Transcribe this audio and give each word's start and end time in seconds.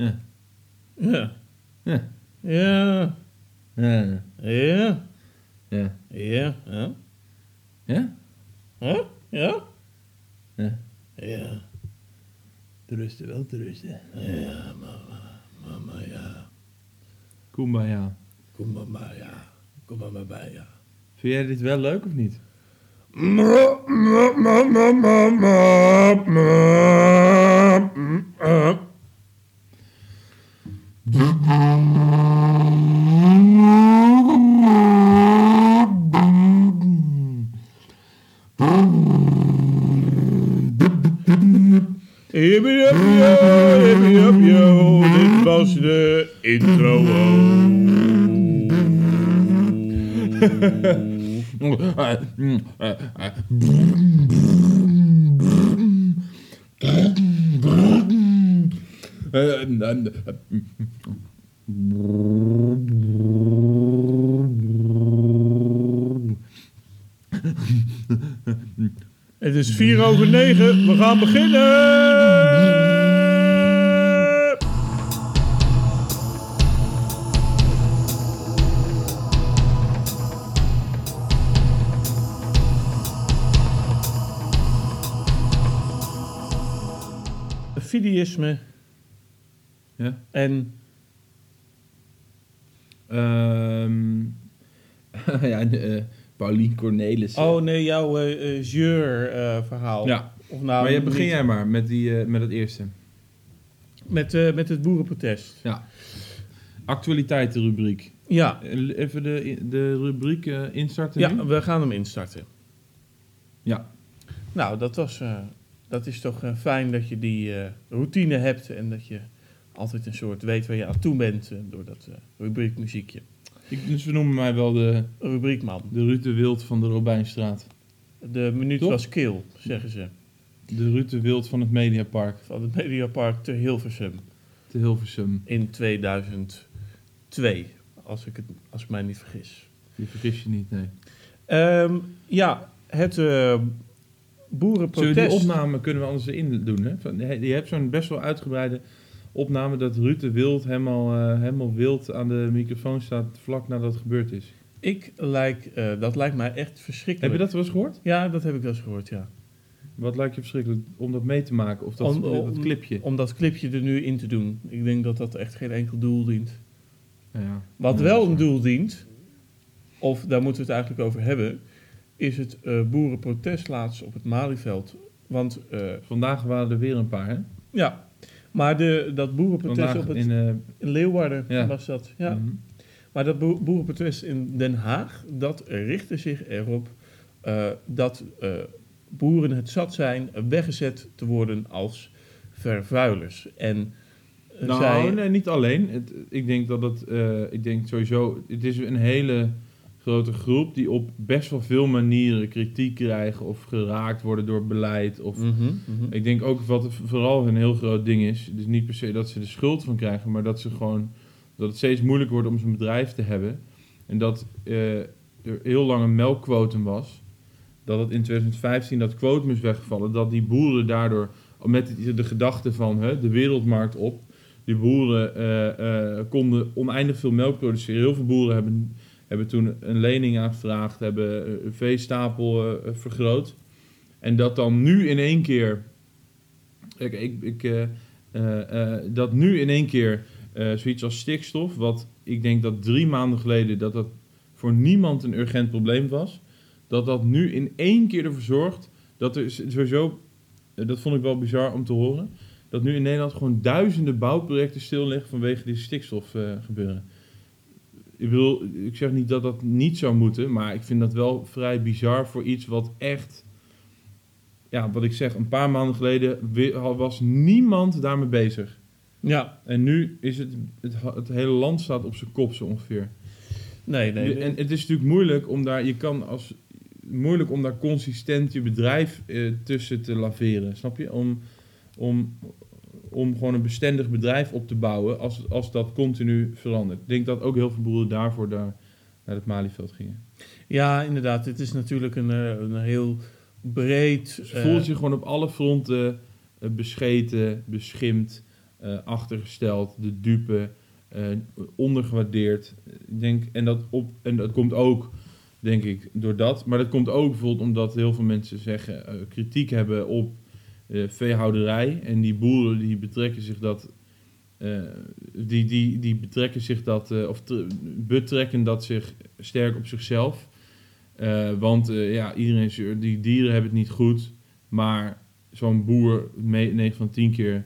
Ja. 0.00 0.18
Ja. 0.96 1.32
Ja. 1.82 2.00
Ja. 2.40 3.16
Ja. 3.74 4.24
Ja. 4.44 5.06
Ja. 5.68 5.96
Ja. 6.08 6.56
Ja. 6.64 6.94
Ja? 7.84 9.06
Ja? 9.28 9.62
Ja. 10.54 10.78
Ja. 11.14 11.62
Te 12.84 12.94
rusten, 12.94 13.26
wel 13.26 13.46
te 13.46 13.56
rusten. 13.56 14.00
Ja, 14.14 14.72
mama. 14.80 15.40
Mama, 15.66 16.00
ja. 16.00 16.48
Kumbaya. 17.50 18.16
Kom 18.52 18.72
maar 18.72 18.86
bij, 18.86 19.16
ja. 19.16 19.32
Kom 19.84 19.98
maar 19.98 20.12
maar 20.12 20.26
bij, 20.26 20.52
ja. 20.52 20.66
Vind 21.14 21.32
jij 21.32 21.46
dit 21.46 21.60
wel 21.60 21.78
leuk 21.78 22.04
of 22.04 22.14
niet? 22.14 22.40
Yo, 23.12 23.84
hippie 23.86 24.16
up 26.10 26.26
yo. 28.38 28.79
Dit 31.10 31.34
was 45.44 45.74
de 45.74 46.28
intro. 46.40 47.04
Het 69.38 69.54
is 69.54 69.70
vier 69.74 70.02
over 70.02 70.28
negen. 70.28 70.86
We 70.86 70.96
gaan 70.96 71.18
beginnen. 71.18 71.88
Fideïsme 87.80 88.69
Ja? 90.00 90.22
en 90.30 90.72
Ehm 93.06 94.20
ja, 95.52 95.64
uh, 95.72 96.02
Paulien 96.36 96.74
Cornelis. 96.74 97.34
oh 97.36 97.62
nee, 97.62 97.82
jouw 97.84 98.18
eh, 98.18 98.62
Jeur 98.62 99.30
verhaal. 99.64 100.06
Ja, 100.06 100.32
Of 100.48 100.60
nou, 100.62 100.82
maar 100.82 100.92
je, 100.92 101.02
begin 101.02 101.20
niet- 101.20 101.30
jij 101.30 101.44
maar 101.44 101.66
met, 101.66 101.86
die, 101.86 102.10
met 102.12 102.40
het 102.40 102.50
eerste. 102.50 102.84
met, 104.06 104.32
met 104.54 104.68
het 104.68 104.82
boerenprotest. 104.82 105.60
Ja. 105.62 105.84
Actualiteitenrubriek. 106.84 108.12
Ja, 108.28 108.62
Even 108.62 109.22
de, 109.22 109.58
de 109.68 109.96
rubriek 109.96 110.46
instarten 110.72 111.20
nu? 111.20 111.26
ja, 111.36 111.46
we 111.46 111.62
gaan 111.62 111.80
hem 111.80 111.92
instarten. 111.92 112.44
Ja. 113.62 113.90
Nou, 114.52 114.78
dat, 114.78 114.96
was, 114.96 115.22
dat 115.88 116.06
is 116.06 116.20
toch 116.20 116.42
fijn 116.58 116.90
dat 116.92 117.08
je 117.08 117.18
die 117.18 117.52
routine 117.88 118.36
hebt 118.36 118.70
en 118.70 118.90
dat 118.90 119.06
je 119.06 119.20
altijd 119.80 120.06
een 120.06 120.14
soort 120.14 120.42
weet 120.42 120.66
waar 120.66 120.76
je 120.76 120.86
aan 120.86 120.98
toe 120.98 121.16
bent 121.16 121.50
eh, 121.50 121.58
door 121.70 121.84
dat 121.84 122.08
eh, 122.10 122.14
rubriekmuziekje. 122.38 123.20
Ik, 123.68 123.86
dus 123.86 124.04
we 124.04 124.12
noemen 124.12 124.34
mij 124.34 124.54
wel 124.54 124.72
de, 124.72 125.04
Rubriekman. 125.18 125.82
de 125.92 126.04
Ruud 126.04 126.22
de 126.22 126.32
Wild 126.32 126.62
van 126.62 126.80
de 126.80 126.86
Robijnstraat. 126.86 127.66
De 128.32 128.52
minuut 128.54 128.78
Toch? 128.78 128.90
was 128.90 129.08
kil, 129.08 129.44
zeggen 129.58 129.90
ze. 129.90 130.06
De 130.66 130.90
Ruud 130.90 131.10
de 131.10 131.20
Wild 131.20 131.48
van 131.48 131.60
het 131.60 131.70
Mediapark 131.70 132.38
Van 132.38 132.62
het 132.62 132.74
Mediapark 132.74 133.42
te 133.42 133.52
Hilversum 133.52 134.12
te 134.66 134.78
Hilversum. 134.78 135.42
in 135.44 135.70
2002, 135.70 137.66
als 138.02 138.26
ik, 138.26 138.36
het, 138.36 138.44
als 138.70 138.82
ik 138.82 138.88
mij 138.88 139.02
niet 139.02 139.18
vergis. 139.18 139.68
Die 139.94 140.06
vergis 140.06 140.42
je 140.42 140.48
niet, 140.48 140.70
nee. 140.70 140.88
Ehm, 141.44 141.98
ja, 142.26 142.72
het 142.86 143.14
Zullen 143.14 143.60
we 143.60 143.66
boerenprotest. 144.48 145.30
die 145.30 145.40
opname 145.40 145.80
kunnen 145.80 146.02
we 146.02 146.08
anders 146.08 146.26
erin 146.26 146.64
doen? 146.64 146.82
Hè? 146.84 146.98
Van, 146.98 147.18
je 147.18 147.40
je 147.40 147.52
hebt 147.52 147.68
zo'n 147.68 147.90
best 147.90 148.08
wel 148.08 148.20
uitgebreide 148.20 148.80
opname 149.32 149.76
dat 149.76 149.96
Ruud 149.96 150.20
de 150.20 150.30
Wild 150.30 150.64
helemaal, 150.64 151.14
eh, 151.32 151.40
helemaal 151.40 151.74
wild 151.74 152.12
aan 152.12 152.28
de 152.28 152.48
microfoon 152.52 153.00
staat 153.00 153.38
vlak 153.42 153.68
nadat 153.68 153.92
het 153.92 154.02
gebeurd 154.02 154.32
is. 154.32 154.54
Ik 154.80 155.12
lijk, 155.16 155.66
eh, 155.66 156.00
dat 156.00 156.16
lijkt 156.16 156.36
mij 156.36 156.52
echt 156.54 156.80
verschrikkelijk. 156.80 157.32
Heb 157.32 157.40
je 157.40 157.46
dat 157.46 157.52
wel 157.52 157.62
eens 157.62 157.70
gehoord? 157.70 158.00
Ja, 158.02 158.28
dat 158.28 158.42
heb 158.42 158.54
ik 158.54 158.62
wel 158.62 158.70
eens 158.70 158.80
gehoord, 158.80 159.08
ja. 159.08 159.28
Wat 159.94 160.16
lijkt 160.16 160.34
je 160.34 160.40
verschrikkelijk 160.40 160.80
om 160.96 161.12
dat 161.12 161.24
mee 161.24 161.42
te 161.42 161.54
maken? 161.54 161.86
Of 161.86 161.94
dat, 161.96 162.14
Om- 162.14 162.22
dat 162.22 162.32
om- 162.32 162.60
clipje? 162.60 162.98
Om 163.02 163.16
dat 163.16 163.34
clipje 163.34 163.70
er 163.70 163.80
nu 163.80 164.02
in 164.02 164.16
te 164.16 164.26
doen. 164.26 164.60
Ik 164.68 164.84
denk 164.84 165.04
dat 165.04 165.16
dat 165.16 165.34
echt 165.34 165.54
geen 165.54 165.70
enkel 165.70 165.98
doel 165.98 166.24
dient. 166.24 166.60
Ja, 167.32 167.40
ja. 167.40 167.62
Wat 167.76 167.98
Ja, 167.98 168.04
wel 168.04 168.20
dat 168.20 168.28
een 168.28 168.36
doel 168.36 168.60
dient, 168.60 169.06
of 169.98 170.24
daar 170.26 170.42
moeten 170.42 170.60
we 170.66 170.72
het 170.72 170.82
eigenlijk 170.82 171.08
over 171.08 171.22
hebben, 171.22 171.60
is 172.16 172.36
het 172.36 172.60
eh, 172.60 172.82
boerenprotest 172.82 173.68
laatst 173.68 174.02
op 174.02 174.12
het 174.14 174.24
Malieveld. 174.24 174.96
Want 175.26 175.60
eh, 175.70 175.80
Vandaag 176.00 176.42
waren 176.42 176.70
er 176.70 176.78
weer 176.78 176.96
een 176.96 177.08
paar, 177.08 177.28
hè? 177.28 177.36
ja, 177.70 178.08
maar 178.50 178.76
de, 178.76 179.12
dat 179.14 179.36
boerenprotest 179.36 179.96
op 179.96 180.08
het, 180.08 180.16
in... 180.16 180.30
eh, 180.30 180.46
in 180.78 180.90
Leeuwarden 180.90 181.44
Ja. 181.48 181.66
was 181.66 181.86
dat. 181.86 182.12
Ja. 182.16 182.34
mhm. 182.34 182.48
Maar 183.12 183.24
dat 183.24 183.38
boer- 183.38 183.62
boerenprotest 183.62 184.22
in 184.22 184.58
Den 184.58 184.74
Haag, 184.74 185.24
dat 185.28 185.62
richtte 185.66 186.16
zich 186.16 186.48
erop 186.48 186.88
eh, 187.40 187.66
dat 187.86 188.24
eh, 188.40 188.50
boeren 189.08 189.50
het 189.50 189.68
zat 189.68 189.94
zijn 189.94 190.30
weggezet 190.48 191.08
te 191.14 191.26
worden 191.26 191.64
als 191.68 192.12
vervuilers. 192.50 193.48
En 193.56 193.92
Nou, 194.60 194.80
zij, 194.82 195.10
nee, 195.10 195.28
niet 195.28 195.48
alleen. 195.48 195.88
Het, 195.90 196.12
ik 196.28 196.46
denk 196.46 196.68
dat 196.68 196.82
het, 196.82 197.04
ik 197.52 197.62
denk 197.64 197.86
sowieso, 197.88 198.44
het 198.48 198.64
is 198.64 198.78
een 198.78 198.96
hele 198.96 199.48
grote 200.00 200.32
groep 200.32 200.74
die 200.74 200.90
op 200.90 201.10
best 201.16 201.50
wel 201.50 201.60
veel 201.60 201.86
manieren 201.86 202.48
kritiek 202.48 202.94
krijgen 202.94 203.46
of 203.46 203.62
geraakt 203.62 204.22
worden 204.22 204.46
door 204.46 204.66
beleid. 204.66 205.20
Of, 205.20 205.38
Mhm, 205.38 205.52
mhm. 205.52 206.12
Ik 206.12 206.24
denk 206.24 206.42
ook 206.42 206.60
wat 206.60 206.88
vooral 207.04 207.48
een 207.48 207.56
heel 207.56 207.74
groot 207.74 208.04
ding 208.04 208.22
is, 208.22 208.50
dus 208.54 208.66
niet 208.66 208.84
per 208.84 208.94
se 208.94 209.12
dat 209.12 209.28
ze 209.28 209.38
de 209.38 209.46
schuld 209.46 209.84
van 209.84 209.96
krijgen, 209.96 210.30
maar 210.30 210.42
dat 210.42 210.60
ze 210.60 210.70
gewoon, 210.70 211.10
dat 211.56 211.68
het 211.68 211.76
steeds 211.76 212.02
moeilijker 212.02 212.34
wordt 212.34 212.48
om 212.48 212.58
zo'n 212.58 212.72
bedrijf 212.72 213.12
te 213.12 213.22
hebben. 213.22 213.60
En 214.06 214.18
dat 214.18 214.46
eh, 214.62 214.98
er 215.42 215.60
heel 215.62 215.84
lang 215.84 216.02
een 216.02 216.14
melkquotum 216.14 216.84
was. 216.84 217.22
Dat 217.84 217.98
het 217.98 218.10
in 218.10 218.22
2015 218.22 218.98
dat 218.98 219.14
quotum 219.14 219.50
is 219.50 219.60
weggevallen. 219.60 220.12
Dat 220.12 220.30
die 220.30 220.42
boeren 220.42 220.86
daardoor, 220.86 221.30
met 221.64 221.96
de, 222.04 222.14
de 222.14 222.24
gedachte 222.24 222.72
van 222.72 222.98
hè, 222.98 223.18
de 223.18 223.28
wereldmarkt 223.28 223.96
op, 223.96 224.22
die 224.64 224.76
boeren 224.76 225.34
eh, 225.34 226.18
eh, 226.18 226.24
konden 226.28 226.70
oneindig 226.74 227.16
veel 227.16 227.30
melk 227.30 227.58
produceren. 227.58 228.00
Heel 228.00 228.14
veel 228.14 228.26
boeren 228.26 228.54
hebben, 228.54 228.96
hebben 229.30 229.46
toen 229.46 229.76
een 229.80 230.00
lening 230.00 230.38
aangevraagd, 230.38 231.00
hebben 231.00 231.64
een 231.66 231.72
veestapel 231.72 232.78
eh, 232.82 232.94
vergroot. 232.94 233.56
En 234.18 234.36
dat 234.36 234.56
dan 234.56 234.82
nu 234.82 235.08
in 235.08 235.18
één 235.18 235.42
keer. 235.42 235.84
Ik, 236.98 237.42
ik, 237.42 237.62
eh, 237.62 237.82
eh, 238.32 239.04
dat 239.06 239.32
nu 239.32 239.60
in 239.60 239.68
één 239.68 239.86
keer 239.86 240.24
zoiets 240.54 241.02
als 241.02 241.18
stikstof, 241.18 241.76
wat 241.76 242.08
ik 242.22 242.42
denk 242.42 242.62
dat 242.62 242.82
drie 242.82 243.06
maanden 243.06 243.38
geleden 243.38 243.78
dat 243.78 243.92
dat 243.92 244.08
voor 244.54 244.72
niemand 244.72 245.22
een 245.22 245.38
urgent 245.38 245.70
probleem 245.70 246.08
was, 246.08 246.42
dat 246.86 247.06
dat 247.06 247.24
nu 247.24 247.52
in 247.52 247.72
één 247.76 248.08
keer 248.08 248.24
ervoor 248.24 248.42
zorgt 248.42 248.90
dat 249.16 249.36
er 249.36 249.50
sowieso, 249.50 250.20
dat 250.74 251.00
vond 251.00 251.16
ik 251.16 251.22
wel 251.22 251.38
bizar 251.38 251.72
om 251.72 251.84
te 251.84 251.92
horen, 251.92 252.30
dat 252.68 252.82
nu 252.82 252.94
in 252.94 253.02
Nederland 253.02 253.32
gewoon 253.32 253.62
duizenden 253.62 254.18
bouwprojecten 254.18 254.80
stil 254.80 255.06
liggen 255.06 255.28
vanwege 255.28 255.64
die 255.64 255.76
stikstof 255.76 256.34
gebeuren. 256.60 257.04
Ik 258.20 258.30
bedoel, 258.30 258.64
ik 258.64 258.96
zeg 258.96 259.12
niet 259.12 259.28
dat 259.28 259.42
dat 259.42 259.62
niet 259.62 259.98
zou 259.98 260.14
moeten, 260.14 260.52
maar 260.52 260.74
ik 260.74 260.82
vind 260.82 261.00
dat 261.00 261.12
wel 261.12 261.44
vrij 261.44 261.82
bizar 261.82 262.26
voor 262.26 262.42
iets 262.42 262.66
wat 262.66 262.92
echt, 262.98 263.46
ja, 264.70 264.90
wat 264.90 265.02
ik 265.02 265.12
zeg, 265.12 265.34
een 265.34 265.48
paar 265.48 265.70
maanden 265.70 265.94
geleden 265.94 266.38
was 266.96 267.20
niemand 267.20 268.02
daarmee 268.02 268.28
bezig. 268.28 268.80
Ja, 269.20 269.60
En 269.64 269.82
nu 269.82 270.18
is 270.20 270.38
het, 270.38 270.56
het, 270.80 270.94
het 271.14 271.28
hele 271.28 271.50
land 271.50 271.80
staat 271.80 272.04
op 272.04 272.14
zijn 272.14 272.32
kop 272.32 272.54
zo 272.54 272.64
ongeveer. 272.64 273.08
nee, 273.84 274.12
nee. 274.12 274.38
En 274.38 274.56
het 274.56 274.70
is 274.70 274.80
natuurlijk 274.80 275.08
moeilijk 275.08 275.48
om 275.48 275.64
daar, 275.64 275.84
je 275.84 275.96
kan 275.96 276.26
als, 276.26 276.54
moeilijk 277.00 277.50
om 277.50 277.62
daar 277.62 277.78
consistent 277.78 278.52
je 278.52 278.62
bedrijf 278.62 279.22
eh, 279.26 279.52
tussen 279.64 280.02
te 280.02 280.14
laveren, 280.14 280.76
snap 280.76 280.96
je? 280.96 281.12
Om, 281.12 281.40
om, 281.98 282.38
om 283.10 283.34
gewoon 283.34 283.54
een 283.54 283.62
bestendig 283.62 284.10
bedrijf 284.10 284.52
op 284.52 284.68
te 284.68 284.74
bouwen 284.74 285.18
als, 285.18 285.48
als 285.48 285.72
dat 285.72 285.92
continu 285.92 286.50
verandert. 286.54 287.00
Ik 287.00 287.08
denk 287.08 287.26
dat 287.26 287.40
ook 287.40 287.54
heel 287.54 287.70
veel 287.70 287.82
boeren 287.82 288.08
daarvoor 288.08 288.48
daar 288.48 288.76
naar 289.24 289.34
het 289.34 289.46
Malieveld 289.46 289.92
gingen. 289.92 290.24
Ja, 290.66 291.02
inderdaad. 291.02 291.44
Het 291.44 291.60
is 291.60 291.72
natuurlijk 291.72 292.16
een, 292.16 292.30
eh, 292.30 292.60
een 292.60 292.76
heel 292.76 293.16
breed... 293.60 294.28
Ze 294.28 294.56
eh, 294.56 294.62
voelt 294.62 294.84
zich 294.84 294.96
gewoon 294.96 295.12
op 295.12 295.22
alle 295.22 295.48
fronten 295.48 296.20
eh, 296.58 296.70
bescheten, 296.70 297.64
beschimd, 297.66 298.44
achtergesteld, 299.04 299.96
de 300.02 300.20
dupe, 300.20 300.70
ondergewaardeerd. 301.76 302.74
Ik 303.06 303.20
denk, 303.20 303.44
en, 303.52 303.64
dat 303.64 303.84
op, 303.90 304.14
en 304.22 304.36
dat 304.36 304.52
komt 304.52 304.72
ook, 304.72 305.10
denk 305.58 305.84
ik, 305.84 306.10
door 306.12 306.36
dat. 306.36 306.66
Maar 306.66 306.78
dat 306.78 306.88
komt 306.88 307.08
ook 307.08 307.30
bijvoorbeeld 307.30 307.60
omdat 307.60 307.94
heel 307.94 308.12
veel 308.12 308.24
mensen 308.24 308.58
zeggen, 308.58 309.26
kritiek 309.28 309.70
hebben 309.70 310.08
op 310.08 310.32
eh, 310.90 311.08
veehouderij. 311.08 312.00
En 312.02 312.20
die 312.20 312.34
boeren 312.34 312.78
die 312.78 312.96
betrekken 312.96 313.42
zich 313.42 313.58
dat. 313.58 313.92
eh, 314.58 314.82
die, 315.32 315.64
die, 315.64 315.98
die 315.98 316.16
betrekken 316.16 316.60
zich 316.60 316.82
dat, 316.82 317.10
eh, 317.10 317.28
of 317.28 317.42
betrekken 317.96 318.64
dat 318.64 318.84
zich 318.84 319.14
sterk 319.38 319.76
op 319.76 319.86
zichzelf. 319.86 320.48
Want 321.58 321.86
ja, 321.92 322.34
iedereen, 322.34 322.70
zeurt, 322.70 323.00
die 323.00 323.20
dieren 323.20 323.52
hebben 323.52 323.70
het 323.70 323.78
niet 323.78 323.90
goed. 323.90 324.32
Maar 324.68 325.22
zo'n 325.50 325.84
boer, 325.84 326.30
9 326.34 326.92
van 326.92 327.10
10 327.10 327.30
keer, 327.30 327.64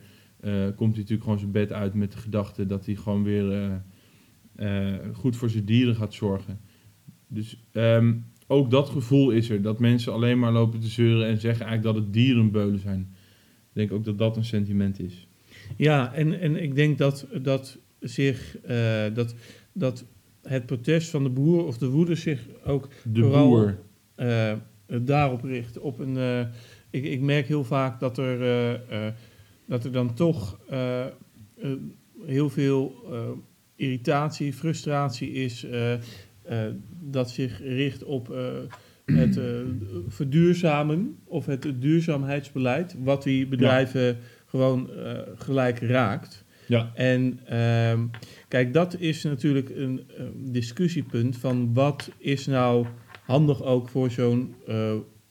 komt 0.77 0.91
hij 0.93 1.01
natuurlijk 1.01 1.23
gewoon 1.23 1.39
zijn 1.39 1.51
bed 1.51 1.73
uit 1.73 1.95
met 1.95 2.13
de 2.13 2.19
gedachte 2.19 2.67
dat 2.67 2.87
hij 2.87 2.95
gewoon 2.95 3.23
weer 3.23 3.83
goed 5.13 5.37
voor 5.37 5.51
zijn 5.51 5.65
dieren 5.65 5.95
gaat 5.95 6.15
zorgen. 6.15 6.61
Dus 7.29 7.57
ehm, 7.73 8.15
ook 8.47 8.71
dat 8.71 8.89
gevoel 8.89 9.31
is 9.31 9.51
er, 9.51 9.63
dat 9.63 9.79
mensen 9.79 10.13
alleen 10.13 10.39
maar 10.39 10.53
lopen 10.53 10.81
te 10.81 10.89
zeuren 10.89 11.27
en 11.27 11.41
zeggen 11.41 11.67
eigenlijk 11.67 11.97
dat 11.97 12.05
het 12.05 12.13
dierenbeulen 12.13 12.79
zijn. 12.79 13.14
Ik 13.75 13.81
denk 13.81 13.93
ook 13.93 14.05
dat 14.05 14.19
dat 14.19 14.37
een 14.37 14.45
sentiment 14.45 15.01
is. 15.01 15.27
Ja, 15.77 16.15
en, 16.15 16.41
en 16.41 16.63
ik 16.63 16.75
denk 16.75 16.99
dat, 16.99 17.27
dat, 17.43 17.79
zich, 18.01 18.59
eh, 18.61 19.05
dat, 19.15 19.35
dat 19.73 20.05
het 20.43 20.67
protest 20.67 21.09
van 21.11 21.23
de 21.23 21.29
boer 21.31 21.65
of 21.67 21.79
de 21.79 21.89
woede 21.89 22.15
zich 22.15 22.47
ook 22.65 22.89
De 23.13 23.21
Vooral- 23.21 23.49
boer. 23.49 23.79
eh, 24.15 24.53
daarop 25.03 25.43
richt. 25.45 25.79
Op 25.79 25.99
een, 25.99 26.17
eh, 26.17 26.41
ik, 26.91 27.05
ik 27.05 27.21
merk 27.21 27.47
heel 27.47 27.65
vaak 27.65 28.01
dat 28.01 28.19
er, 28.19 28.81
dat 29.67 29.85
er 29.85 29.93
dan 29.93 30.15
toch 30.15 30.59
heel 32.27 32.51
veel 32.51 32.95
irritatie, 33.77 34.53
frustratie 34.53 35.31
is. 35.33 35.67
dat 37.01 37.31
zich 37.31 37.59
richt 37.61 38.05
op 38.05 38.35
het 39.05 39.37
eh, 39.37 39.45
verduurzamen 40.09 41.17
of 41.25 41.47
het 41.47 41.73
duurzaamheidsbeleid. 41.79 42.97
Wat 42.99 43.23
die 43.23 43.47
bedrijven 43.47 44.17
gewoon 44.47 44.91
eh, 44.91 45.19
gelijk 45.35 45.79
raakt. 45.79 46.45
Ja. 46.67 46.91
En 46.95 47.41
ehm, 47.45 48.07
kijk, 48.49 48.73
dat 48.73 49.01
is 49.01 49.23
natuurlijk 49.23 49.71
een 49.71 50.03
eh, 50.09 50.25
discussiepunt 50.35 51.37
van 51.37 51.75
wat 51.75 52.11
is 52.19 52.47
nou 52.47 52.87
handig 53.23 53.63
ook 53.63 53.89
voor 53.89 54.11
zo'n 54.11 54.55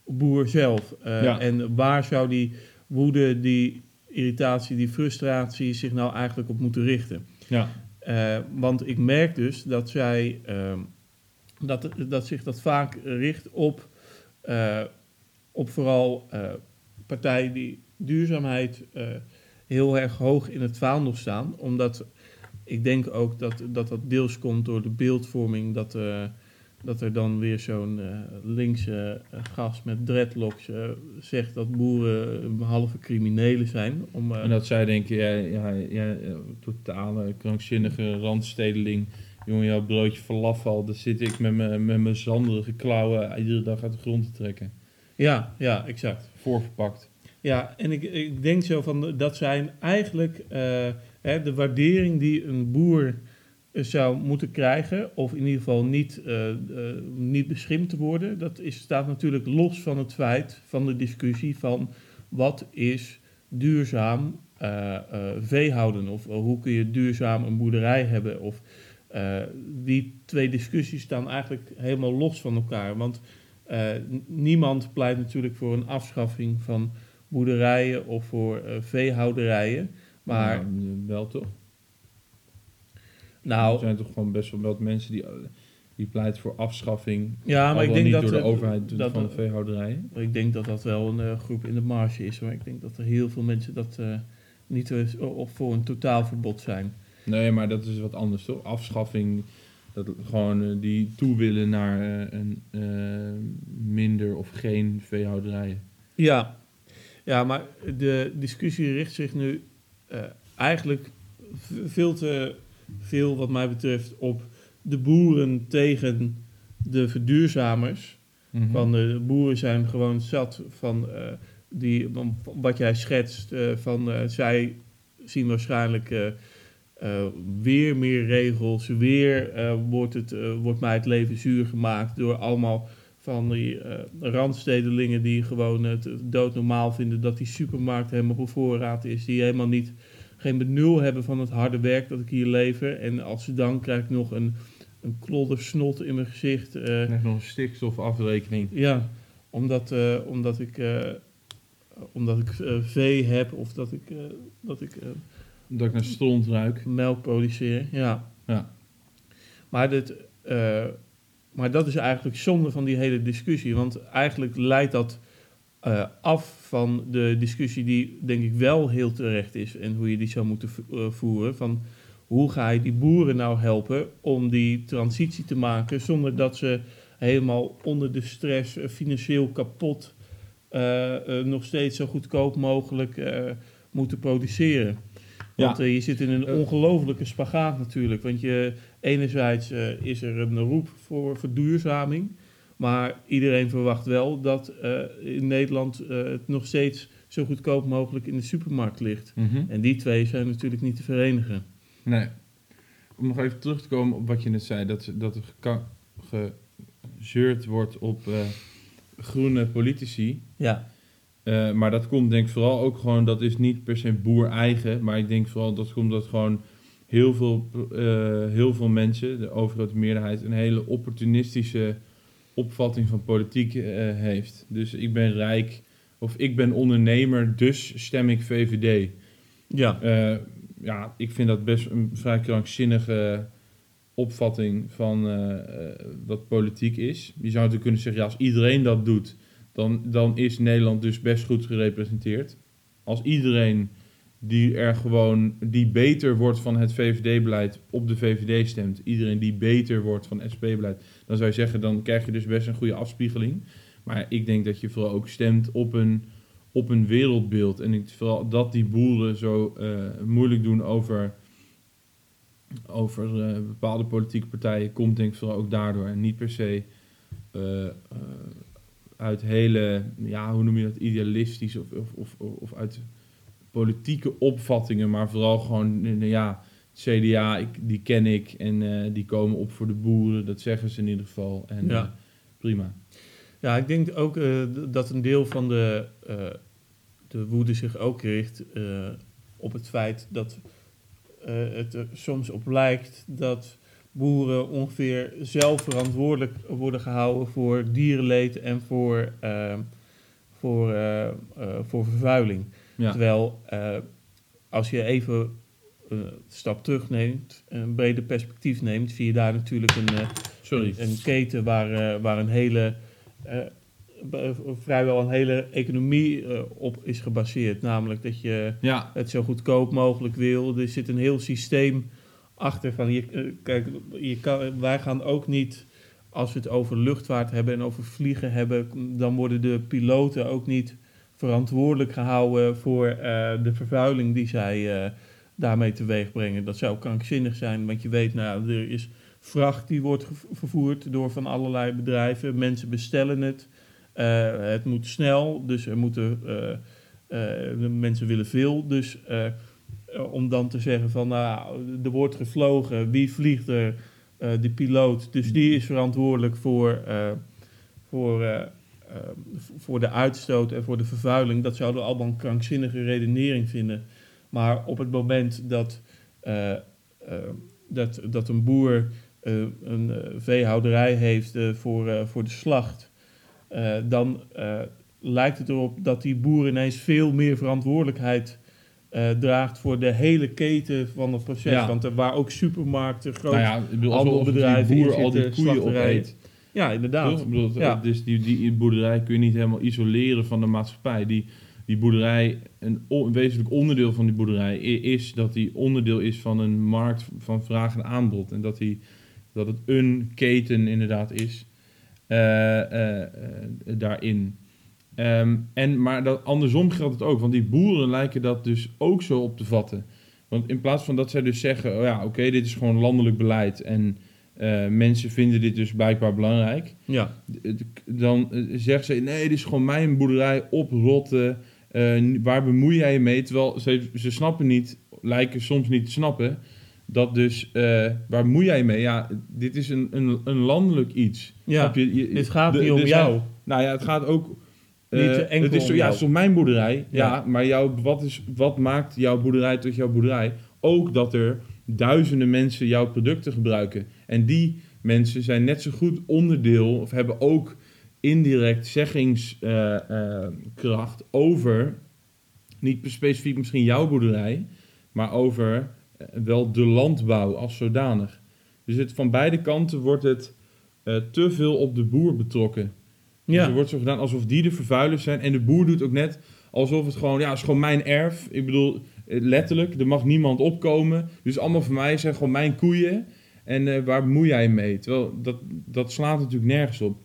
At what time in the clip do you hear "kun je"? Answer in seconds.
66.59-66.91, 389.21-389.39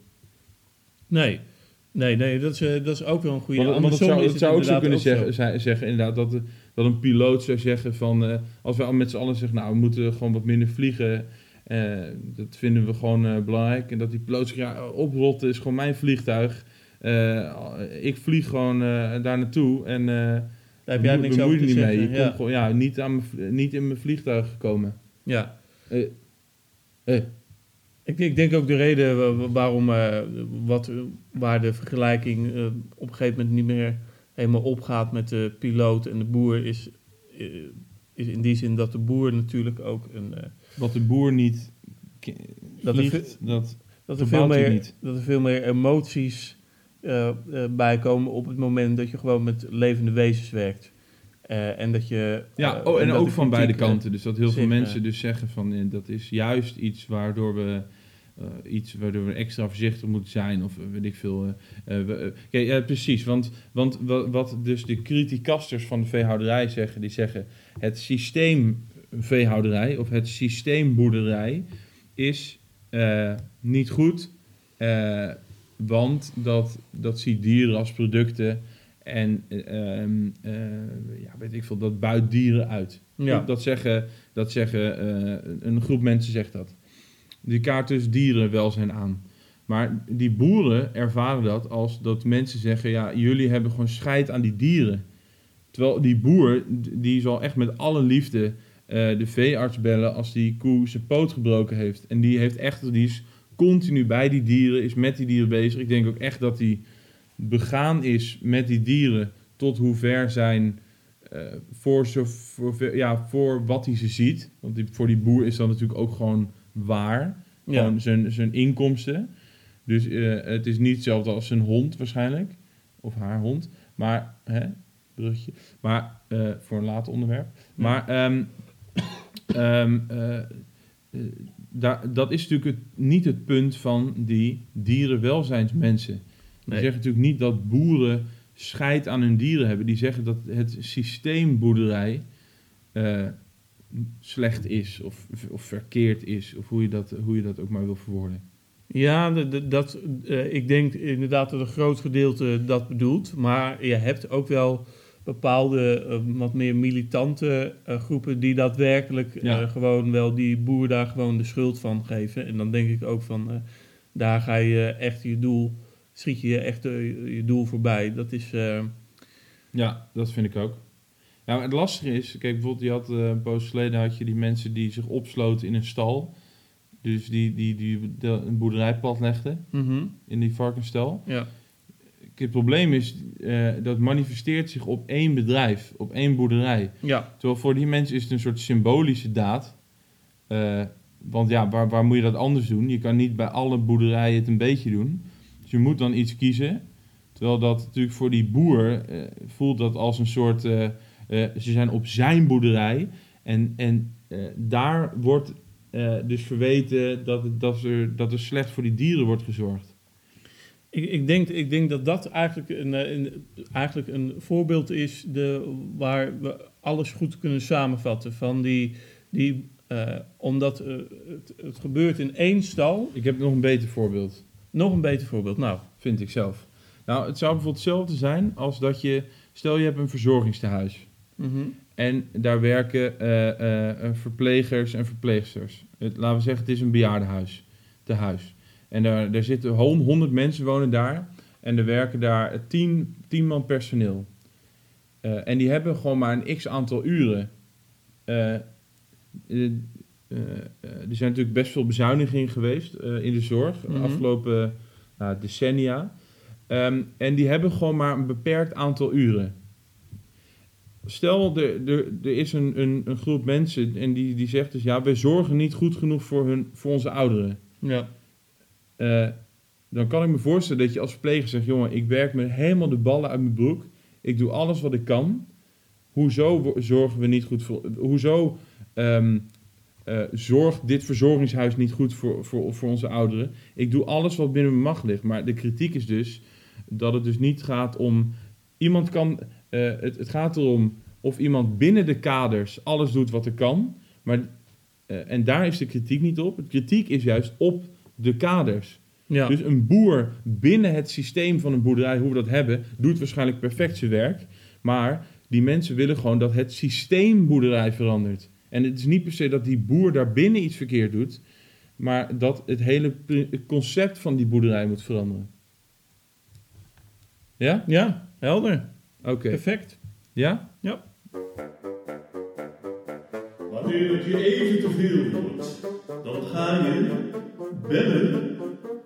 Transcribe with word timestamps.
Nee. 1.07 1.41
Nee, 1.93 2.17
nee, 2.17 2.39
dat 2.39 2.53
is, 2.53 2.61
eh, 2.61 2.85
dat 2.85 2.95
is 2.95 3.05
ook 3.05 3.23
wel 3.23 3.35
een 3.35 3.41
goede. 3.41 3.65
Want, 3.65 3.81
want 3.81 3.99
het 3.99 4.09
zou, 4.09 4.39
zou 4.39 4.57
ook 4.57 4.65
zo 4.65 4.79
kunnen 4.79 4.99
ook 4.99 5.05
zeggen, 5.05 5.61
zeggen 5.61 5.87
inderdaad, 5.89 6.17
dat, 6.17 6.41
dat 6.75 6.85
een 6.85 6.99
piloot 6.99 7.43
zou 7.43 7.59
zeggen 7.59 7.95
van... 7.95 8.41
als 8.63 8.77
we 8.77 8.83
al 8.85 8.93
met 8.93 9.11
z'n 9.11 9.17
allen 9.17 9.35
zeggen, 9.35 9.59
nou, 9.59 9.73
we 9.73 9.79
moeten 9.79 10.13
gewoon 10.13 10.33
wat 10.33 10.45
minder 10.45 10.69
vliegen... 10.69 11.27
eh, 11.69 11.99
dat 12.23 12.57
vinden 12.57 12.87
we 12.87 12.95
gewoon 12.95 13.27
eh, 13.27 13.45
belangrijk. 13.45 13.91
En 13.91 13.99
dat 13.99 14.11
die 14.11 14.21
piloot 14.21 14.47
zegt, 14.49 14.59
ja, 14.61 14.89
oprotten 14.89 15.49
is 15.49 15.59
gewoon 15.59 15.75
mijn 15.75 15.95
vliegtuig. 15.95 16.65
Eh, 16.99 17.53
ik 18.01 18.17
vlieg 18.17 18.49
gewoon 18.49 18.79
daar 19.23 19.39
naartoe 19.39 19.87
en... 19.87 20.07
Daar 20.07 20.97
heb 20.97 21.05
jij 21.07 21.17
niks 21.17 21.37
bemoei 21.37 21.55
over 21.55 21.67
te 21.67 21.73
niet 21.73 21.83
zeggen. 21.83 21.99
mee. 21.99 22.09
Je 22.09 22.15
ja. 22.17 22.23
komt 22.23 22.37
gewoon, 22.37 22.51
ja, 22.51 22.69
niet, 22.73 23.01
aan 23.01 23.23
niet 23.51 23.75
in 23.75 23.87
mijn 23.87 23.99
vliegtuig 23.99 24.51
gekomen. 24.51 24.95
ja. 25.23 25.59
Ik, 28.05 28.19
ik 28.19 28.37
denk 28.37 28.55
ook 28.55 28.67
de 28.67 28.77
reden 28.77 29.19
wa- 29.19 29.35
wa- 29.35 29.53
waarom, 29.53 29.87
wat, 30.67 30.91
waar 31.33 31.61
de 31.61 31.73
vergelijking 31.73 32.47
op 32.95 33.09
een 33.09 33.15
gegeven 33.15 33.37
moment 33.39 33.55
niet 33.55 33.65
meer 33.65 33.99
helemaal 34.35 34.63
opgaat 34.63 35.13
met 35.13 35.29
de 35.29 35.53
piloot. 35.59 36.07
En 36.07 36.19
de 36.19 36.25
boer 36.25 36.65
is, 36.65 36.91
is 38.15 38.27
in 38.27 38.41
die 38.41 38.55
zin 38.55 38.77
dat 38.77 38.93
de 38.93 38.99
boer 38.99 39.35
natuurlijk 39.35 39.81
ook 39.81 40.09
een... 40.13 40.35
Wat 40.79 40.93
de 40.93 41.01
boer 41.01 41.33
niet 41.33 41.73
Dat 42.83 42.97
er 42.97 43.07
vliegt, 43.07 43.37
dat 43.41 43.77
dat, 44.05 44.21
er 44.21 44.27
veel 44.27 44.47
meer, 44.47 44.71
niet. 44.71 44.95
dat 45.01 45.17
er 45.17 45.23
veel 45.23 45.41
meer 45.41 45.63
emoties 45.63 46.57
eh, 47.01 47.29
eh, 47.29 47.35
bij 47.71 47.99
komen 47.99 48.33
op 48.33 48.47
het 48.47 48.57
moment 48.57 48.97
dat 48.97 49.11
je 49.11 49.19
gewoon 49.19 49.43
met 49.43 49.67
levende 49.71 50.11
wezens 50.11 50.51
werkt. 50.51 50.93
Eh, 51.41 51.81
en 51.81 51.93
dat 51.93 52.09
je... 52.09 52.45
Ja, 52.57 52.81
oh, 52.85 53.01
en 53.01 53.13
ook 53.13 53.29
van 53.29 53.51
beide 53.51 53.75
kanten. 53.75 54.13
Dus 54.13 54.23
dat 54.23 54.37
heel 54.37 54.51
veel 54.53 54.67
mensen 54.67 55.03
dus 55.03 55.19
zeggen 55.19 55.49
van 55.49 55.89
dat 55.89 56.09
is 56.09 56.29
juist 56.29 56.77
iets 56.77 57.07
waardoor 57.07 57.55
we 57.55 57.83
iets 58.65 58.95
waardoor 58.95 59.27
we 59.27 59.33
extra 59.33 59.67
voorzichtig 59.67 60.09
moeten 60.09 60.31
zijn 60.31 60.65
of 60.65 60.73
weet 60.93 61.05
ik 61.05 61.15
veel. 61.15 61.55
we- 61.85 62.33
ja, 62.51 62.81
precies, 62.81 63.25
want, 63.25 63.51
want 63.73 63.99
wa- 64.01 64.31
wat 64.31 64.57
dus 64.63 64.85
de 64.85 65.03
criticasters 65.03 65.87
van 65.87 66.01
de 66.01 66.07
veehouderij 66.07 66.69
zeggen, 66.69 67.01
die 67.01 67.11
zeggen 67.11 67.47
het 67.79 67.99
systeem 67.99 68.87
veehouderij 69.13 69.97
of 69.97 70.09
het 70.09 70.29
systeem 70.29 70.95
boerderij 70.95 71.65
is 72.15 72.59
eh, 72.89 73.35
niet 73.61 73.91
goed, 73.91 74.31
eh, 74.77 75.31
want 75.77 76.33
dat, 76.35 76.79
dat 76.91 77.21
ziet 77.21 77.43
dieren 77.43 77.77
als 77.77 77.93
producten 77.93 78.61
en 79.03 79.45
eh, 79.49 79.99
ehm, 79.99 80.29
eh, 80.43 81.23
ja, 81.23 81.35
weet 81.39 81.53
ik 81.53 81.65
veel, 81.65 81.77
dat 81.77 82.01
buit 82.01 82.31
dieren 82.31 82.69
uit. 82.69 83.01
Ja. 83.15 83.41
Dat 83.41 83.63
zeggen, 83.63 84.07
dat 84.33 84.53
zeggen 84.53 85.67
een 85.69 85.81
groep 85.81 86.01
mensen 86.01 86.33
zegt 86.33 86.53
dat. 86.53 86.75
Die 87.41 87.61
kaart 87.61 87.89
dus 87.89 88.11
dierenwelzijn 88.11 88.93
aan. 88.93 89.23
Maar 89.65 90.05
die 90.11 90.31
boeren 90.31 90.95
ervaren 90.95 91.43
dat 91.43 91.71
als 91.71 92.03
dat 92.03 92.25
mensen 92.25 92.59
zeggen: 92.59 92.91
ja, 92.91 93.15
jullie 93.15 93.49
hebben 93.49 93.71
gewoon 93.71 93.89
scheid 93.89 94.31
aan 94.31 94.41
die 94.41 94.57
dieren. 94.57 95.05
Terwijl 95.71 96.01
die 96.01 96.17
boer, 96.17 96.63
die 96.93 97.21
zal 97.21 97.43
echt 97.43 97.57
met 97.57 97.79
alle 97.79 98.03
liefde 98.03 98.55
de 98.89 99.27
veearts 99.27 99.81
bellen 99.81 100.15
als 100.15 100.33
die 100.33 100.57
koe 100.57 100.89
zijn 100.89 101.07
poot 101.07 101.33
gebroken 101.33 101.77
heeft. 101.77 102.07
En 102.07 102.21
die 102.21 102.39
heeft 102.39 102.57
echt, 102.57 102.93
die 102.93 103.05
is 103.05 103.25
continu 103.57 104.07
bij 104.07 104.29
die 104.29 104.43
dieren, 104.43 104.83
is 104.83 104.95
met 104.95 105.17
die 105.17 105.27
dieren 105.27 105.49
bezig. 105.49 105.81
Ik 105.81 105.89
denk 105.89 106.07
ook 106.07 106.19
echt 106.19 106.41
dat 106.41 106.59
hij 106.59 106.81
begaan 107.35 108.05
is 108.05 108.39
met 108.43 108.67
die 108.67 108.83
dieren 108.83 109.33
tot 109.57 109.79
hoe 109.79 109.95
ver 109.95 110.31
zijn 110.31 110.79
eh, 111.31 111.41
voor, 111.73 112.07
zo, 112.07 112.25
voor, 112.25 112.97
ja, 112.97 113.27
voor 113.27 113.67
wat 113.67 113.87
hij 113.87 113.97
ze 113.97 114.09
ziet. 114.09 114.51
Want 114.61 114.75
die, 114.75 114.87
voor 114.91 115.07
die 115.07 115.17
boer 115.17 115.47
is 115.47 115.57
dat 115.57 115.69
natuurlijk 115.69 115.99
ook 115.99 116.13
gewoon 116.13 116.51
waar. 116.73 117.45
Ja. 117.65 117.85
Gewoon 117.85 118.01
zijn, 118.01 118.33
zijn 118.33 118.53
inkomsten. 118.53 119.29
Dus 119.85 120.09
eh, 120.09 120.45
het 120.45 120.67
is 120.67 120.79
niet 120.79 120.95
hetzelfde 120.95 121.31
als 121.31 121.47
zijn 121.47 121.61
hond 121.61 121.97
waarschijnlijk. 121.97 122.55
Of 123.01 123.15
haar 123.15 123.41
hond. 123.41 123.71
Maar, 123.95 124.35
hè, 124.45 124.67
bruggetje. 125.15 125.53
Maar, 125.81 126.21
eh, 126.29 126.51
voor 126.61 126.79
een 126.79 126.85
later 126.85 127.13
onderwerp. 127.13 127.47
Maar, 127.75 128.09
ehm, 128.09 128.43
ehm, 129.55 129.99
eh, 130.09 130.39
eh, 130.39 132.03
dat 132.13 132.33
is 132.33 132.49
natuurlijk 132.49 132.77
het, 132.77 132.85
niet 132.95 133.25
het 133.25 133.45
punt 133.45 133.77
van 133.77 134.15
die 134.17 134.65
dierenwelzijnsmensen. 134.73 136.15
Die 136.15 136.23
Nee. 136.65 136.79
zeggen 136.79 136.97
natuurlijk 136.99 137.25
niet 137.25 137.39
dat 137.39 137.69
boeren 137.69 138.25
scheid 138.55 139.09
aan 139.09 139.21
hun 139.21 139.37
dieren 139.37 139.67
hebben. 139.69 139.87
Die 139.87 139.97
zeggen 139.97 140.25
dat 140.25 140.37
het 140.47 140.77
systeem 140.79 141.59
boerderij 141.59 142.23
eh, 142.93 143.27
slecht 144.21 144.67
is 144.67 145.01
of, 145.01 145.27
of 145.51 145.63
verkeerd 145.63 146.25
is. 146.25 146.55
Of 146.55 146.69
hoe 146.69 146.83
je, 146.83 146.89
dat, 146.89 147.15
hoe 147.25 147.37
je 147.37 147.43
dat 147.43 147.61
ook 147.61 147.69
maar 147.69 147.85
wil 147.85 147.97
verwoorden. 147.97 148.43
Ja, 148.87 149.31
dat, 149.69 149.99
ik 150.51 150.69
denk 150.69 150.95
inderdaad 150.95 151.51
dat 151.51 151.61
een 151.61 151.67
groot 151.67 152.01
gedeelte 152.01 152.63
dat 152.67 152.89
bedoelt. 152.89 153.37
Maar 153.37 153.87
je 153.87 153.95
hebt 153.95 154.31
ook 154.31 154.49
wel 154.49 154.87
bepaalde 155.29 156.07
eh, 156.09 156.19
wat 156.27 156.55
meer 156.55 156.77
militante 156.77 157.75
eh, 157.85 158.01
groepen 158.01 158.41
die 158.41 158.55
daadwerkelijk 158.55 159.35
eh, 159.35 159.71
gewoon 159.71 160.11
wel 160.11 160.35
die 160.35 160.57
boer 160.57 160.89
daar 160.89 161.07
gewoon 161.07 161.39
de 161.39 161.45
schuld 161.45 161.81
van 161.81 162.05
geven. 162.05 162.47
En 162.47 162.57
dan 162.57 162.71
denk 162.71 162.89
ik 162.89 163.05
ook 163.05 163.23
van, 163.23 163.63
daar 164.13 164.41
ga 164.41 164.55
je 164.55 164.87
echt 164.87 165.23
je 165.23 165.39
doel, 165.39 165.73
schiet 166.13 166.41
je 166.41 166.59
echt 166.59 166.83
je 166.83 167.43
doel 167.45 167.65
voorbij. 167.65 168.15
Dat 168.15 168.33
is, 168.33 168.51
Ja, 169.73 170.09
dat 170.13 170.33
vind 170.33 170.47
ik 170.47 170.57
ook. 170.57 170.77
Nou, 171.45 171.63
het 171.63 171.73
lastige 171.73 172.13
is, 172.13 172.39
kijk, 172.39 172.55
bijvoorbeeld, 172.55 172.85
je 172.85 172.91
had 172.91 173.09
een 173.09 173.43
poos 173.43 173.69
geleden 173.69 174.01
had 174.01 174.19
je 174.19 174.25
die 174.25 174.35
mensen 174.35 174.73
die 174.73 174.93
zich 174.93 175.07
opsloten 175.07 175.67
in 175.67 175.75
een 175.75 175.85
stal. 175.85 176.35
Dus 177.03 177.29
die, 177.29 177.55
die, 177.55 177.75
die 177.75 178.15
de, 178.19 178.29
een 178.29 178.59
boerderij 178.59 178.99
platlegden 178.99 179.67
mhm, 179.71 180.05
in 180.27 180.41
die 180.41 180.55
varkensstal. 180.55 181.23
ja. 181.27 181.47
Het 182.39 182.51
probleem 182.51 182.93
is, 182.93 183.15
eh, 183.41 183.69
dat 183.83 183.99
manifesteert 183.99 184.71
zich 184.71 184.87
op 184.87 185.09
één 185.09 185.35
bedrijf, 185.35 185.95
op 185.97 186.13
één 186.13 186.37
boerderij. 186.37 186.91
ja, 187.01 187.35
Terwijl 187.39 187.61
voor 187.61 187.75
die 187.75 187.87
mensen 187.87 188.17
is 188.17 188.23
het 188.23 188.33
een 188.33 188.41
soort 188.41 188.61
symbolische 188.61 189.33
daad. 189.33 189.77
Eh, 190.47 190.83
want 191.19 191.51
ja, 191.51 191.69
waar, 191.69 191.89
waar 191.89 192.05
moet 192.05 192.17
je 192.17 192.23
dat 192.23 192.35
anders 192.35 192.67
doen? 192.67 192.89
Je 192.89 192.99
kan 192.99 193.17
niet 193.17 193.37
bij 193.37 193.47
alle 193.47 193.79
boerderijen 193.79 194.39
het 194.39 194.49
een 194.49 194.59
beetje 194.59 194.91
doen. 194.91 195.23
Dus 195.63 195.71
je 195.71 195.79
moet 195.79 195.99
dan 195.99 196.15
iets 196.15 196.37
kiezen. 196.37 196.83
Terwijl 197.33 197.59
dat 197.59 197.79
natuurlijk 197.87 198.15
voor 198.15 198.31
die 198.31 198.45
boer 198.45 199.05
eh, 199.05 199.23
voelt 199.47 199.79
dat 199.79 199.97
als 199.97 200.19
een 200.19 200.27
soort... 200.27 200.61
ze 200.61 200.93
zijn 201.57 201.91
op 201.91 202.07
zijn 202.07 202.47
boerderij. 202.47 203.09
En, 203.43 203.73
en 203.77 204.15
daar 204.57 205.13
wordt 205.21 205.53
dus 206.27 206.43
verweten 206.43 207.25
dat, 207.25 207.61
dat, 207.61 207.83
er, 207.83 208.17
dat 208.17 208.33
er 208.33 208.39
slecht 208.39 208.71
voor 208.71 208.83
die 208.83 208.95
dieren 208.95 209.25
wordt 209.25 209.43
gezorgd. 209.43 209.98
Ik, 211.03 211.11
ik, 211.11 211.27
denk, 211.27 211.49
ik 211.49 211.71
denk 211.71 211.91
dat 211.91 212.05
dat 212.05 212.27
eigenlijk 212.27 212.69
een, 212.69 212.95
eh, 212.95 213.11
een, 213.11 213.47
eigenlijk 213.73 214.09
een 214.09 214.35
voorbeeld 214.39 214.91
is 214.91 215.25
de, 215.29 215.75
waar 215.97 216.41
we 216.41 216.57
alles 216.81 217.13
goed 217.13 217.39
kunnen 217.39 217.61
samenvatten. 217.61 218.33
Van 218.33 218.63
die, 218.63 218.97
die, 219.31 219.71
eh, 219.87 220.17
omdat 220.37 220.81
eh, 220.81 220.97
het, 221.29 221.55
het 221.63 221.79
gebeurt 221.79 222.19
in 222.19 222.37
één 222.37 222.63
stal. 222.63 223.11
Ik 223.13 223.25
heb 223.25 223.39
nog 223.39 223.53
een 223.53 223.61
beter 223.61 223.89
voorbeeld. 223.89 224.45
Nog 224.71 224.93
een 224.93 225.01
beter 225.01 225.27
voorbeeld. 225.27 225.57
Nou, 225.57 225.79
vind 225.97 226.21
ik 226.21 226.31
zelf. 226.31 226.67
Nou, 227.07 227.27
het 227.27 227.39
zou 227.39 227.53
bijvoorbeeld 227.53 227.85
hetzelfde 227.85 228.15
zijn 228.15 228.53
als 228.55 228.79
dat 228.79 229.01
je... 229.01 229.23
Stel, 229.53 229.79
je 229.79 229.85
hebt 229.85 229.99
een 229.99 230.09
verzorgingstehuis. 230.09 231.07
mhm, 231.35 231.65
En 231.95 232.29
daar 232.33 232.61
werken 232.61 233.15
verplegers 234.17 234.95
en 234.95 235.07
verpleegsters. 235.07 235.85
Het, 235.99 236.17
laten 236.17 236.37
we 236.37 236.43
zeggen, 236.43 236.65
het 236.65 236.75
is 236.75 236.81
een 236.81 236.91
bejaardenhuis. 236.91 237.65
Tehuis. 238.03 238.55
En 238.89 239.03
daar, 239.03 239.31
daar 239.33 239.43
zitten 239.43 239.71
hon- 239.71 240.01
100 240.01 240.31
mensen 240.33 240.65
wonen 240.65 240.91
daar. 240.91 241.29
En 241.61 241.79
er 241.79 241.85
werken 241.85 242.21
daar 242.21 242.67
10, 242.67 243.17
10 243.29 243.47
man 243.47 243.65
personeel. 243.67 244.27
Eh, 245.21 245.49
en 245.49 245.59
die 245.59 245.71
hebben 245.71 245.97
gewoon 245.97 246.19
maar 246.19 246.33
een 246.47 246.57
x 246.57 246.69
aantal 246.69 247.05
uren. 247.05 247.51
Eh, 248.25 248.55
eh, 248.55 248.61
er 251.09 251.15
zijn 251.17 251.31
natuurlijk 251.31 251.53
best 251.53 251.73
veel 251.73 251.87
bezuinigingen 251.87 252.49
geweest 252.49 252.95
in 252.95 253.33
de 253.33 253.41
zorg 253.41 253.81
de 253.81 253.89
Mhm. 253.89 254.03
afgelopen 254.03 254.75
nou, 255.19 255.37
decennia. 255.41 256.15
Ehm, 256.67 257.03
en 257.17 257.35
die 257.35 257.49
hebben 257.49 257.73
gewoon 257.73 257.97
maar 257.97 258.19
een 258.19 258.27
beperkt 258.27 258.75
aantal 258.75 259.15
uren. 259.15 259.55
Stel, 261.05 261.57
er, 261.57 261.89
er, 261.89 262.07
er 262.23 262.37
is 262.37 262.53
een, 262.53 262.81
een, 262.81 263.03
een 263.05 263.17
groep 263.17 263.45
mensen 263.45 263.97
en 263.97 264.13
die, 264.13 264.35
die 264.35 264.49
zegt 264.49 264.73
dus... 264.73 264.83
ja, 264.83 265.03
wij 265.03 265.15
zorgen 265.15 265.57
niet 265.57 265.75
goed 265.75 265.97
genoeg 265.97 266.23
voor, 266.23 266.47
hun, 266.47 266.69
voor 266.73 266.93
onze 266.93 267.11
ouderen. 267.11 267.59
ja, 267.79 268.09
Eh, 268.99 269.29
dan 269.89 270.07
kan 270.09 270.23
ik 270.23 270.29
me 270.29 270.39
voorstellen 270.39 270.85
dat 270.85 270.95
je 270.95 271.01
als 271.01 271.11
verpleger 271.11 271.49
zegt... 271.49 271.65
jongen, 271.65 271.93
ik 271.93 272.07
werk 272.07 272.35
me 272.35 272.45
helemaal 272.45 272.89
de 272.89 272.97
ballen 272.97 273.31
uit 273.31 273.41
mijn 273.41 273.55
broek. 273.55 273.87
Ik 274.21 274.39
doe 274.39 274.51
alles 274.51 274.81
wat 274.81 274.93
ik 274.93 275.05
kan. 275.05 275.47
Hoezo 276.11 276.73
zorgen 276.77 277.21
we 277.21 277.27
niet 277.27 277.45
goed 277.45 277.63
voor... 277.63 277.91
Hoezo 277.97 278.57
ehm, 278.95 279.39
eh, 280.05 280.23
zorgt 280.33 280.87
dit 280.87 281.05
verzorgingshuis 281.05 281.77
niet 281.77 281.93
goed 281.93 282.15
voor, 282.15 282.45
voor, 282.45 282.91
onze 282.91 283.09
ouderen? 283.09 283.51
Ik 283.75 283.91
doe 283.91 284.05
alles 284.05 284.37
wat 284.37 284.53
binnen 284.53 284.73
mijn 284.73 284.85
macht 284.85 285.05
ligt. 285.05 285.23
Maar 285.23 285.45
de 285.45 285.53
kritiek 285.53 285.95
is 285.95 286.07
dus 286.07 286.43
dat 286.87 287.13
het 287.13 287.25
dus 287.25 287.39
niet 287.39 287.63
gaat 287.63 287.97
om... 287.97 288.33
Iemand 288.77 289.09
kan... 289.09 289.41
eh, 289.69 289.93
het, 290.01 290.17
het 290.17 290.29
gaat 290.29 290.57
erom 290.57 290.97
of 291.21 291.39
iemand 291.39 291.79
binnen 291.79 292.07
de 292.07 292.19
kaders 292.19 292.85
alles 292.85 293.13
doet 293.13 293.31
wat 293.31 293.47
er 293.47 293.53
kan. 293.53 293.97
Maar, 294.23 294.49
en 295.07 295.45
daar 295.45 295.67
is 295.67 295.79
de 295.79 295.87
kritiek 295.87 296.21
niet 296.21 296.41
op. 296.41 296.57
De 296.57 296.63
kritiek 296.63 297.09
is 297.09 297.23
juist 297.23 297.55
op 297.59 297.85
de 298.21 298.37
kaders. 298.37 299.01
ja. 299.27 299.49
Dus 299.49 299.61
een 299.61 299.87
boer 299.87 300.33
binnen 300.43 300.95
het 300.95 301.11
systeem 301.11 301.61
van 301.61 301.73
een 301.73 301.83
boerderij, 301.83 302.19
hoe 302.19 302.29
we 302.29 302.35
dat 302.35 302.49
hebben, 302.49 302.85
doet 302.99 303.19
waarschijnlijk 303.19 303.61
perfect 303.61 303.97
zijn 303.97 304.11
werk. 304.11 304.47
Maar 304.81 305.27
die 305.49 305.63
mensen 305.63 305.97
willen 305.97 306.17
gewoon 306.17 306.39
dat 306.39 306.53
het 306.53 306.73
systeem 306.73 307.47
boerderij 307.47 307.93
verandert. 307.93 308.51
En 308.69 308.85
het 308.85 308.99
is 308.99 309.05
niet 309.05 309.23
per 309.23 309.33
se 309.33 309.49
dat 309.49 309.65
die 309.65 309.79
boer 309.79 310.13
daar 310.13 310.33
binnen 310.33 310.63
iets 310.63 310.77
verkeerd 310.77 311.13
doet, 311.13 311.41
maar 311.97 312.39
dat 312.39 312.63
het 312.67 312.81
hele 312.83 313.15
concept 313.67 314.19
van 314.19 314.37
die 314.37 314.47
boerderij 314.47 314.87
moet 314.87 315.03
veranderen. 315.03 315.51
Ja? 317.57 317.85
ja, 317.87 318.29
helder. 318.39 318.89
Oké. 319.23 319.49
Perfect. 319.49 319.99
Ja? 320.33 320.71
Wanneer 320.81 321.03
het 323.93 324.25
je 324.25 324.45
even 324.45 324.81
te 324.81 324.91
veel 324.91 325.31
wordt, 325.31 325.87
dan 326.25 326.43
ga 326.43 326.87
je 326.87 327.31
bellen 327.89 328.57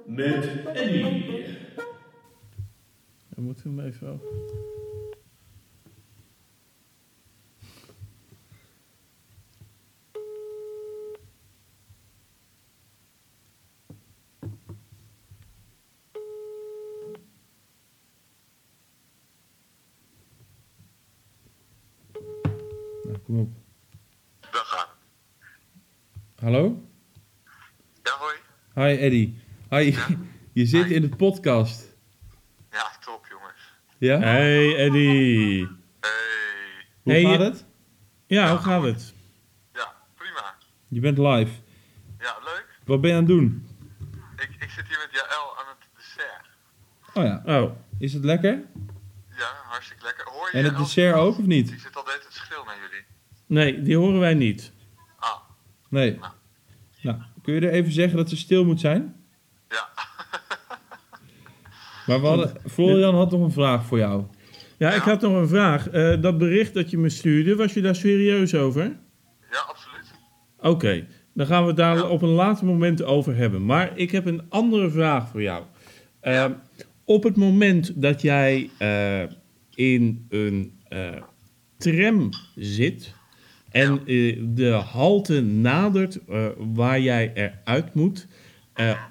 met 0.06 0.48
Eddie. 0.72 1.44
Dan 3.28 3.44
moeten 3.44 3.76
we 3.76 3.82
hem 3.82 3.90
even 3.92 4.12
op. 4.12 4.22
Dag 24.50 24.68
gaan. 24.68 24.88
Hallo? 26.52 26.82
Ja, 28.02 28.12
hoi. 28.18 28.34
Hi 28.74 28.96
Eddie. 29.02 29.34
Hi. 29.70 29.96
Je 30.58 30.66
zit 30.66 30.84
Hi. 30.84 30.94
in 30.94 31.00
de 31.02 31.08
podcast. 31.08 31.96
Ja, 32.70 32.90
top 33.04 33.26
jongens. 33.30 33.72
Ja? 33.98 34.18
Hey 34.18 34.76
Eddie. 34.76 35.66
Hey. 36.00 36.10
Hoe 37.02 37.12
Hey, 37.12 37.22
gaat 37.22 37.38
je- 37.38 37.44
het? 37.44 37.64
Ja, 38.26 38.50
hoe 38.50 38.58
gaat 38.58 38.82
het? 38.82 39.14
Ja, 39.72 39.94
prima. 40.14 40.54
Je 40.88 41.00
bent 41.00 41.18
live. 41.18 41.52
Ja, 42.18 42.36
leuk. 42.44 42.66
Wat 42.84 43.00
ben 43.00 43.10
je 43.10 43.16
aan 43.16 43.22
het 43.22 43.32
doen? 43.32 43.68
Ik, 44.36 44.48
ik 44.60 44.70
zit 44.70 44.88
hier 44.88 44.98
met 44.98 45.08
Jaël 45.12 45.58
aan 45.58 45.66
het 45.68 45.88
dessert. 45.96 46.46
Oh 47.14 47.24
ja. 47.24 47.60
Oh, 47.62 47.72
Is 47.98 48.12
het 48.12 48.24
lekker? 48.24 48.62
Ja, 49.36 49.50
hartstikke 49.64 50.04
lekker. 50.04 50.24
Hoor 50.28 50.48
je 50.52 50.58
En 50.58 50.64
het 50.64 50.76
dessert 50.76 51.14
ook 51.16 51.38
of 51.38 51.44
niet? 51.46 51.68
Die 51.68 51.78
zit 51.80 51.96
al 51.96 52.04
de 52.04 52.10
hele 52.10 52.22
tijd 52.22 52.34
schil 52.34 52.64
naar 52.64 52.76
jullie. 52.90 53.04
nee, 53.46 53.82
die 53.82 53.96
horen 53.96 54.20
wij 54.20 54.34
niet. 54.34 54.72
Ah, 55.18 55.36
Nee. 55.88 56.18
Nou, 56.18 56.32
kun 57.42 57.54
je 57.54 57.60
er 57.60 57.72
even 57.72 57.92
zeggen 57.92 58.16
dat 58.16 58.28
ze 58.28 58.36
stil 58.36 58.64
moet 58.64 58.80
zijn? 58.80 59.14
ja. 59.68 59.88
Maar 62.06 62.20
we 62.20 62.26
hadden, 62.26 62.52
Florian 62.70 63.14
had 63.14 63.30
nog 63.30 63.40
een 63.40 63.52
vraag 63.52 63.84
voor 63.84 63.98
jou. 63.98 64.24
Ja, 64.78 64.90
ik 64.90 65.02
had 65.02 65.20
nog 65.20 65.32
een 65.32 65.48
vraag. 65.48 65.88
Eh, 65.88 66.20
dat 66.20 66.38
bericht 66.38 66.74
dat 66.74 66.90
je 66.90 66.98
me 66.98 67.08
stuurde, 67.08 67.56
was 67.56 67.74
je 67.74 67.80
daar 67.80 67.94
serieus 67.94 68.54
over? 68.54 68.82
ja, 69.50 69.58
absoluut. 69.68 70.14
Oké, 70.60 71.06
dan 71.34 71.46
gaan 71.46 71.62
we 71.62 71.68
het 71.68 71.76
daar 71.76 72.08
op 72.08 72.22
een 72.22 72.28
later 72.28 72.66
moment 72.66 73.02
over 73.02 73.36
hebben. 73.36 73.64
Maar 73.64 73.98
ik 73.98 74.10
heb 74.10 74.26
een 74.26 74.42
andere 74.48 74.90
vraag 74.90 75.28
voor 75.28 75.42
jou. 75.42 75.64
Eh, 76.20 76.44
op 77.04 77.22
het 77.22 77.36
moment 77.36 78.02
dat 78.02 78.22
jij 78.22 78.70
eh, 78.78 79.22
in 79.74 80.26
een 80.28 80.80
eh, 80.88 81.22
tram 81.76 82.30
zit 82.54 83.14
en 83.72 83.98
eh, 84.06 84.38
de 84.40 84.70
halte 84.70 85.40
nadert 85.40 86.24
eh, 86.24 86.46
waar 86.56 87.00
jij 87.00 87.32
eruit 87.35 87.94
moet, 87.94 88.26
eh, 88.74 89.02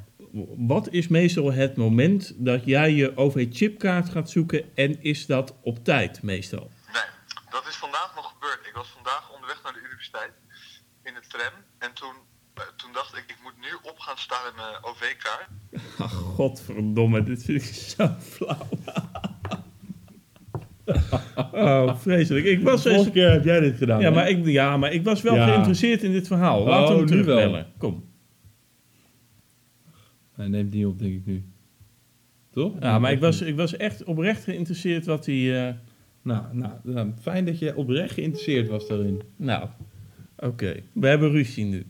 wat 0.57 0.89
is 0.89 1.07
meestal 1.07 1.53
het 1.53 1.75
moment 1.75 2.33
dat 2.35 2.65
jij 2.65 2.91
je 2.91 3.17
OV-chipkaart 3.17 4.09
gaat 4.09 4.29
zoeken 4.29 4.75
en 4.75 5.03
is 5.03 5.25
dat 5.25 5.55
op 5.61 5.83
tijd 5.83 6.21
meestal? 6.21 6.71
Nee, 6.93 7.03
dat 7.49 7.67
is 7.67 7.75
vandaag 7.75 8.11
nog 8.15 8.33
gebeurd. 8.33 8.67
Ik 8.67 8.73
was 8.73 8.87
vandaag 8.87 9.33
onderweg 9.33 9.63
naar 9.63 9.73
de 9.73 9.81
universiteit 9.85 10.31
in 11.03 11.13
de 11.13 11.27
tram. 11.27 11.53
En 11.77 11.93
toen, 11.93 12.13
toen 12.75 12.93
dacht 12.93 13.17
ik, 13.17 13.23
ik 13.27 13.37
moet 13.43 13.57
nu 13.57 13.89
op 13.91 13.99
gaan 13.99 14.17
staan 14.17 14.43
met 14.43 14.55
mijn 14.55 14.83
OV-kaart. 14.83 15.47
Ach, 15.97 16.13
godverdomme, 16.35 17.23
dit 17.23 17.43
vind 17.43 17.61
ik 17.61 17.73
zo 17.73 18.15
flauw. 18.19 18.67
oh, 21.53 21.95
vreselijk. 21.97 22.45
Ik 22.45 22.61
was 22.61 22.85
eens... 22.85 22.95
Vorige 22.95 23.11
keer 23.11 23.31
heb 23.31 23.43
jij 23.43 23.59
dit 23.59 23.77
gedaan. 23.77 23.99
Ja 24.01 24.09
hè? 24.09 24.15
maar, 24.15 24.29
ik, 24.29 24.45
ja, 24.45 24.77
maar 24.77 24.93
ik 24.93 25.03
was 25.03 25.21
wel 25.21 25.35
Ja. 25.35 25.47
geïnteresseerd 25.47 26.03
in 26.03 26.11
dit 26.11 26.27
verhaal. 26.27 26.63
Laten 26.63 26.95
we 26.95 27.01
Oh, 27.01 27.07
hem 27.09 27.17
nu 27.17 27.23
wel. 27.23 27.35
terugbellen. 27.35 27.67
Kom. 27.77 28.03
Hij 30.31 30.47
neemt 30.47 30.73
niet 30.73 30.85
op, 30.85 30.99
denk 30.99 31.13
ik 31.13 31.25
nu. 31.25 31.43
Toch? 32.51 32.73
Ja, 32.79 32.99
maar 32.99 33.11
ik 33.11 33.19
was, 33.19 33.41
ik 33.41 33.55
was 33.55 33.77
echt 33.77 34.03
oprecht 34.03 34.43
geïnteresseerd 34.43 35.05
wat 35.05 35.25
hij... 35.25 35.67
eh, 35.67 35.73
Nou, 36.21 36.43
nou, 36.55 36.73
nou, 36.83 37.11
fijn 37.21 37.45
dat 37.45 37.59
je 37.59 37.75
oprecht 37.75 38.11
geïnteresseerd 38.13 38.67
was 38.67 38.87
daarin. 38.87 39.21
nou, 39.35 39.67
oké. 40.37 40.75
We 40.93 41.07
hebben 41.07 41.31
ruzie 41.31 41.65
nu. 41.65 41.85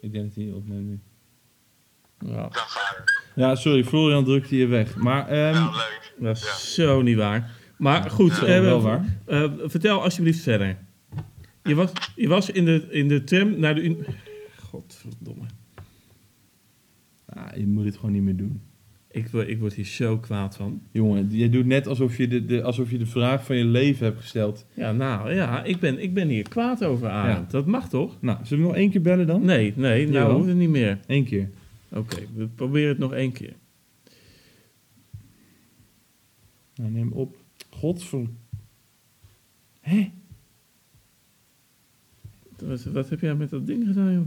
Ik 0.00 0.12
denk 0.12 0.24
dat 0.24 0.34
hij 0.34 0.44
niet 0.44 0.54
opneemt 0.54 0.86
nu. 0.86 1.00
Ja. 2.30 2.50
Ja, 3.36 3.54
sorry, 3.54 3.84
Florian 3.84 4.24
drukte 4.24 4.56
je 4.56 4.66
weg. 4.66 4.96
Maar, 4.96 5.28
ehm, 5.28 5.54
Ja, 5.54 5.70
leuk. 5.70 6.12
dat 6.18 6.36
is 6.36 6.42
Ja. 6.42 6.84
zo 6.84 7.02
niet 7.02 7.16
waar. 7.16 7.50
Maar 7.78 8.10
goed, 8.10 8.36
Ja, 8.36 8.46
eh, 8.46 8.60
wel 8.60 8.80
waar. 8.82 9.18
eh, 9.26 9.52
vertel 9.64 10.02
alsjeblieft 10.02 10.40
verder. 10.40 10.76
Je 11.64 11.74
was, 11.74 11.92
je 12.16 12.28
was 12.28 12.50
in, 12.50 12.64
de, 12.64 12.86
in 12.90 13.08
de 13.08 13.24
tram 13.24 13.58
naar 13.58 13.74
de... 13.74 14.04
Godverdomme. 14.62 15.44
ah, 17.26 17.56
je 17.56 17.66
moet 17.66 17.84
het 17.84 17.96
gewoon 17.96 18.12
niet 18.12 18.22
meer 18.22 18.36
doen. 18.36 18.60
Ik, 19.10 19.28
word- 19.28 19.48
ik 19.48 19.58
word 19.58 19.74
hier 19.74 19.84
zo 19.84 20.18
kwaad 20.18 20.56
van. 20.56 20.80
Jongen, 20.92 21.28
je 21.30 21.48
doet 21.50 21.66
net 21.66 21.86
alsof 21.86 22.16
je 22.16 22.28
de, 22.28 22.44
de, 22.44 22.62
alsof 22.62 22.90
je 22.90 22.98
de 22.98 23.06
vraag 23.06 23.44
van 23.44 23.56
je 23.56 23.64
leven 23.64 24.06
hebt 24.06 24.20
gesteld. 24.20 24.66
Ja, 24.74 24.92
nou 24.92 25.34
ja, 25.34 25.64
ik 25.64 25.80
ben, 25.80 26.02
ik 26.02 26.14
ben 26.14 26.28
hier 26.28 26.48
kwaad 26.48 26.84
over, 26.84 27.08
Arend. 27.08 27.50
Dat 27.50 27.66
mag 27.66 27.88
toch? 27.88 28.16
Nou, 28.20 28.38
zullen 28.42 28.62
we 28.64 28.68
nog 28.70 28.78
één 28.78 28.90
keer 28.90 29.00
bellen 29.00 29.26
dan? 29.26 29.44
Nee, 29.44 29.72
nee, 29.76 30.08
nou 30.08 30.32
hoeft 30.32 30.48
het 30.48 30.56
niet 30.56 30.68
meer. 30.68 30.98
Eén 31.06 31.24
keer. 31.24 31.48
Oké, 31.90 32.26
we 32.34 32.48
proberen 32.48 32.88
het 32.88 32.98
nog 32.98 33.12
één 33.12 33.32
keer. 33.32 33.56
Nou, 36.74 36.90
neem 36.90 37.12
op. 37.12 37.36
Godver... 37.70 38.26
Hé? 39.80 40.12
Wat, 42.58 42.84
wat 42.84 43.08
heb 43.08 43.20
jij 43.20 43.34
met 43.34 43.50
dat 43.50 43.66
ding 43.66 43.86
gedaan, 43.86 44.12
joh? 44.12 44.26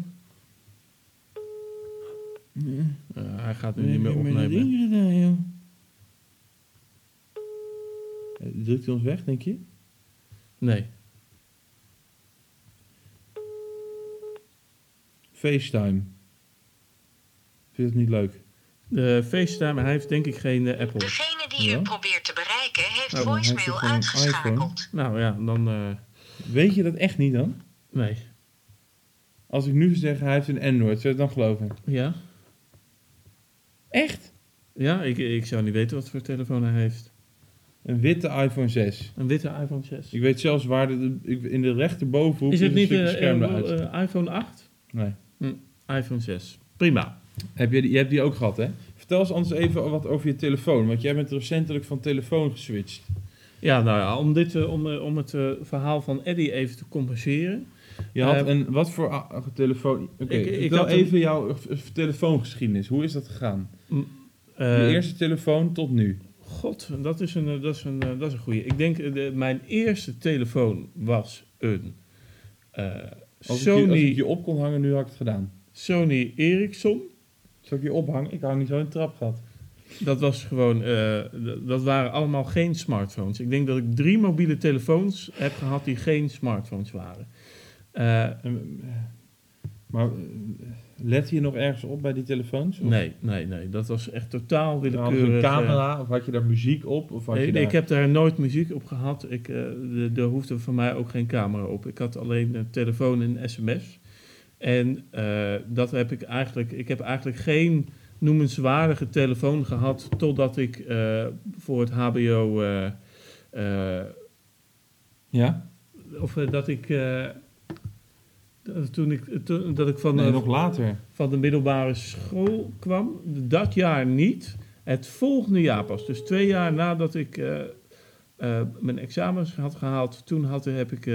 Ja, 3.16 3.22
hij 3.22 3.56
gaat 3.56 3.76
nu 3.76 3.86
niet 3.86 4.00
meer 4.00 4.16
opnemen. 4.16 5.54
Eh, 8.40 8.48
Drukt 8.64 8.86
hij 8.86 8.94
ons 8.94 9.04
weg, 9.04 9.24
denk 9.24 9.42
je? 9.42 9.60
Nee. 10.58 10.86
FaceTime. 15.32 16.02
Vind 17.80 17.92
je 17.94 18.00
het 18.00 18.10
niet 18.10 18.20
leuk? 18.20 18.42
De 18.88 19.24
FaceTime, 19.28 19.82
hij 19.82 19.92
heeft 19.92 20.10
denk 20.10 20.26
ik 20.26 20.36
geen 20.36 20.68
eh, 20.68 20.80
Apple. 20.80 21.00
Degene 21.00 21.46
die 21.58 21.70
Ja. 21.70 21.78
u 21.80 21.82
probeert 21.82 22.24
te 22.26 22.32
bereiken 22.34 22.84
heeft 22.84 23.12
hij 23.12 23.22
voicemail 23.22 23.80
uitgeschakeld. 23.82 24.88
Nou 24.92 25.20
ja, 25.20 25.32
dan... 25.40 25.68
eh, 25.68 25.90
Weet 26.52 26.76
je 26.76 26.84
dat 26.84 26.94
echt 26.96 27.18
niet 27.18 27.34
dan? 27.34 27.62
nee. 27.92 28.18
Als 29.48 29.66
ik 29.68 29.74
nu 29.74 29.96
zeg 29.96 30.20
hij 30.20 30.34
heeft 30.34 30.48
een 30.48 30.62
Android, 30.62 31.02
zou 31.02 31.02
je 31.02 31.08
het 31.08 31.18
dan 31.18 31.30
geloven? 31.32 31.70
Ja? 31.86 32.14
Echt? 33.90 34.34
Ja, 34.76 35.04
ik, 35.04 35.18
ik 35.18 35.46
zou 35.46 35.64
niet 35.64 35.74
weten 35.74 35.98
wat 35.98 36.10
voor 36.10 36.22
telefoon 36.22 36.64
hij 36.64 36.82
heeft. 36.82 37.12
Een 37.84 38.00
witte 38.00 38.28
iPhone 38.28 38.68
6. 38.68 39.14
Een 39.16 39.28
witte 39.28 39.48
iPhone 39.62 39.84
6. 39.84 40.14
Ik 40.14 40.22
weet 40.22 40.40
zelfs 40.40 40.66
waar 40.66 40.88
de, 40.88 41.18
ik- 41.24 41.44
in 41.44 41.62
de 41.62 41.74
rechterbovenhoek 41.74 42.54
Is 42.54 42.60
het 42.60 42.70
een 42.70 42.76
niet 42.76 42.86
stukje 42.88 43.26
een 43.28 43.92
iPhone 44.02 44.30
8? 44.32 44.70
Nee. 44.92 45.14
iPhone 45.88 46.20
6. 46.20 46.60
Prima. 46.78 47.19
Heb 47.54 47.72
je, 47.72 47.82
die, 47.82 47.92
je 47.92 47.98
hebt 47.98 48.10
die 48.10 48.22
ook 48.22 48.36
gehad, 48.36 48.58
hè? 48.58 48.68
Vertel 48.96 49.20
eens 49.20 49.32
anders 49.32 49.60
even 49.62 49.90
wat 49.90 50.06
over 50.08 50.28
je 50.28 50.36
telefoon. 50.36 50.88
Want 50.88 51.02
jij 51.02 51.16
bent 51.16 51.32
recentelijk 51.32 51.86
van 51.86 52.00
telefoon 52.00 52.52
geswitcht. 52.52 53.08
Ja, 53.60 53.82
nou 53.82 54.00
ja, 54.00 54.18
om, 54.18 54.34
dit, 54.34 54.56
eh, 54.56 54.72
om, 54.72 54.92
eh, 54.92 55.04
om 55.04 55.18
het 55.18 55.34
eh, 55.34 55.50
verhaal 55.62 56.02
van 56.02 56.24
Eddie 56.24 56.52
even 56.52 56.78
te 56.78 56.84
compenseren. 56.90 57.66
Je 58.14 58.24
had 58.24 58.48
een... 58.48 58.72
Wat 58.72 58.92
voor 58.92 59.10
ah, 59.10 59.46
telefoon... 59.54 60.10
Oké, 60.20 60.34
Ik- 60.36 60.72
een- 60.72 60.86
even 60.88 61.20
jouw 61.20 61.56
telefoongeschiedenis. 61.94 62.88
Hoe 62.88 63.04
is 63.04 63.12
dat 63.12 63.28
gegaan? 63.28 63.70
Eh, 64.56 64.88
je 64.88 64.94
eerste 64.94 65.16
telefoon 65.16 65.74
tot 65.74 65.92
nu. 65.92 66.18
God, 66.40 66.90
dat 67.02 67.22
is 67.22 67.36
een, 67.36 67.62
dat 67.62 67.76
is 67.76 67.84
een, 67.84 68.00
dat 68.00 68.22
is 68.28 68.34
een 68.34 68.40
goeie. 68.40 68.64
Ik 68.64 68.78
denk, 68.78 68.98
de, 68.98 69.32
mijn 69.34 69.62
eerste 69.68 70.18
telefoon 70.18 70.90
was 70.94 71.44
een 71.58 71.94
Als, 72.72 72.86
ik 72.86 72.94
je, 73.40 73.48
als 73.48 73.62
Sony, 73.62 73.98
ik 73.98 74.16
je 74.16 74.26
op 74.26 74.44
kon 74.44 74.60
hangen, 74.60 74.82
nu 74.82 74.92
had 74.94 75.02
ik 75.02 75.08
het 75.08 75.16
gedaan. 75.18 75.52
Sony 75.72 76.34
Ericsson. 76.36 77.02
Zal 77.62 77.78
ik 77.78 77.84
je 77.84 77.94
ophangen? 77.94 78.32
Ik 78.32 78.42
hang 78.42 78.60
niet 78.60 78.68
zo 78.68 78.78
in 78.80 78.84
de 78.86 78.90
trap 78.92 79.16
gehad. 79.16 79.42
Dat 80.00 80.20
was 80.20 80.44
gewoon, 80.44 80.84
eh, 80.84 81.20
dat 81.68 81.84
waren 81.84 82.12
allemaal 82.12 82.44
geen 82.44 82.76
smartphones. 82.76 83.40
Ik 83.40 83.50
denk 83.50 83.68
dat 83.68 83.78
ik 83.78 83.96
drie 83.96 84.18
mobiele 84.18 84.58
telefoons 84.58 85.30
heb 85.34 85.52
gehad 85.58 85.86
die 85.86 85.96
geen 85.96 86.30
smartphones 86.30 86.92
waren. 86.92 87.28
Eh, 87.92 88.24
eh, 88.26 88.34
Maar 89.86 90.10
let 91.04 91.30
je 91.30 91.42
nog 91.42 91.56
ergens 91.56 91.84
op 91.84 92.02
bij 92.02 92.14
die 92.14 92.24
telefoons? 92.24 92.80
Of 92.80 92.90
nee, 92.90 93.12
nee, 93.20 93.46
nee. 93.46 93.70
Dat 93.70 93.88
was 93.88 94.10
echt 94.10 94.30
totaal 94.30 94.74
Had 94.74 94.84
je 94.84 94.90
willekeurig. 94.90 95.34
een 95.36 95.42
camera? 95.50 96.02
Of 96.02 96.08
had 96.08 96.26
je 96.26 96.32
daar 96.32 96.44
muziek 96.46 96.86
op? 96.86 97.12
Of 97.12 97.26
had 97.26 97.36
je 97.36 97.42
Nee, 97.42 97.52
daar... 97.52 97.62
Ik 97.62 97.72
heb 97.72 97.88
daar 97.88 98.10
nooit 98.10 98.38
muziek 98.38 98.74
op 98.74 98.86
gehad. 98.86 99.26
Ik, 99.30 99.46
de- 99.46 100.12
er 100.16 100.24
hoefde 100.24 100.60
voor 100.60 100.74
mij 100.74 100.96
ook 100.96 101.10
geen 101.10 101.28
camera 101.28 101.64
op. 101.64 101.88
Ik 101.88 101.98
had 101.98 102.18
alleen 102.18 102.56
een 102.56 102.70
telefoon 102.70 103.22
en 103.22 103.50
sms. 103.50 103.99
En 104.60 105.06
eh, 105.10 105.54
dat 105.68 105.92
heb 105.92 106.12
ik 106.12 106.22
eigenlijk. 106.22 106.72
Ik 106.72 106.88
heb 106.88 107.00
eigenlijk 107.00 107.38
geen 107.38 107.90
noemenswaardige 108.18 109.10
telefoon 109.10 109.66
gehad 109.66 110.10
totdat 110.18 110.58
ik 110.58 110.80
eh, 110.80 111.26
voor 111.60 111.80
het 111.80 111.90
HBO. 111.92 112.62
eh, 113.52 114.02
Ja? 115.30 115.70
of 116.20 116.34
dat 116.34 116.68
ik. 116.68 116.88
dat- 118.64 118.94
toen 118.94 119.12
ik, 119.12 119.46
toen, 119.46 119.74
dat 119.74 119.88
ik 119.88 119.98
van, 120.00 120.16
Nee, 120.16 120.32
nog 120.32 120.46
later. 120.46 120.96
van 121.12 121.30
de 121.30 121.38
middelbare 121.38 121.94
school 121.94 122.74
kwam. 122.80 123.22
Dat 123.26 123.74
jaar 123.74 124.06
niet. 124.06 124.56
Het 124.84 125.08
volgende 125.08 125.62
jaar 125.62 125.84
pas. 125.84 126.06
Dus 126.06 126.22
twee 126.24 126.48
jaar 126.48 126.74
nadat 126.74 127.16
ik 127.16 127.42
mijn 128.80 129.00
examens 129.00 129.56
had 129.56 129.76
gehaald, 129.76 130.26
toen 130.26 130.44
had, 130.44 130.66
heb, 130.66 130.92
ik, 130.92 131.06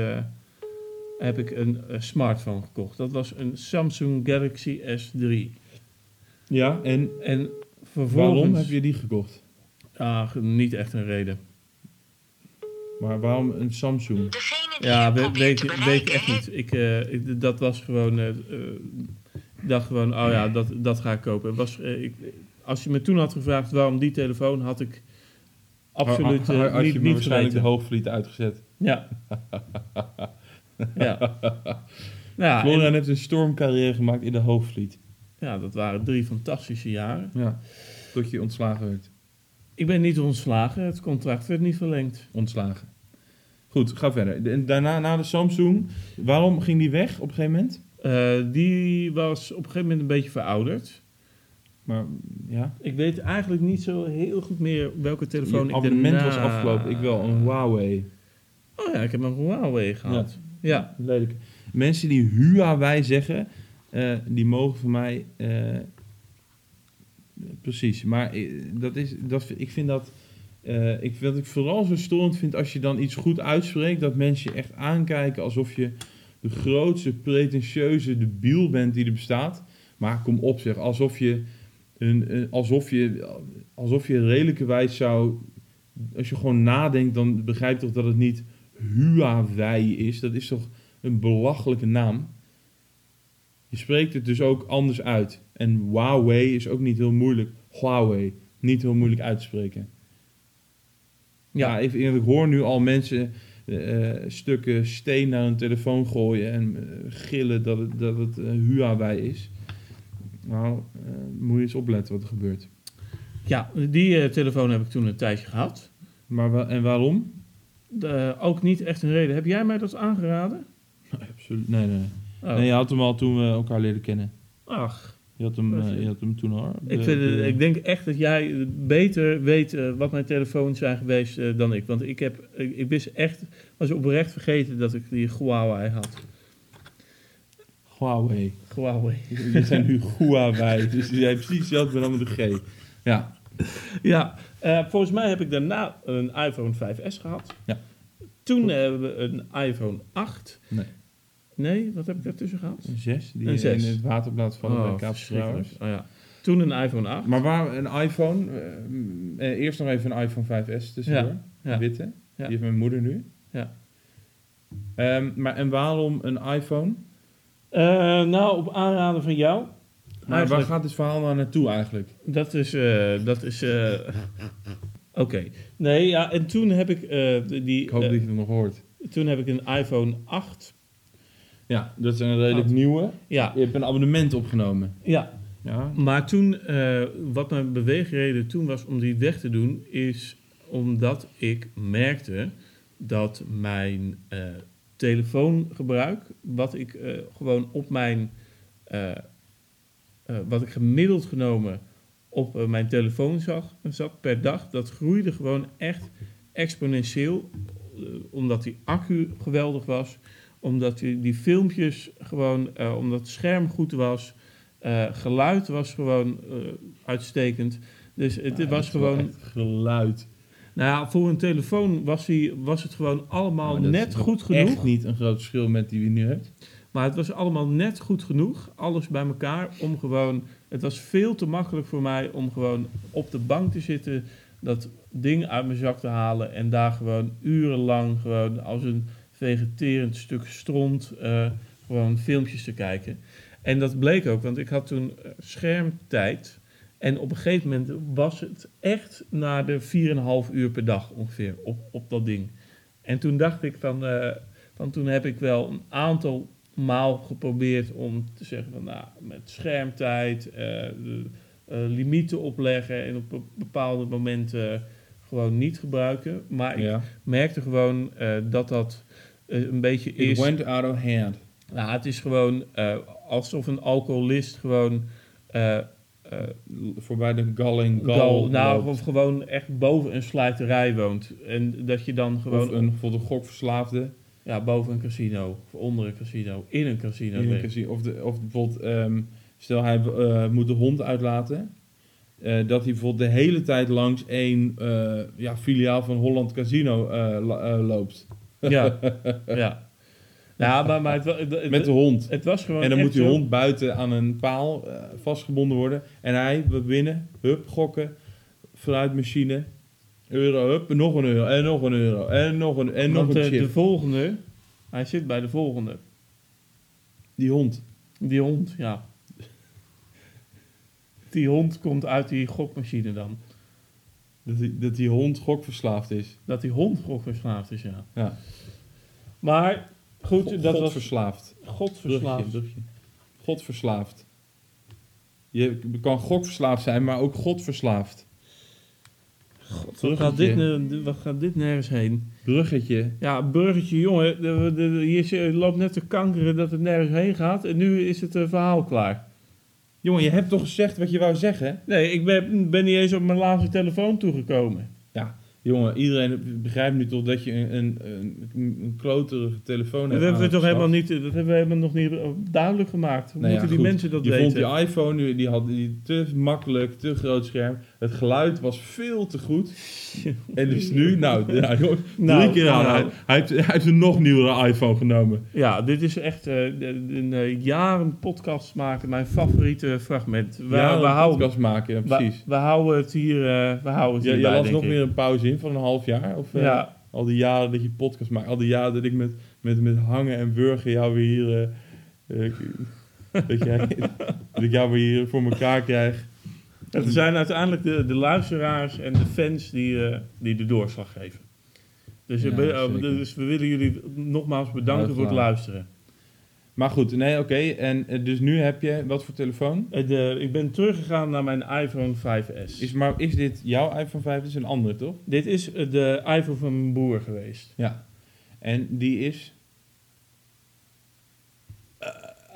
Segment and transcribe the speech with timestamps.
[1.18, 2.96] heb ik een eh, smartphone gekocht.
[2.96, 5.58] Dat was een Samsung Galaxy S3.
[6.48, 7.48] Ja, en En
[7.82, 8.34] vervolgens...
[8.36, 9.42] waarom heb je die gekocht?
[9.96, 11.38] Ah, niet echt een reden.
[13.00, 14.30] Maar waarom een Samsung?
[14.30, 16.48] Degene die Ja, weet, te weet ik echt niet.
[16.56, 18.18] Ik, eh, ik- dat was gewoon...
[18.20, 21.54] ik dacht gewoon, oh ja, dat, dat ga ik kopen.
[21.54, 22.14] Was, ik,
[22.62, 25.02] als je me toen had gevraagd waarom die telefoon, had ik
[25.92, 27.60] absoluut Had- had je niet, me niet waarschijnlijk de geweten.
[27.60, 28.62] hoogvliet uitgezet.
[28.76, 29.08] Ja.
[30.96, 31.38] ja.
[32.36, 34.98] Ja, Florian en- heeft een stormcarrière gemaakt in de hoogvliet.
[35.38, 37.30] ja, dat waren drie fantastische jaren.
[37.34, 37.58] Ja.
[38.12, 39.10] Tot je ontslagen werd.
[39.74, 42.28] Ik ben niet ontslagen, het contract werd niet verlengd.
[42.32, 42.88] Ontslagen.
[43.68, 44.52] Goed, ga verder.
[44.52, 47.82] En daarna, na de Samsung, waarom ging die weg op een gegeven moment?
[48.02, 51.02] Eh, die was op een gegeven moment een beetje verouderd.
[51.84, 52.04] Maar
[52.46, 56.24] ja, Ik weet eigenlijk niet zo heel goed meer welke telefoon je ik abonnement daarna-
[56.42, 56.90] was afgelopen.
[56.90, 58.10] Ik wel, een Huawei.
[58.76, 60.38] Oh ja, ik heb een Huawei gehad.
[60.44, 60.52] Ja.
[60.98, 61.34] Lelijk.
[61.72, 63.48] Mensen die Huawei zeggen,
[63.90, 65.24] eh, die mogen voor mij...
[65.36, 65.76] eh,
[67.60, 70.12] precies, maar eh, dat is, dat, ik vind dat...
[70.62, 74.16] eh, ik, wat ik vooral zo storend vind als je dan iets goed uitspreekt, dat
[74.16, 75.90] mensen je echt aankijken alsof je
[76.40, 79.62] de grootste pretentieuze debiel bent die er bestaat.
[79.96, 81.42] Maar kom op zeg, alsof je,
[81.98, 83.28] een, een- alsof je,
[83.74, 85.38] alsof je redelijkerwijs zou,
[86.16, 88.44] als je gewoon nadenkt, dan begrijp je toch dat het niet
[88.94, 90.20] Huawei is.
[90.20, 90.68] Dat is toch
[91.00, 92.28] een belachelijke naam.
[93.68, 95.42] Je spreekt het dus ook anders uit.
[95.52, 97.50] En Huawei is ook niet heel moeilijk.
[97.70, 99.88] Huawei, niet heel moeilijk uit te spreken.
[101.50, 103.32] Ja, ik, ik hoor nu al mensen
[103.64, 108.50] eh, stukken steen naar hun telefoon gooien en eh, gillen dat het, dat het eh,
[108.50, 109.50] Huawei is.
[110.46, 112.68] Nou, eh, moet je eens opletten wat er gebeurt.
[113.46, 115.90] Ja, die eh, telefoon heb ik toen een tijdje gehad.
[116.26, 117.32] Maar wa- en waarom?
[117.98, 119.34] De- ook niet echt een reden.
[119.34, 120.66] Heb jij mij dat aangeraden?
[121.32, 121.68] Absoluut.
[121.68, 122.04] Nee, nee.
[122.42, 122.54] Oh.
[122.56, 124.32] Nee, je had hem al toen we elkaar leren kennen.
[124.64, 126.74] Ach, Je had hem, eh, je had hem toen al.
[126.86, 131.38] ik, vind ik denk echt dat jij beter weet eh, wat mijn telefoons zijn geweest
[131.38, 131.86] eh, dan ik.
[131.86, 133.42] Want ik, heb, ik, ik wist echt,
[133.76, 136.08] was oprecht vergeten dat ik die Huawei had.
[137.98, 138.52] Huawei.
[138.74, 139.16] Huawei.
[139.52, 140.88] Je zijn nu Huawei.
[140.88, 142.60] Dus jij hebt precies hetzelfde, met een G.
[143.04, 143.33] Ja.
[144.02, 147.54] Ja, eh, volgens mij heb ik daarna een iPhone 5S gehad.
[147.64, 147.78] Ja.
[148.42, 150.60] Toen hebben we een iPhone 8.
[150.68, 150.86] Nee.
[151.56, 152.84] Nee, wat heb ik daartussen gehad?
[152.88, 155.34] Een 6 die Een in het waterblad van Oh, de Kaapse.
[155.34, 156.06] Oh, ja.
[156.42, 157.26] Toen een iPhone 8.
[157.26, 161.78] Maar waar een iPhone, eh, eh, eerst nog even een iPhone 5S tussendoor, Ja, ja.
[161.78, 162.12] witte, Ja.
[162.36, 163.24] die heeft mijn moeder nu.
[163.50, 163.76] Ja.
[164.94, 166.92] Ehm, maar en waarom een iPhone?
[167.68, 167.82] Eh,
[168.22, 169.66] nou, op aanraden van jou.
[170.26, 172.08] Maar waar gaat dit verhaal nou naartoe eigenlijk?
[172.24, 172.74] Dat is.
[172.74, 173.92] eh, dat is eh,
[175.12, 175.44] Oké.
[175.76, 177.02] Nee, ja, en toen heb ik.
[177.02, 178.82] eh, die, Ik hoop dat je het nog hoort.
[179.10, 180.74] Toen heb ik een iPhone 8.
[181.66, 183.10] Ja, dat is een redelijk nieuwe.
[183.26, 184.94] Ja, Je hebt een abonnement opgenomen.
[185.02, 185.42] ja.
[185.64, 185.92] Ja.
[185.94, 186.56] Maar toen,
[187.32, 190.36] wat mijn beweegreden toen was om die weg te doen, is
[190.68, 192.48] omdat ik merkte
[192.98, 194.18] dat mijn
[194.96, 196.98] telefoongebruik, wat ik
[197.36, 198.30] gewoon op mijn,
[200.24, 201.80] eh, wat ik gemiddeld genomen
[202.28, 206.10] op eh, mijn telefoon zag, zat per dag, dat groeide gewoon echt
[206.52, 207.50] exponentieel,
[207.96, 210.18] eh, omdat die accu geweldig was,
[210.60, 214.34] omdat die, die filmpjes gewoon, omdat het scherm goed was.
[215.12, 216.40] Geluid was gewoon
[217.04, 217.78] uitstekend.
[218.14, 219.32] Dus het Ja, was gewoon.
[219.40, 220.28] geluid.
[220.74, 224.68] Nou ja, voor een telefoon was, die, was het gewoon allemaal is net goed genoeg.
[224.68, 226.52] Echt niet een groot verschil met die je nu hebt.
[226.94, 228.72] Maar het was allemaal net goed genoeg.
[228.74, 229.68] Alles bij elkaar.
[229.80, 230.42] Om gewoon.
[230.68, 234.24] Het was veel te makkelijk voor mij om gewoon op de bank te zitten.
[234.60, 236.52] Dat ding uit mijn zak te halen.
[236.52, 238.20] En daar gewoon urenlang.
[238.20, 241.12] Gewoon als een vegeterend stuk stront.
[241.20, 241.46] eh,
[241.86, 243.18] gewoon filmpjes te kijken.
[243.62, 246.60] En dat bleek ook, want ik had toen eh, schermtijd.
[246.98, 251.54] En op een gegeven moment was het echt na de 4,5 uur per dag ongeveer
[251.64, 252.50] op, op dat ding.
[253.00, 254.30] En toen dacht ik van, eh,
[254.74, 259.40] van toen heb ik wel een aantal maal geprobeerd om te zeggen van nou, met
[259.50, 261.22] schermtijd, eh, de,
[261.64, 264.82] eh, limieten opleggen en op be- bepaalde momenten
[265.28, 266.42] gewoon niet gebruiken.
[266.48, 269.04] Maar ik merkte gewoon eh, dat dat
[269.46, 270.38] een beetje It is.
[270.40, 271.38] went out of hand.
[271.72, 272.64] Nou, het is gewoon
[273.28, 275.04] alsof een alcoholist gewoon.
[276.96, 278.14] Voorbij de galling gal.
[278.14, 278.88] gal, nou, loopt.
[278.88, 281.34] of gewoon echt boven een slijterij woont.
[281.46, 282.60] En dat je dan gewoon.
[282.68, 284.10] Of een, bijvoorbeeld een gokverslaafde.
[284.44, 285.48] Ja, boven een casino.
[285.64, 286.64] Of onder een casino.
[286.68, 287.40] In een casino.
[287.40, 287.90] in een casino.
[287.90, 289.20] Of, de, of bijvoorbeeld, ehm,
[289.56, 291.74] stel hij eh, moet de hond uitlaten.
[292.42, 297.10] eh, dat hij bijvoorbeeld de hele tijd langs één eh, ja, filiaal van Holland Casino
[297.82, 298.26] loopt.
[298.60, 298.98] Ja,
[299.46, 299.88] ja.
[300.56, 302.28] Nou, maar, maar het, wa- het, het- Met de hond.
[302.30, 302.82] het was gewoon.
[302.82, 304.88] En dan moet die hond buiten aan een paal
[305.22, 306.02] vastgebonden worden.
[306.20, 308.14] En hij we binnen, hup, gokken,
[308.74, 309.64] fruitmachine.
[310.34, 313.36] Euro, hup, nog een euro, en nog een euro, en nog een, en nog Want
[313.36, 313.60] een eh, chip.
[313.60, 314.36] de volgende,
[314.90, 315.98] hij zit bij de volgende.
[317.34, 317.84] Die hond.
[318.18, 319.06] Die hond, ja.
[321.30, 323.38] Die hond komt uit die gokmachine dan.
[324.42, 326.38] Dat die, dat die hond gokverslaafd is.
[326.44, 328.04] Dat die hond gokverslaafd is, ja.
[328.14, 328.38] Ja.
[329.38, 331.54] Maar goed, God, dat was godverslaafd.
[331.64, 332.50] godverslaafd.
[332.50, 332.80] Brugje, brugje.
[333.42, 334.26] Godverslaafd.
[335.50, 338.26] Je kan gokverslaafd zijn, maar ook godverslaafd.
[340.00, 342.22] Wat gaat, dit, wat gaat dit nergens heen?
[342.44, 343.10] Bruggetje.
[343.20, 347.34] Ja, burgertje, jongen, de, de, de- hier loopt net te kankeren dat het nergens heen
[347.34, 347.64] gaat.
[347.64, 349.26] En nu is het eh, verhaal klaar.
[350.00, 351.80] Jongen, je hebt toch gezegd wat je wou zeggen?
[351.86, 354.88] Nee, ik ben, ben niet eens op mijn laatste telefoon toegekomen.
[355.12, 360.10] Ja, jongen, iedereen begrijpt nu toch dat je een, een, een, een kloterige telefoon Dat
[360.10, 362.18] hebt hebben we toch helemaal niet, dat hebben we helemaal nog niet eh,
[362.50, 363.32] duidelijk gemaakt.
[363.32, 363.92] Hoe Nou ja, moeten die goed.
[363.94, 364.44] mensen dat je weten?
[364.44, 367.76] vond die iPhone, die had die te makkelijk, te groot scherm.
[368.04, 369.72] Het geluid was veel te goed.
[370.54, 372.82] En dus nu, nou, ja, joh, drie Nou, keer aan.
[372.84, 372.96] nou.
[373.02, 375.46] Hij, hij heeft, hij heeft een nog nieuwere iPhone genomen.
[375.50, 380.56] Ja, dit is echt eh, de- een eh, jaren podcast maken, mijn favoriete fragment.
[380.68, 382.42] We, ja, we, een houden, podcast maken, ja, precies.
[382.46, 384.82] we houden het hier, eh, we houden het Ja, hier jij bij, las denk nog
[384.84, 384.88] ik.
[384.88, 386.36] weer een pauze in van een half jaar?
[386.36, 388.48] Of, Ja, Al die jaren dat je podcast maakt.
[388.48, 391.68] Al die jaren dat ik met, met, met hangen en burger jou weer hier...
[393.48, 393.88] dat, jij,
[394.52, 396.26] dat ik jou weer hier voor elkaar krijg.
[396.94, 401.40] Het zijn uiteindelijk de, de luisteraars en de fans die, eh, die de doorslag geven.
[402.26, 403.00] Dus, Ja, eh, zeker.
[403.00, 405.88] dus we willen jullie nogmaals bedanken voor het luisteren.
[406.74, 407.54] Maar goed, nee, oké.
[407.54, 409.04] En eh, dus nu heb je...
[409.06, 409.86] Wat voor telefoon?
[409.90, 412.80] Eh, de, ik ben teruggegaan naar mijn iPhone 5S.
[412.80, 414.40] Is, maar is dit jouw iPhone 5?
[414.40, 415.14] Dit is een andere, toch?
[415.24, 417.74] Dit is de iPhone van mijn broer geweest.
[417.76, 418.06] Ja.
[418.58, 419.54] En die is...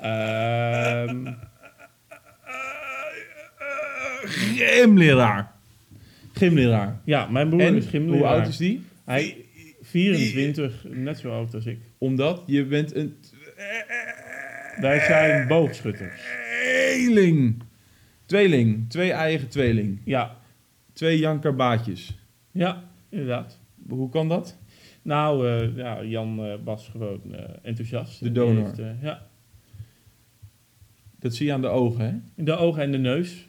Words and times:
Ehm, 0.01 1.33
Gymleraar. 4.25 5.51
Gymleraar. 6.33 7.01
ja, 7.03 7.25
mijn 7.27 7.49
broer 7.49 7.61
En 7.61 7.75
is 7.75 7.85
gymleraar. 7.85 8.17
hoe 8.17 8.27
oud 8.27 8.47
is 8.47 8.57
die? 8.57 8.81
Hij 9.05 9.45
24, 9.81 10.85
net 10.89 11.19
zo 11.19 11.31
oud 11.31 11.53
als 11.53 11.65
ik. 11.65 11.79
Omdat 11.97 12.43
je 12.45 12.65
bent 12.65 12.95
een 12.95 13.15
Wij 14.79 14.99
zijn 14.99 15.47
boogschutters. 15.47 16.21
tweeling. 16.61 17.63
Tweeling. 18.25 18.89
Twee 18.89 19.11
eigen 19.11 19.47
tweeling. 19.47 19.99
Ja, 20.05 20.37
Twee 20.93 21.19
jankerbaatjes. 21.19 22.17
ja, 22.51 22.83
inderdaad. 23.09 23.59
Hoe 23.87 24.09
kan 24.09 24.29
dat? 24.29 24.57
Nou, 25.01 25.47
eh, 25.47 25.75
ja, 25.77 26.03
Jan 26.03 26.39
eh, 26.45 26.53
was 26.63 26.87
gewoon 26.87 27.21
eh, 27.31 27.43
enthousiast. 27.61 28.19
De 28.23 28.31
donor. 28.31 28.65
heeft, 28.65 28.81
ja, 29.01 29.27
Dat 31.19 31.35
zie 31.35 31.45
je 31.45 31.53
aan 31.53 31.61
de 31.61 31.67
ogen, 31.67 32.05
hè? 32.35 32.43
de 32.43 32.55
ogen 32.55 32.81
en 32.83 32.91
de 32.91 32.97
neus. 32.97 33.47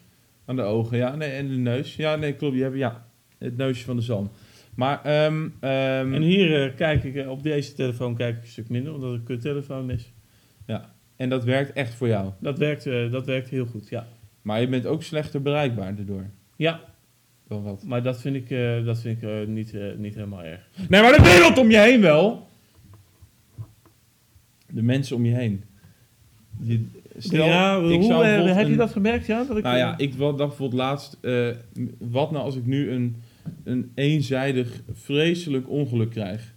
Aan 0.51 0.57
de 0.57 0.63
ogen, 0.63 0.97
ja. 0.97 1.17
Nee, 1.17 1.31
en 1.31 1.49
de 1.49 1.57
neus. 1.57 1.97
Ja, 1.97 2.17
nee, 2.17 2.33
klopt. 2.35 2.57
Je 2.57 2.63
hebt, 2.63 2.77
ja, 2.77 3.07
het 3.39 3.57
neusje 3.57 3.85
van 3.85 3.97
de 3.97 4.03
zalm. 4.03 4.31
Maar, 4.75 5.05
ehm 5.05 5.49
ehm, 5.61 6.15
En 6.15 6.23
hier 6.23 6.63
eh, 6.65 6.77
kijk 6.77 7.05
ik, 7.05 7.15
eh, 7.15 7.31
op 7.31 7.43
deze 7.43 7.73
telefoon 7.73 8.17
kijk 8.17 8.37
ik 8.37 8.43
een 8.43 8.49
stuk 8.49 8.69
minder, 8.69 8.95
omdat 8.95 9.11
het 9.11 9.19
een 9.19 9.27
kuttelefoon 9.27 9.91
is. 9.91 10.13
en 11.17 11.29
dat 11.29 11.45
werkt 11.45 11.73
echt 11.73 11.95
voor 11.95 12.09
jou. 12.09 12.31
Dat 12.41 12.59
werkt, 12.59 12.87
eh, 12.87 13.11
dat 13.11 13.27
werkt 13.27 13.49
heel 13.49 13.67
goed, 13.67 13.89
ja. 13.89 14.07
Maar 14.43 14.61
je 14.61 14.69
bent 14.69 14.87
ook 14.87 15.03
slechter 15.03 15.43
bereikbaar 15.43 15.97
daardoor. 15.97 16.31
Ja, 16.57 16.81
Dan 17.49 17.63
wat? 17.63 17.85
maar 17.85 18.03
dat 18.03 18.21
vind 18.21 18.37
ik, 18.37 18.49
dat 18.85 19.01
vind 19.01 19.23
ik 19.23 19.49
niet, 19.49 19.75
niet 19.97 20.15
helemaal 20.15 20.43
erg. 20.43 20.69
Nee, 20.89 21.03
maar 21.03 21.17
de 21.17 21.23
wereld 21.23 21.59
om 21.59 21.71
je 21.71 21.79
heen 21.79 22.01
wel. 22.01 22.49
De 24.67 24.83
mensen 24.83 25.17
om 25.17 25.25
je 25.25 25.35
heen. 25.35 25.65
Je, 26.63 26.87
stel, 27.23 27.47
ja, 27.47 27.77
ik 27.77 27.83
hoe, 27.83 28.03
zou 28.03 28.25
eh, 28.25 28.55
heb 28.55 28.69
je 28.69 28.77
dat 28.77 28.93
gemerkt, 28.93 29.27
ja? 29.27 29.45
Dat 29.45 29.57
ik, 29.57 29.63
Nou 29.63 29.77
ja, 29.77 29.99
eh, 29.99 30.07
ik 30.07 30.19
dacht 30.19 30.37
bijvoorbeeld 30.37 30.73
laatst... 30.73 31.19
eh, 31.21 31.49
wat 31.99 32.31
nou 32.31 32.45
als 32.45 32.57
ik 32.57 32.67
nu 32.67 32.91
een, 32.91 33.17
een 33.65 33.93
eenzijdig, 33.95 34.83
vreselijk 34.93 35.69
ongeluk 35.69 36.11
krijg? 36.11 36.55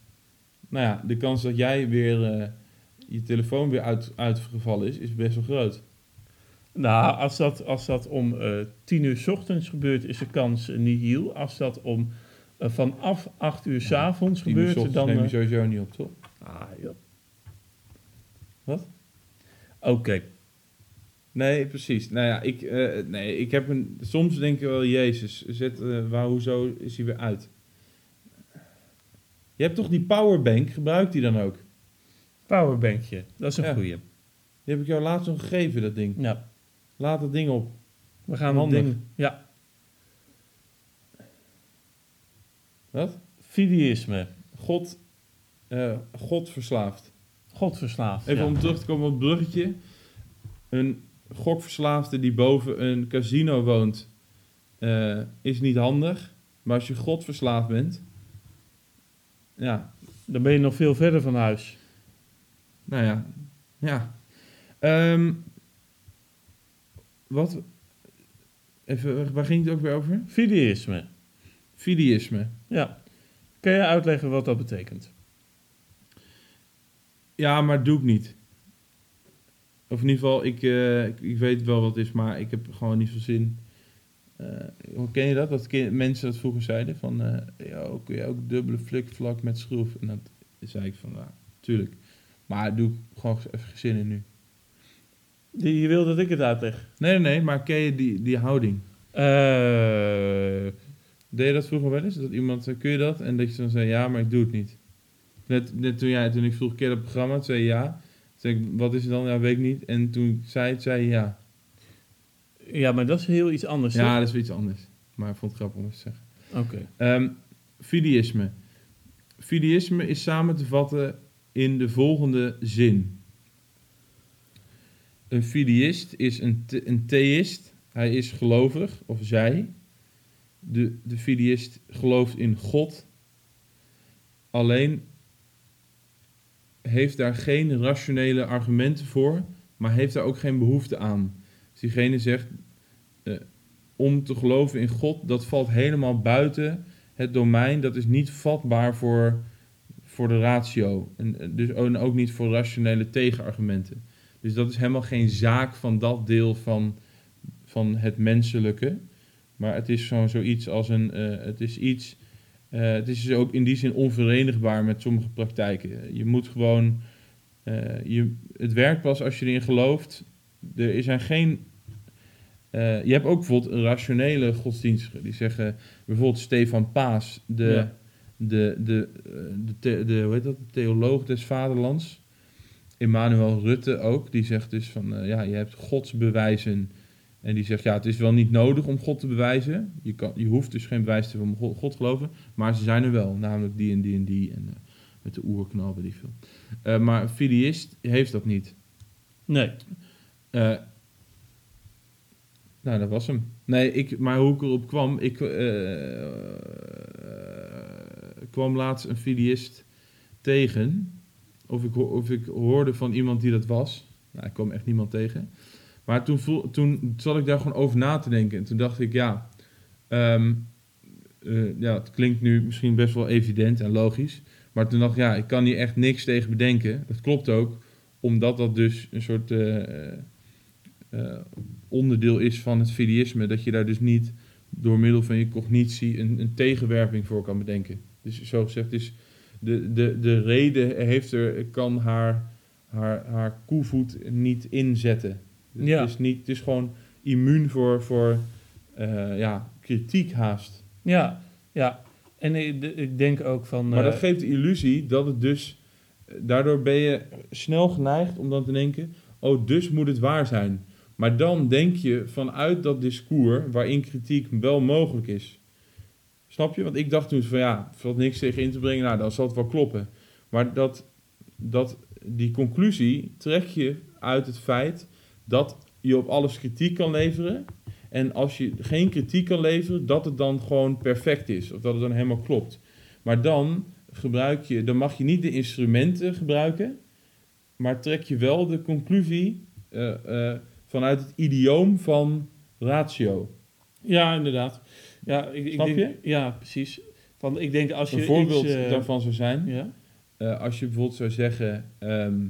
Nou 0.69 0.85
ja, 0.85 1.03
de 1.07 1.17
kans 1.17 1.41
dat 1.41 1.57
jij 1.57 1.89
weer... 1.89 2.51
je 3.07 3.23
telefoon 3.23 3.69
weer 3.69 3.81
uit, 3.81 4.13
uitgevallen 4.15 4.87
is, 4.87 4.97
is 4.97 5.15
best 5.15 5.35
wel 5.35 5.43
groot. 5.43 5.81
Nou, 6.73 7.17
als 7.17 7.37
dat, 7.37 7.65
als 7.65 7.85
dat 7.85 8.07
om 8.07 8.41
eh 8.41 8.57
tien 8.83 9.03
uur 9.03 9.17
's 9.17 9.27
ochtends 9.27 9.69
gebeurt, 9.69 10.05
is 10.05 10.17
de 10.17 10.25
kans 10.25 10.69
eh, 10.69 10.77
nihil. 10.77 11.35
Als 11.35 11.57
dat 11.57 11.81
om 11.81 12.09
vanaf 12.59 13.29
acht 13.37 13.65
uur 13.65 13.81
's 13.81 13.91
avonds 13.91 14.43
Tien 14.43 14.57
uur 14.57 14.69
's 14.69 14.73
gebeurt, 14.73 14.93
dan... 14.93 15.07
neem 15.07 15.21
je 15.21 15.29
sowieso 15.29 15.65
niet 15.65 15.79
op, 15.79 15.91
toch? 15.91 16.09
ah, 16.43 16.61
ja. 16.81 16.91
Wat? 18.63 18.87
Oké. 19.79 20.21
Nee, 21.33 21.67
precies. 21.67 22.09
Nou 22.09 22.27
ja, 22.27 22.41
ik, 22.41 22.61
eh, 22.61 23.05
nee, 23.05 23.37
ik 23.37 23.51
heb 23.51 23.69
een... 23.69 23.97
Soms 24.01 24.37
denk 24.39 24.55
ik 24.55 24.67
wel, 24.67 24.85
Jezus, 24.85 25.45
zet, 25.45 25.81
eh, 25.81 26.09
waar, 26.09 26.25
hoezo 26.27 26.73
is 26.79 26.97
hij 26.97 27.05
weer 27.05 27.17
uit? 27.17 27.49
Je 29.55 29.63
hebt 29.63 29.75
toch 29.75 29.89
die 29.89 30.01
powerbank, 30.01 30.69
gebruik 30.69 31.11
die 31.11 31.21
dan 31.21 31.39
ook? 31.39 31.57
Powerbankje, 32.45 33.25
dat 33.37 33.51
is 33.51 33.57
een 33.57 33.63
Ja. 33.63 33.73
goeie. 33.73 33.95
Die 34.63 34.73
heb 34.75 34.79
ik 34.79 34.87
jou 34.87 35.01
laatst 35.01 35.27
nog 35.27 35.39
gegeven, 35.39 35.81
dat 35.81 35.95
ding. 35.95 36.15
Ja, 36.17 36.51
Laat 36.95 37.21
dat 37.21 37.31
ding 37.31 37.49
op. 37.49 37.71
we 38.25 38.37
gaan 38.37 38.47
het 38.47 38.57
Handig. 38.57 38.83
ding... 38.83 38.97
Ja, 39.15 39.49
Wat? 42.89 43.19
fideïsme. 43.39 44.27
God, 44.55 44.99
eh 45.67 45.97
God 46.11 46.49
verslaafd. 46.49 47.11
Godverslaafd. 47.53 48.27
Even 48.27 48.43
ja. 48.43 48.47
om 48.49 48.59
terug 48.59 48.79
te 48.79 48.85
komen 48.85 49.05
op 49.05 49.11
het 49.11 49.19
bruggetje. 49.19 49.73
Een 50.69 51.03
gokverslaafde 51.35 52.19
die 52.19 52.33
boven 52.33 52.83
een 52.83 53.07
casino 53.07 53.63
woont, 53.63 54.09
eh, 54.79 55.21
is 55.41 55.61
niet 55.61 55.75
handig. 55.75 56.35
Maar 56.63 56.75
als 56.75 56.87
je 56.87 56.95
godverslaafd 56.95 57.67
bent, 57.67 58.03
ja, 59.55 59.93
Dan 60.25 60.41
ben 60.43 60.51
je 60.51 60.59
nog 60.59 60.75
veel 60.75 60.95
verder 60.95 61.21
van 61.21 61.35
huis. 61.35 61.77
nou 62.83 63.03
ja, 63.03 63.25
ja. 63.77 64.15
Ehm, 64.79 65.33
wat? 67.27 67.61
Even, 68.85 69.33
waar 69.33 69.45
ging 69.45 69.65
het 69.65 69.73
ook 69.73 69.81
weer 69.81 69.93
over? 69.93 70.21
Fideïsme. 70.27 71.05
Fideïsme. 71.75 72.47
Ja. 72.67 73.01
Kun 73.59 73.71
je 73.71 73.85
uitleggen 73.85 74.29
wat 74.29 74.45
dat 74.45 74.57
betekent? 74.57 75.13
Ja, 77.35 77.61
maar 77.61 77.83
doe 77.83 77.97
ik 77.97 78.03
niet. 78.03 78.35
Of 79.93 80.01
in 80.01 80.09
ieder 80.09 80.23
geval, 80.23 80.45
ik, 80.45 80.63
eh, 80.63 81.07
ik, 81.07 81.19
ik 81.19 81.37
weet 81.37 81.63
wel 81.63 81.81
wat 81.81 81.95
het 81.95 82.05
is, 82.05 82.11
maar 82.11 82.39
ik 82.39 82.51
heb 82.51 82.67
gewoon 82.71 82.97
niet 82.97 83.09
veel 83.09 83.19
zin. 83.19 83.57
Eh, 84.35 84.47
ken 85.11 85.25
je 85.25 85.33
dat? 85.33 85.49
Dat 85.49 85.71
mensen 85.91 86.27
dat 86.31 86.37
vroeger 86.37 86.61
zeiden? 86.61 86.97
Van, 86.97 87.21
eh 87.21 87.67
ja, 87.67 87.89
kun 88.03 88.15
je 88.15 88.25
ook 88.25 88.49
dubbele 88.49 88.77
flikvlak 88.77 89.43
met 89.43 89.57
schroef? 89.57 89.95
En 90.01 90.07
dat 90.07 90.31
zei 90.59 90.85
ik 90.85 90.95
van, 90.95 91.11
nou, 91.11 91.27
tuurlijk. 91.59 91.95
Maar 92.45 92.75
doe 92.75 92.89
ik 92.89 92.95
gewoon 93.19 93.37
even 93.37 93.67
geen 93.67 93.77
zin 93.77 93.95
in 93.95 94.07
nu. 94.07 94.23
Die, 95.51 95.81
je 95.81 95.87
wil 95.87 96.05
dat 96.05 96.19
ik 96.19 96.29
het 96.29 96.41
uitleg? 96.41 96.89
Nee, 96.97 97.11
nee, 97.11 97.21
nee, 97.21 97.41
maar 97.41 97.63
ken 97.63 97.77
je 97.77 97.95
die, 97.95 98.21
die 98.21 98.37
houding? 98.37 98.79
Deed 101.29 101.47
je 101.47 101.53
dat 101.53 101.67
vroeger 101.67 101.89
wel 101.89 102.03
eens? 102.03 102.15
Dat 102.15 102.31
iemand, 102.31 102.63
zei, 102.63 102.77
kun 102.77 102.91
je 102.91 102.97
dat? 102.97 103.21
En 103.21 103.37
dat 103.37 103.51
je 103.51 103.61
dan 103.61 103.69
zei, 103.69 103.87
ja, 103.87 104.07
maar 104.07 104.21
ik 104.21 104.29
doe 104.29 104.39
het 104.39 104.51
niet. 104.51 104.77
Net, 105.45 105.79
net 105.79 105.97
toen, 105.97 106.09
jij, 106.09 106.29
toen 106.29 106.43
ik 106.43 106.53
vroeg, 106.53 106.75
ken 106.75 106.89
je 106.89 106.93
dat 106.93 107.03
programma? 107.03 107.33
Toen 107.33 107.43
zei 107.43 107.59
je 107.59 107.65
ja. 107.65 108.01
Ik, 108.43 108.59
wat 108.71 108.93
is 108.93 109.01
het 109.01 109.11
dan? 109.11 109.27
Ja, 109.27 109.39
weet 109.39 109.57
ik 109.57 109.63
niet. 109.63 109.85
En 109.85 110.09
toen 110.09 110.41
zei 110.45 110.71
het, 110.73 110.81
zei 110.81 111.07
ja. 111.07 111.39
ja, 112.71 112.91
maar 112.91 113.05
dat 113.05 113.19
is 113.19 113.25
heel 113.25 113.51
iets 113.51 113.65
anders. 113.65 113.93
Ja, 113.93 114.19
dat 114.19 114.27
is 114.27 114.35
iets 114.35 114.49
anders. 114.51 114.87
Maar 115.15 115.29
ik 115.29 115.35
vond 115.35 115.51
het 115.51 115.61
grappig 115.61 115.79
om 115.81 115.85
eens 115.85 116.01
te 116.01 116.09
zeggen. 116.11 116.25
Oké. 116.65 116.87
Ehm, 116.97 117.29
Fideïsme. 117.79 118.51
Fideïsme 119.39 120.07
is 120.07 120.23
samen 120.23 120.55
te 120.55 120.65
vatten 120.65 121.19
in 121.51 121.77
de 121.77 121.89
volgende 121.89 122.57
zin. 122.59 123.19
Een 125.27 125.43
fideïst 125.43 126.13
is 126.17 126.39
een, 126.41 126.63
the- 126.65 126.87
een 126.87 127.05
theïst. 127.05 127.73
Hij 127.89 128.15
is 128.15 128.31
gelovig, 128.31 129.03
of 129.05 129.19
zij. 129.21 129.73
De, 130.59 130.97
de 131.03 131.17
fideïst 131.17 131.79
gelooft 131.87 132.37
in 132.37 132.55
God. 132.55 133.07
Alleen 134.49 135.01
heeft 136.83 137.17
daar 137.17 137.35
geen 137.35 137.81
rationele 137.81 138.45
argumenten 138.45 139.05
voor, 139.05 139.43
maar 139.77 139.93
heeft 139.93 140.13
daar 140.13 140.23
ook 140.23 140.37
geen 140.37 140.59
behoefte 140.59 140.97
aan. 140.97 141.35
Dus 141.71 141.81
diegene 141.81 142.19
zegt, 142.19 142.47
eh, 143.23 143.33
om 143.95 144.23
te 144.23 144.35
geloven 144.35 144.79
in 144.79 144.87
God, 144.87 145.27
dat 145.27 145.45
valt 145.45 145.69
helemaal 145.69 146.21
buiten 146.21 146.85
het 147.13 147.33
domein. 147.33 147.79
Dat 147.81 147.95
is 147.95 148.05
niet 148.05 148.29
vatbaar 148.29 148.95
voor, 148.95 149.43
voor 150.01 150.27
de 150.27 150.39
ratio. 150.39 151.13
En, 151.17 151.39
eh, 151.39 151.47
dus 151.51 151.73
ook, 151.73 152.13
niet 152.13 152.31
voor 152.31 152.51
rationele 152.51 153.09
tegenargumenten. 153.09 154.03
Dus 154.39 154.53
dat 154.53 154.69
is 154.69 154.77
helemaal 154.77 155.01
geen 155.01 155.29
zaak 155.29 155.75
van 155.75 155.99
dat 155.99 156.27
deel 156.27 156.55
van, 156.55 156.97
van 157.65 157.95
het 157.95 158.17
menselijke. 158.17 158.97
Maar 159.55 159.75
het 159.75 159.89
is 159.89 160.07
zo, 160.07 160.27
zoiets 160.27 160.69
als 160.69 160.89
een. 160.89 161.11
eh, 161.11 161.45
het 161.45 161.61
is 161.61 161.77
iets. 161.77 162.17
Eh, 162.73 162.91
het 162.93 163.07
is 163.07 163.23
dus 163.23 163.35
ook 163.35 163.53
in 163.53 163.63
die 163.63 163.75
zin 163.75 163.93
onverenigbaar 163.93 164.83
met 164.83 165.01
sommige 165.01 165.29
praktijken. 165.29 166.15
Je 166.15 166.25
moet 166.25 166.47
gewoon. 166.47 167.01
eh, 167.63 168.03
je, 168.05 168.35
het 168.57 168.73
werkt 168.73 169.01
pas 169.01 169.21
als 169.21 169.39
je 169.39 169.45
erin 169.45 169.61
gelooft. 169.61 170.25
Er 170.75 171.03
zijn 171.03 171.19
geen. 171.19 171.59
eh, 172.69 173.03
je 173.05 173.11
hebt 173.13 173.25
ook 173.25 173.37
bijvoorbeeld 173.39 173.73
rationele 173.73 174.53
godsdienstigen. 174.53 175.23
Die 175.23 175.33
zeggen. 175.33 175.75
Bijvoorbeeld 176.05 176.39
Stefan 176.39 176.91
Paas, 176.91 177.43
de, 177.47 177.63
Ja. 177.63 177.95
de, 178.37 178.75
de, 178.79 179.09
eh, 179.25 179.31
de, 179.79 180.05
de, 180.05 180.21
hoe 180.23 180.33
heet 180.33 180.43
dat, 180.43 180.57
de 180.57 180.71
theoloog 180.71 181.23
des 181.25 181.45
vaderlands. 181.45 182.21
Emmanuel 182.97 183.61
Rutte 183.61 183.97
ook. 183.99 184.31
Die 184.31 184.43
zegt 184.43 184.71
dus 184.71 184.89
van. 184.89 185.15
eh, 185.15 185.27
ja, 185.27 185.41
je 185.41 185.55
hebt 185.55 185.73
godsbewijzen. 185.73 186.91
En 187.43 187.55
die 187.55 187.63
zegt, 187.63 187.83
ja, 187.83 187.93
het 187.93 188.05
is 188.05 188.17
wel 188.17 188.33
niet 188.33 188.51
nodig 188.51 188.85
om 188.85 188.99
God 188.99 189.19
te 189.19 189.27
bewijzen. 189.27 189.93
Je, 190.01 190.13
kan, 190.13 190.31
je 190.35 190.45
hoeft 190.45 190.71
dus 190.71 190.85
geen 190.85 191.03
bewijs 191.03 191.29
te 191.29 191.37
hebben 191.37 191.57
om 191.57 191.75
God, 191.75 191.95
geloven. 191.95 192.29
Maar 192.53 192.75
ze 192.75 192.83
zijn 192.83 193.03
er 193.03 193.11
wel, 193.11 193.35
namelijk 193.35 193.77
die 193.77 193.91
en 193.91 194.01
die 194.01 194.15
en 194.15 194.25
die. 194.25 194.51
En 194.51 194.67
eh, 194.69 194.75
met 195.21 195.33
de 195.33 195.41
oerknal, 195.43 195.97
ik 196.01 196.13
veel. 196.13 196.29
Eh, 196.81 196.99
maar 196.99 197.21
een 197.21 197.29
fideïst 197.29 197.97
heeft 198.01 198.31
dat 198.31 198.45
niet. 198.45 198.75
Nee. 199.45 199.71
Eh, 200.49 200.75
nou, 202.81 202.99
dat 202.99 203.09
was 203.09 203.27
hem. 203.27 203.51
Nee, 203.65 203.91
ik, 203.91 204.19
maar 204.19 204.37
hoe 204.37 204.53
ik 204.53 204.61
erop 204.61 204.87
kwam... 204.87 205.19
Ik 205.19 205.35
kwam 208.49 208.75
laatst 208.75 209.05
een 209.05 209.17
fideïst 209.17 209.85
tegen. 210.41 211.13
Of 211.65 211.83
ik, 211.83 211.97
of 211.97 212.29
ik 212.29 212.45
hoorde 212.45 212.93
van 212.93 213.13
iemand 213.13 213.41
die 213.41 213.51
dat 213.51 213.65
was. 213.65 214.07
Nou, 214.31 214.45
ik 214.47 214.53
kwam 214.53 214.71
echt 214.71 214.85
niemand 214.85 215.11
tegen. 215.11 215.49
Maar 216.05 216.23
toen, 216.23 216.39
voel, 216.39 216.69
toen 216.69 217.13
zat 217.17 217.37
ik 217.37 217.45
daar 217.45 217.59
gewoon 217.59 217.77
over 217.77 217.97
na 217.97 218.19
te 218.19 218.29
denken. 218.29 218.57
En 218.57 218.63
toen 218.63 218.77
dacht 218.77 218.99
ik, 218.99 219.13
ja... 219.13 219.49
ehm, 220.07 220.53
eh, 221.39 221.79
ja, 221.79 221.93
het 221.93 222.09
klinkt 222.09 222.41
nu 222.41 222.61
misschien 222.61 222.95
best 222.95 223.13
wel 223.13 223.27
evident 223.27 223.79
en 223.79 223.91
logisch. 223.91 224.41
Maar 224.71 224.89
toen 224.89 224.99
dacht 224.99 225.11
ik, 225.11 225.17
ja, 225.17 225.35
ik 225.35 225.47
kan 225.47 225.65
hier 225.65 225.77
echt 225.77 225.95
niks 225.95 226.23
tegen 226.23 226.49
bedenken. 226.49 227.03
Dat 227.07 227.21
klopt 227.21 227.49
ook 227.49 227.81
omdat 228.19 228.57
dat 228.57 228.75
dus 228.75 229.07
een 229.11 229.21
soort 229.21 229.51
eh, 229.51 230.13
eh, 231.09 231.39
onderdeel 231.87 232.39
is 232.39 232.61
van 232.61 232.79
het 232.79 232.91
fideïsme. 232.91 233.47
Dat 233.47 233.63
je 233.63 233.71
daar 233.71 233.85
dus 233.85 233.99
niet 233.99 234.33
door 234.69 234.99
middel 234.99 235.23
van 235.23 235.35
je 235.35 235.47
cognitie 235.47 236.19
een, 236.19 236.39
een 236.39 236.53
tegenwerping 236.53 237.27
voor 237.27 237.43
kan 237.43 237.57
bedenken. 237.57 238.01
Dus 238.21 238.43
zo 238.43 238.63
gezegd 238.63 238.93
is 238.93 239.13
de, 239.59 239.93
de, 239.93 240.19
de 240.19 240.41
reden 240.41 241.05
heeft 241.05 241.31
er, 241.31 241.65
kan 241.65 241.97
haar, 241.97 242.51
haar, 242.87 243.25
haar 243.25 243.61
koevoet 243.65 244.31
niet 244.31 244.65
inzetten. 244.65 245.39
Het, 245.77 245.87
Ja. 245.87 246.03
is 246.03 246.17
niet, 246.17 246.37
het 246.37 246.49
is 246.49 246.59
gewoon 246.61 246.93
immuun 247.21 247.69
voor, 247.69 248.03
voor 248.03 248.37
eh, 248.93 249.37
ja, 249.37 249.69
kritiek 249.79 250.31
haast. 250.31 250.83
Ja, 251.01 251.41
ja. 251.71 252.01
En 252.37 252.55
ik, 252.55 252.81
de- 252.81 252.93
ik 252.93 253.17
denk 253.17 253.43
ook 253.43 253.65
van... 253.65 253.89
Maar 253.89 253.97
eh, 254.05 254.11
dat 254.11 254.15
geeft 254.19 254.39
de 254.39 254.47
illusie 254.47 255.05
dat 255.05 255.25
het 255.25 255.41
dus... 255.41 255.81
Daardoor 256.39 256.81
ben 256.81 256.93
je 256.93 257.21
snel 257.51 257.89
geneigd 257.89 258.37
om 258.37 258.49
dan 258.49 258.63
te 258.65 258.71
denken... 258.71 259.13
Oh, 259.39 259.67
dus 259.67 259.89
moet 259.89 260.07
het 260.07 260.19
waar 260.19 260.47
zijn. 260.47 260.85
Maar 261.15 261.37
dan 261.37 261.67
denk 261.67 261.95
je 261.95 262.23
vanuit 262.25 262.83
dat 262.83 263.01
discours... 263.01 263.63
waarin 263.71 264.01
kritiek 264.01 264.47
wel 264.51 264.81
mogelijk 264.81 265.27
is. 265.27 265.59
Snap 266.47 266.75
je? 266.75 266.83
Want 266.83 266.95
ik 266.95 267.09
dacht 267.09 267.29
toen 267.29 267.43
van 267.43 267.59
ja... 267.59 267.77
er 267.91 267.97
valt 267.97 268.17
niks 268.17 268.39
tegen 268.39 268.61
in 268.63 268.71
te 268.71 268.79
brengen. 268.79 269.03
Nou, 269.03 269.17
dan 269.17 269.31
zal 269.31 269.45
het 269.45 269.55
wel 269.55 269.65
kloppen. 269.65 270.09
Maar 270.49 270.73
dat, 270.73 271.05
dat, 271.55 271.97
die 272.25 272.51
conclusie 272.51 273.33
trek 273.37 273.63
je 273.65 273.95
uit 274.19 274.45
het 274.45 274.57
feit... 274.59 275.07
dat 275.45 275.77
je 276.01 276.17
op 276.17 276.27
alles 276.27 276.59
kritiek 276.59 276.95
kan 276.95 277.11
leveren... 277.11 277.65
En 278.13 278.33
als 278.33 278.57
je 278.57 278.71
geen 278.79 279.09
kritiek 279.09 279.45
kan 279.45 279.59
leveren, 279.59 280.05
dat 280.05 280.25
het 280.25 280.37
dan 280.37 280.61
gewoon 280.61 280.97
perfect 280.97 281.49
is. 281.49 281.71
Of 281.71 281.81
dat 281.81 281.93
het 281.93 282.01
dan 282.01 282.11
helemaal 282.11 282.39
klopt. 282.39 282.79
Maar 283.21 283.41
dan 283.41 283.85
gebruik 284.11 284.63
je, 284.63 284.83
dan 284.83 284.97
mag 284.97 285.17
je 285.17 285.23
niet 285.23 285.41
de 285.41 285.49
instrumenten 285.49 286.33
gebruiken. 286.33 286.99
Maar 287.75 288.01
trek 288.01 288.23
je 288.23 288.37
wel 288.37 288.67
de 288.67 288.81
conclusie 288.81 289.67
eh, 289.89 290.51
eh, 290.51 290.59
vanuit 290.85 291.19
het 291.19 291.33
idioom 291.35 291.97
van 291.99 292.49
ratio. 292.79 293.55
Ja, 294.01 294.35
inderdaad. 294.35 294.81
Ja, 295.25 295.49
ik, 295.49 295.65
ik 295.65 295.73
Snap 295.73 295.85
denk, 295.85 295.97
je? 295.97 296.17
Ja, 296.21 296.51
precies. 296.51 297.01
Van, 297.37 297.59
ik 297.59 297.71
denk 297.71 297.91
als 297.91 298.11
je 298.11 298.17
Een 298.17 298.23
voorbeeld 298.23 298.63
iets, 298.63 298.73
eh, 298.73 298.89
daarvan 298.89 299.21
zou 299.21 299.33
zijn, 299.33 299.65
Ja? 299.65 299.93
als 300.55 300.79
je 300.79 300.85
bijvoorbeeld 300.85 301.17
zou 301.17 301.29
zeggen, 301.29 301.91
ehm, 301.99 302.47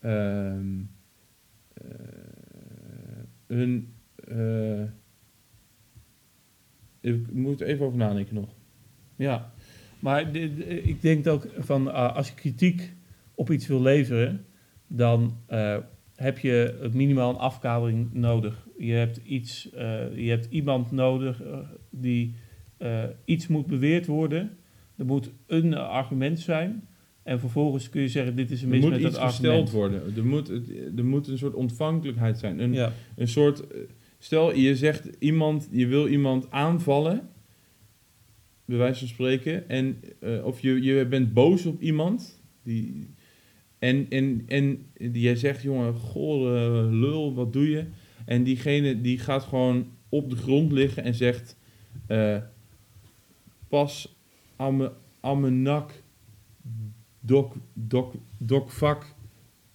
ehm, 0.00 0.78
eh, 0.78 0.95
hun, 3.46 3.94
eh, 4.14 4.82
ik 7.00 7.32
moet 7.32 7.60
even 7.60 7.86
over 7.86 7.98
nadenken 7.98 8.34
nog. 8.34 8.54
Ja, 9.16 9.52
maar 10.00 10.36
ik 10.66 11.00
denk 11.00 11.26
ook 11.26 11.48
van 11.58 11.92
ah, 11.92 12.16
als 12.16 12.28
je 12.28 12.34
kritiek 12.34 12.92
op 13.34 13.50
iets 13.50 13.66
wil 13.66 13.82
leveren, 13.82 14.44
dan 14.86 15.36
eh, 15.46 15.78
heb 16.14 16.38
je 16.38 16.88
minimaal 16.92 17.30
een 17.30 17.36
afkadering 17.36 18.12
nodig. 18.12 18.66
Je 18.78 18.92
hebt, 18.92 19.16
iets, 19.16 19.70
eh, 19.70 20.16
je 20.16 20.30
hebt 20.30 20.46
iemand 20.50 20.90
nodig 20.90 21.42
die 21.90 22.34
iets 23.24 23.46
moet 23.46 23.66
beweerd 23.66 24.06
worden. 24.06 24.56
Er 24.96 25.04
moet 25.06 25.32
een 25.46 25.74
argument 25.74 26.40
zijn. 26.40 26.88
En 27.26 27.40
vervolgens 27.40 27.88
kun 27.88 28.00
je 28.00 28.08
zeggen, 28.08 28.36
dit 28.36 28.50
is 28.50 28.62
een 28.62 28.68
mis 28.68 28.80
moet 28.80 28.90
met 28.90 29.00
iets 29.00 29.10
dat 29.10 29.18
argument. 29.20 29.68
gesteld 29.68 29.70
worden. 29.70 30.16
Er 30.16 30.24
moet, 30.26 30.48
er 30.96 31.04
moet 31.04 31.28
een 31.28 31.38
soort 31.38 31.54
ontvankelijkheid 31.54 32.38
zijn. 32.38 32.58
Een, 32.58 32.72
Ja, 32.72 32.92
een 33.16 33.28
soort. 33.28 33.66
eh, 33.66 33.78
Stel, 34.18 34.54
je 34.54 34.76
zegt 34.76 35.08
iemand, 35.18 35.68
je 35.70 35.86
wil 35.86 36.08
iemand 36.08 36.50
aanvallen, 36.50 37.28
bij 38.64 38.76
wijze 38.76 38.98
van 38.98 39.08
spreken, 39.08 39.68
en, 39.68 40.00
eh, 40.20 40.44
of 40.44 40.60
je, 40.60 40.82
je 40.82 41.06
bent 41.06 41.32
boos 41.32 41.66
op 41.66 41.80
iemand, 41.80 42.42
die, 42.62 43.10
en, 43.78 44.06
en, 44.08 44.42
en 44.46 44.86
die, 44.98 45.22
jij 45.22 45.36
zegt, 45.36 45.62
jongen, 45.62 45.94
goh, 45.94 46.56
eh, 46.56 46.90
lul, 46.90 47.34
wat 47.34 47.52
doe 47.52 47.70
je? 47.70 47.84
En 48.24 48.42
diegene 48.44 49.00
die 49.00 49.18
gaat 49.18 49.42
gewoon 49.42 49.86
op 50.08 50.30
de 50.30 50.36
grond 50.36 50.72
liggen 50.72 51.02
en 51.04 51.14
zegt, 51.14 51.56
pas 53.68 54.16
aan 55.20 55.40
mijn 55.40 55.62
nak, 55.62 56.02
dok, 57.26 57.54
dok, 57.72 58.14
dok 58.38 58.70
vak, 58.70 59.04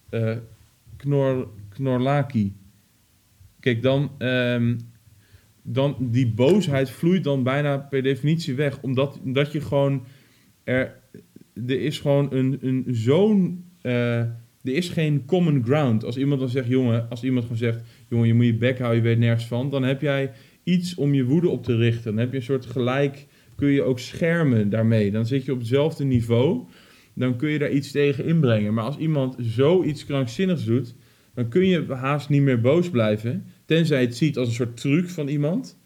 eh, 0.08 0.36
knor, 0.96 1.48
knorlaki. 1.68 2.52
Kijk, 3.60 3.82
dan, 3.82 4.10
ehm, 4.18 4.76
dan 5.62 5.96
die 6.00 6.32
boosheid 6.32 6.90
vloeit 6.90 7.24
dan 7.24 7.42
bijna 7.42 7.78
per 7.78 8.02
definitie 8.02 8.54
weg. 8.54 8.82
Omdat, 8.82 9.20
omdat 9.24 9.52
je 9.52 9.60
gewoon 9.60 10.04
er, 10.64 11.00
er 11.66 11.80
is 11.80 11.98
gewoon 11.98 12.32
een, 12.32 12.58
een 12.60 12.84
zo'n, 12.88 13.64
eh, 13.80 14.18
er 14.62 14.74
is 14.74 14.88
geen 14.88 15.24
common 15.24 15.64
ground. 15.64 16.04
Als 16.04 16.16
iemand 16.16 16.40
dan 16.40 16.48
zegt, 16.48 16.68
jongen, 16.68 17.08
als 17.08 17.22
iemand 17.22 17.42
gewoon 17.42 17.58
zegt, 17.58 17.80
jongen, 18.08 18.26
je 18.26 18.34
moet 18.34 18.46
je 18.46 18.54
bek 18.54 18.78
houden, 18.78 19.02
je 19.02 19.08
weet 19.08 19.18
nergens 19.18 19.46
van. 19.46 19.70
Dan 19.70 19.82
heb 19.82 20.00
jij 20.00 20.32
iets 20.64 20.94
om 20.94 21.14
je 21.14 21.24
woede 21.24 21.48
op 21.48 21.64
te 21.64 21.76
richten. 21.76 22.04
Dan 22.04 22.20
heb 22.20 22.30
je 22.30 22.36
een 22.36 22.42
soort 22.42 22.66
gelijk, 22.66 23.26
kun 23.54 23.68
je 23.68 23.82
ook 23.82 23.98
schermen 23.98 24.70
daarmee. 24.70 25.10
Dan 25.10 25.26
zit 25.26 25.44
je 25.44 25.52
op 25.52 25.58
hetzelfde 25.58 26.04
niveau. 26.04 26.66
Dan 27.14 27.36
kun 27.36 27.50
je 27.50 27.58
daar 27.58 27.70
iets 27.70 27.90
tegen 27.90 28.24
inbrengen. 28.24 28.74
Maar 28.74 28.84
als 28.84 28.96
iemand 28.96 29.36
zoiets 29.38 30.04
krankzinnigs 30.04 30.64
doet, 30.64 30.94
dan 31.34 31.48
kun 31.48 31.66
je 31.66 31.86
haast 31.94 32.28
niet 32.28 32.42
meer 32.42 32.60
boos 32.60 32.90
blijven. 32.90 33.44
Tenzij 33.64 34.00
het 34.00 34.16
ziet 34.16 34.38
als 34.38 34.48
een 34.48 34.54
soort 34.54 34.76
truc 34.76 35.08
van 35.08 35.28
iemand. 35.28 35.80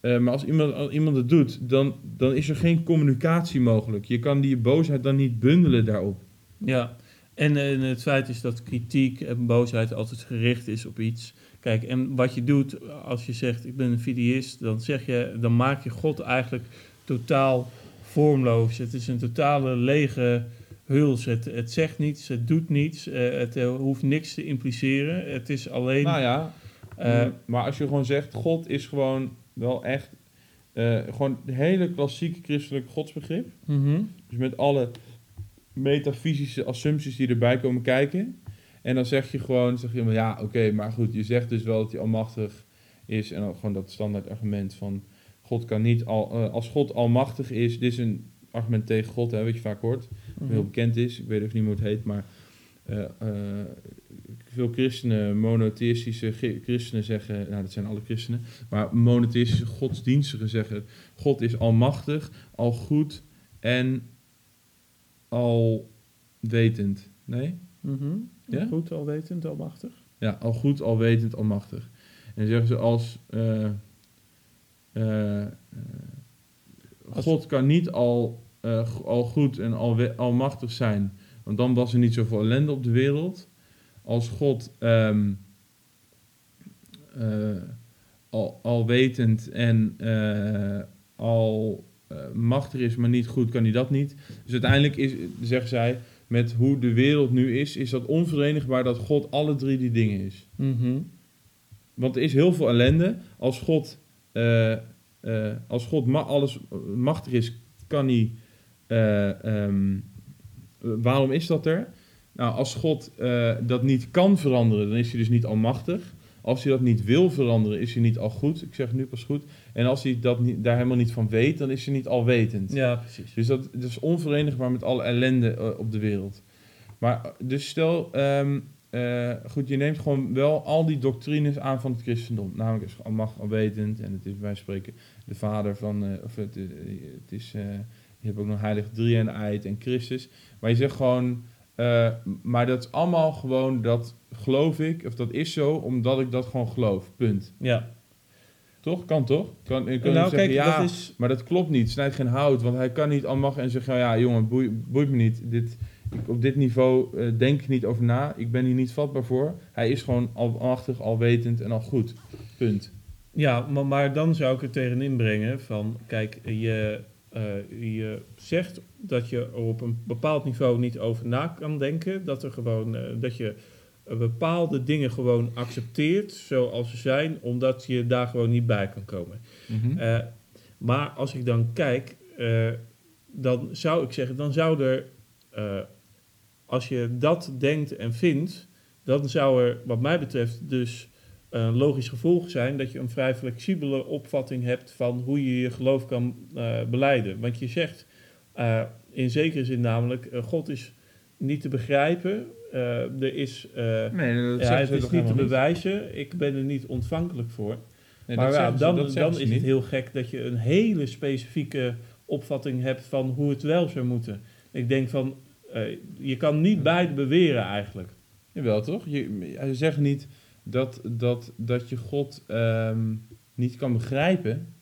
Eh, 0.00 0.18
maar 0.18 0.32
als 0.32 0.44
iemand, 0.44 0.92
iemand 0.92 1.16
het 1.16 1.28
doet, 1.28 1.68
dan, 1.68 1.94
dan 2.16 2.34
is 2.34 2.48
er 2.48 2.56
geen 2.56 2.82
communicatie 2.82 3.60
mogelijk. 3.60 4.04
Je 4.04 4.18
kan 4.18 4.40
die 4.40 4.56
boosheid 4.56 5.02
dan 5.02 5.16
niet 5.16 5.38
bundelen 5.38 5.84
daarop. 5.84 6.22
Ja, 6.64 6.96
en, 7.34 7.54
het 7.80 8.02
feit 8.02 8.28
is 8.28 8.40
dat 8.40 8.62
kritiek 8.62 9.20
en 9.20 9.46
boosheid 9.46 9.94
altijd 9.94 10.20
gericht 10.20 10.68
is 10.68 10.86
op 10.86 10.98
iets. 10.98 11.34
Kijk, 11.60 11.82
en 11.82 12.14
wat 12.14 12.34
je 12.34 12.44
doet 12.44 12.90
als 13.04 13.26
je 13.26 13.32
zegt 13.32 13.66
ik 13.66 13.76
ben 13.76 13.90
een 13.90 14.00
fideïst, 14.00 14.60
dan 14.60 14.80
zeg 14.80 15.06
je, 15.06 15.36
dan 15.40 15.56
maak 15.56 15.84
je 15.84 15.90
God 15.90 16.20
eigenlijk 16.20 16.64
totaal 17.04 17.70
vormloos. 18.10 18.78
Het 18.78 18.94
is 18.94 19.08
een 19.08 19.18
totale 19.18 19.76
lege 19.76 20.46
huls. 20.84 21.24
Het, 21.24 21.44
het 21.44 21.72
zegt 21.72 21.98
niets, 21.98 22.28
het 22.28 22.48
doet 22.48 22.68
niets, 22.68 23.06
eh, 23.06 23.30
het 23.30 23.56
eh, 23.56 23.76
hoeft 23.76 24.02
niks 24.02 24.34
te 24.34 24.44
impliceren. 24.44 25.32
Het 25.32 25.48
is 25.48 25.70
alleen... 25.70 26.04
Nou 26.04 26.20
ja, 26.20 26.52
eh, 26.96 27.26
maar 27.44 27.64
als 27.64 27.78
je 27.78 27.84
gewoon 27.84 28.04
zegt, 28.04 28.34
God 28.34 28.68
is 28.68 28.86
gewoon 28.86 29.36
wel 29.52 29.84
echt... 29.84 30.10
gewoon 31.10 31.40
het 31.46 31.54
hele 31.54 31.90
klassieke 31.90 32.38
christelijke 32.42 32.88
godsbegrip. 32.88 33.48
mhm. 33.64 34.02
Dus 34.28 34.38
met 34.38 34.56
alle 34.56 34.90
metafysische 35.72 36.64
assumpties 36.64 37.16
die 37.16 37.28
erbij 37.28 37.58
komen 37.58 37.82
kijken. 37.82 38.40
En 38.82 38.94
dan 38.94 39.06
zeg 39.06 39.32
je 39.32 39.38
gewoon, 39.38 39.78
zeg 39.78 39.92
je, 39.92 40.02
maar 40.02 40.14
ja, 40.14 40.38
oké, 40.42 40.72
maar 40.72 40.92
goed, 40.92 41.14
je 41.14 41.22
zegt 41.22 41.48
dus 41.48 41.62
wel 41.62 41.82
dat 41.82 41.92
hij 41.92 42.00
almachtig 42.00 42.64
is. 43.06 43.32
En 43.32 43.40
dan 43.40 43.54
gewoon 43.54 43.72
dat 43.72 43.90
standaard 43.90 44.28
argument 44.28 44.74
van, 44.74 45.02
God 45.50 45.64
kan 45.64 45.82
niet, 45.82 46.04
al, 46.04 46.30
eh, 46.32 46.52
als 46.52 46.68
God 46.68 46.94
almachtig 46.94 47.50
is, 47.50 47.78
dit 47.78 47.92
is 47.92 47.98
een 47.98 48.30
argument 48.50 48.86
tegen 48.86 49.12
God, 49.12 49.30
hè, 49.30 49.44
wat 49.44 49.54
je 49.54 49.60
vaak 49.60 49.80
hoort, 49.80 50.08
Mhm. 50.38 50.50
heel 50.52 50.64
bekend 50.64 50.96
is. 50.96 51.20
Ik 51.20 51.26
weet 51.28 51.42
even 51.42 51.54
niet 51.56 51.64
hoe 51.64 51.74
het 51.74 51.82
heet, 51.84 52.04
maar 52.04 52.24
eh, 52.82 53.04
eh, 53.18 53.66
veel 54.44 54.68
christenen, 54.72 55.38
monotheïstische 55.38 56.32
christenen 56.62 57.04
zeggen, 57.04 57.46
nou 57.50 57.62
dat 57.62 57.72
zijn 57.72 57.86
alle 57.86 58.00
christenen, 58.04 58.40
maar 58.70 58.96
monotheïstische 58.96 59.66
godsdienstigen 59.66 60.48
zeggen, 60.48 60.84
God 61.14 61.40
is 61.40 61.58
almachtig, 61.58 62.48
al 62.54 62.72
goed 62.72 63.22
en 63.60 64.02
alwetend. 65.28 67.10
Nee? 67.24 67.54
Mhm. 67.80 68.16
Ja? 68.46 68.66
Goed, 68.66 68.92
alwetend, 68.92 69.44
almachtig. 69.46 69.92
Ja, 70.18 70.30
al 70.40 70.52
goed, 70.52 70.82
alwetend, 70.82 71.36
almachtig. 71.36 71.90
En 72.26 72.32
dan 72.34 72.46
zeggen 72.46 72.66
ze 72.66 72.76
als, 72.76 73.18
Als- 73.30 73.38
God 77.10 77.46
kan 77.46 77.66
niet 77.66 77.90
al, 77.90 78.42
eh, 78.60 78.96
al 79.04 79.24
goed 79.24 79.58
en 79.58 79.72
alwe- 79.72 80.16
almachtig 80.16 80.70
zijn, 80.70 81.12
want 81.44 81.56
dan 81.56 81.74
was 81.74 81.92
er 81.92 81.98
niet 81.98 82.14
zoveel 82.14 82.40
ellende 82.40 82.72
op 82.72 82.84
de 82.84 82.90
wereld. 82.90 83.48
Als 84.02 84.28
God 84.28 84.72
eh, 84.78 85.16
al, 88.30 88.60
alwetend 88.62 89.50
en 89.50 89.94
eh, 89.98 90.80
al 91.16 91.84
eh, 92.06 92.16
machtig 92.32 92.80
is, 92.80 92.96
maar 92.96 93.08
niet 93.08 93.26
goed, 93.26 93.50
kan 93.50 93.62
hij 93.62 93.72
dat 93.72 93.90
niet. 93.90 94.16
Dus 94.44 94.52
uiteindelijk 94.52 94.96
is, 94.96 95.12
zeggen 95.40 95.68
zij, 95.68 95.98
met 96.26 96.52
hoe 96.52 96.78
de 96.78 96.92
wereld 96.92 97.30
nu 97.30 97.58
is, 97.58 97.76
is 97.76 97.90
dat 97.90 98.06
onverenigbaar 98.06 98.84
dat 98.84 98.98
God 98.98 99.30
alle 99.30 99.54
drie 99.54 99.78
die 99.78 99.90
dingen 99.90 100.20
is. 100.20 100.48
Mhm. 100.56 100.98
Want 101.94 102.16
er 102.16 102.22
is 102.22 102.32
heel 102.32 102.52
veel 102.52 102.68
ellende. 102.68 103.16
Als 103.38 103.60
God, 103.60 103.98
eh, 104.32 104.72
eh, 104.72 105.56
als 105.68 105.86
God 105.86 106.06
ma- 106.06 106.20
alles 106.22 106.58
machtig 106.94 107.32
is, 107.32 107.60
kan 107.86 108.06
hij. 108.08 108.32
eh, 108.86 109.44
ehm, 109.44 109.94
eh, 109.94 110.00
waarom 110.80 111.32
is 111.32 111.46
dat 111.46 111.66
er? 111.66 111.88
Nou, 112.32 112.54
als 112.54 112.74
God 112.74 113.10
eh, 113.18 113.54
dat 113.62 113.82
niet 113.82 114.10
kan 114.10 114.38
veranderen, 114.38 114.88
dan 114.88 114.96
is 114.98 115.08
hij 115.10 115.18
dus 115.18 115.28
niet 115.28 115.44
almachtig. 115.44 116.14
Als 116.42 116.62
hij 116.62 116.72
dat 116.72 116.80
niet 116.80 117.04
wil 117.04 117.30
veranderen, 117.30 117.80
is 117.80 117.92
hij 117.94 118.02
niet 118.02 118.18
al 118.18 118.30
goed. 118.30 118.62
Ik 118.62 118.74
zeg 118.74 118.86
het 118.86 118.96
nu 118.96 119.06
pas 119.06 119.24
goed. 119.24 119.44
En 119.72 119.86
als 119.86 120.02
hij 120.02 120.18
dat 120.20 120.40
niet, 120.40 120.64
daar 120.64 120.76
helemaal 120.76 120.96
niet 120.96 121.12
van 121.12 121.28
weet, 121.28 121.58
dan 121.58 121.70
is 121.70 121.84
hij 121.84 121.94
niet 121.94 122.06
alwetend. 122.08 122.72
Ja, 122.72 122.96
precies. 122.96 123.34
Dus 123.34 123.46
dat, 123.46 123.68
dat 123.72 123.82
is 123.90 123.98
onverenigbaar 123.98 124.70
met 124.70 124.84
alle 124.84 125.02
ellende 125.02 125.50
eh, 125.50 125.78
op 125.78 125.92
de 125.92 125.98
wereld. 125.98 126.42
Maar 126.98 127.24
eh, 127.24 127.30
dus 127.42 127.68
stel, 127.68 128.08
ehm, 128.12 128.60
eh, 128.90 129.32
goed, 129.50 129.68
je 129.68 129.76
neemt 129.76 129.98
gewoon 129.98 130.34
wel 130.34 130.64
al 130.64 130.86
die 130.86 130.98
doctrines 130.98 131.58
aan 131.58 131.80
van 131.80 131.92
het 131.92 132.02
christendom. 132.02 132.52
Namelijk 132.54 132.84
is 132.84 132.96
almacht 133.02 133.40
alwetend 133.40 134.00
en 134.00 134.12
het 134.12 134.26
is, 134.26 134.32
wij 134.40 134.54
spreken, 134.54 134.92
de 135.26 135.34
vader 135.34 135.76
van, 135.76 136.04
eh, 136.04 136.24
of 136.24 136.36
het, 136.36 136.56
eh, 136.56 136.62
het 137.22 137.32
is, 137.32 137.52
eh, 137.54 137.62
je 138.20 138.26
hebt 138.26 138.38
ook 138.38 138.46
nog 138.46 138.60
heilig 138.60 138.88
drie 138.92 139.16
en 139.16 139.28
eid 139.28 139.64
en 139.64 139.76
Christus. 139.78 140.28
Maar 140.60 140.70
je 140.70 140.76
zegt 140.76 140.96
gewoon, 140.96 141.42
maar 142.42 142.66
dat 142.66 142.84
is 142.84 142.92
allemaal 142.92 143.32
gewoon, 143.32 143.82
dat 143.82 144.16
geloof 144.32 144.80
ik, 144.80 145.04
of 145.06 145.14
dat 145.14 145.32
is 145.32 145.52
zo, 145.52 145.72
omdat 145.72 146.20
ik 146.20 146.30
dat 146.30 146.46
gewoon 146.46 146.68
geloof, 146.68 147.12
punt. 147.16 147.54
Ja. 147.58 147.90
Toch? 148.80 149.04
Kan 149.04 149.24
toch? 149.24 149.46
Kan, 149.64 149.84
je 149.84 149.98
kan 149.98 150.12
nou, 150.12 150.30
zeggen, 150.30 150.48
kijk, 150.48 150.50
ja, 150.50 150.80
dat 150.80 150.90
is... 150.90 151.14
maar 151.18 151.28
dat 151.28 151.42
klopt 151.42 151.70
niet. 151.70 151.90
Snijd 151.90 152.14
geen 152.14 152.26
hout. 152.26 152.62
Want 152.62 152.76
hij 152.76 152.92
kan 152.92 153.08
niet 153.08 153.26
almachtig 153.26 153.62
en 153.62 153.70
zeggen... 153.70 153.96
Ja, 153.96 154.18
jongen, 154.18 154.48
boei- 154.48 154.70
boeit 154.70 155.10
me 155.10 155.16
niet. 155.16 155.42
Dit, 155.44 155.78
ik, 156.12 156.28
op 156.28 156.42
dit 156.42 156.56
niveau 156.56 157.18
eh, 157.18 157.38
denk 157.38 157.60
ik 157.60 157.68
niet 157.68 157.84
over 157.84 158.04
na. 158.04 158.34
Ik 158.36 158.50
ben 158.50 158.64
hier 158.64 158.74
niet 158.74 158.92
vatbaar 158.92 159.24
voor. 159.24 159.54
Hij 159.72 159.90
is 159.90 160.02
gewoon 160.02 160.30
almachtig, 160.32 161.00
alwetend 161.00 161.60
en 161.60 161.72
al 161.72 161.80
goed. 161.80 162.14
Punt. 162.58 162.92
Ja, 163.32 163.60
maar, 163.60 163.86
maar 163.86 164.12
dan 164.12 164.34
zou 164.34 164.54
ik 164.54 164.62
er 164.62 164.70
tegenin 164.70 165.16
brengen 165.16 165.60
van... 165.60 165.96
Kijk, 166.06 166.40
je, 166.44 167.00
eh, 167.28 167.42
je 167.80 168.22
zegt 168.36 168.80
dat 168.96 169.28
je 169.28 169.38
er 169.38 169.54
op 169.54 169.80
een 169.80 169.98
bepaald 170.06 170.44
niveau 170.44 170.78
niet 170.78 170.98
over 170.98 171.26
na 171.26 171.46
kan 171.46 171.78
denken. 171.78 172.24
Dat, 172.24 172.42
er 172.42 172.52
gewoon, 172.52 172.96
eh, 172.96 173.02
dat 173.16 173.36
je 173.36 173.54
bepaalde 174.04 174.82
dingen 174.82 175.10
gewoon 175.10 175.50
accepteert 175.54 176.32
zoals 176.32 176.90
ze 176.90 176.96
zijn... 176.96 177.38
omdat 177.40 177.84
je 177.86 178.06
daar 178.06 178.26
gewoon 178.26 178.50
niet 178.50 178.66
bij 178.66 178.88
kan 178.88 179.04
komen. 179.04 179.40
Eh, 179.96 180.18
maar 180.78 181.08
als 181.08 181.34
ik 181.34 181.46
dan 181.46 181.72
kijk, 181.72 182.16
dan 183.26 183.68
zou 183.72 184.04
ik 184.04 184.12
zeggen, 184.12 184.36
dan 184.36 184.52
zou 184.52 184.82
er, 184.82 185.06
als 186.70 186.88
je 186.88 187.08
dat 187.18 187.54
denkt 187.58 187.96
en 187.96 188.12
vindt, 188.12 188.68
dan 189.04 189.28
zou 189.28 189.64
er, 189.64 189.78
wat 189.84 190.00
mij 190.00 190.18
betreft, 190.18 190.68
dus 190.68 191.08
een 191.48 191.76
logisch 191.76 192.08
gevolg 192.08 192.50
zijn 192.50 192.76
dat 192.76 192.92
je 192.92 192.98
een 192.98 193.10
vrij 193.10 193.34
flexibele 193.34 194.04
opvatting 194.06 194.64
hebt 194.64 194.92
van 194.92 195.18
hoe 195.18 195.44
je 195.44 195.60
je 195.60 195.70
geloof 195.70 196.06
kan 196.06 196.34
eh 196.54 196.82
beleiden. 196.90 197.40
Want 197.40 197.58
je 197.58 197.66
zegt 197.66 198.06
eh, 198.52 198.82
in 199.10 199.30
zekere 199.30 199.64
zin 199.64 199.80
namelijk, 199.80 200.26
eh, 200.26 200.42
God 200.42 200.68
is 200.68 200.92
niet 201.36 201.60
te 201.60 201.68
begrijpen, 201.68 202.46
eh, 202.72 203.22
er 203.22 203.34
is, 203.34 203.66
eh, 203.74 204.10
nee, 204.12 204.58
dat 204.58 204.60
ja, 204.60 204.76
het 204.76 204.90
is 204.90 205.10
niet 205.10 205.26
te 205.26 205.34
bewijzen, 205.34 206.18
ik 206.18 206.34
ben 206.34 206.54
er 206.54 206.64
niet 206.64 206.86
ontvankelijk 206.86 207.50
voor 207.50 207.78
maar 208.36 208.52
ja, 208.52 208.70
dan, 208.70 208.96
dan 209.12 209.40
is 209.40 209.50
het 209.50 209.62
heel 209.62 209.82
gek 209.82 210.12
dat 210.12 210.30
je 210.30 210.44
een 210.44 210.56
hele 210.56 211.06
specifieke 211.06 211.94
opvatting 212.24 212.82
hebt 212.82 213.02
van 213.06 213.28
hoe 213.28 213.50
het 213.50 213.62
wel 213.62 213.88
zou 213.88 214.04
moeten. 214.04 214.42
Ik 214.70 214.88
denk 214.88 215.08
van, 215.08 215.34
eh, 215.72 215.96
je 216.18 216.36
kan 216.36 216.60
niet 216.60 216.82
beide 216.82 217.12
beweren 217.12 217.62
eigenlijk. 217.62 218.12
Jawel, 218.52 218.82
toch? 218.82 219.04
Je, 219.06 219.56
ze 219.60 219.74
zeggen 219.74 220.02
niet 220.02 220.28
dat, 220.62 221.00
dat, 221.10 221.52
dat 221.56 221.88
je 221.88 221.96
God 221.96 222.44
ehm, 222.46 223.14
niet 223.54 223.76
kan 223.76 223.92
begrijpen. 223.92 224.74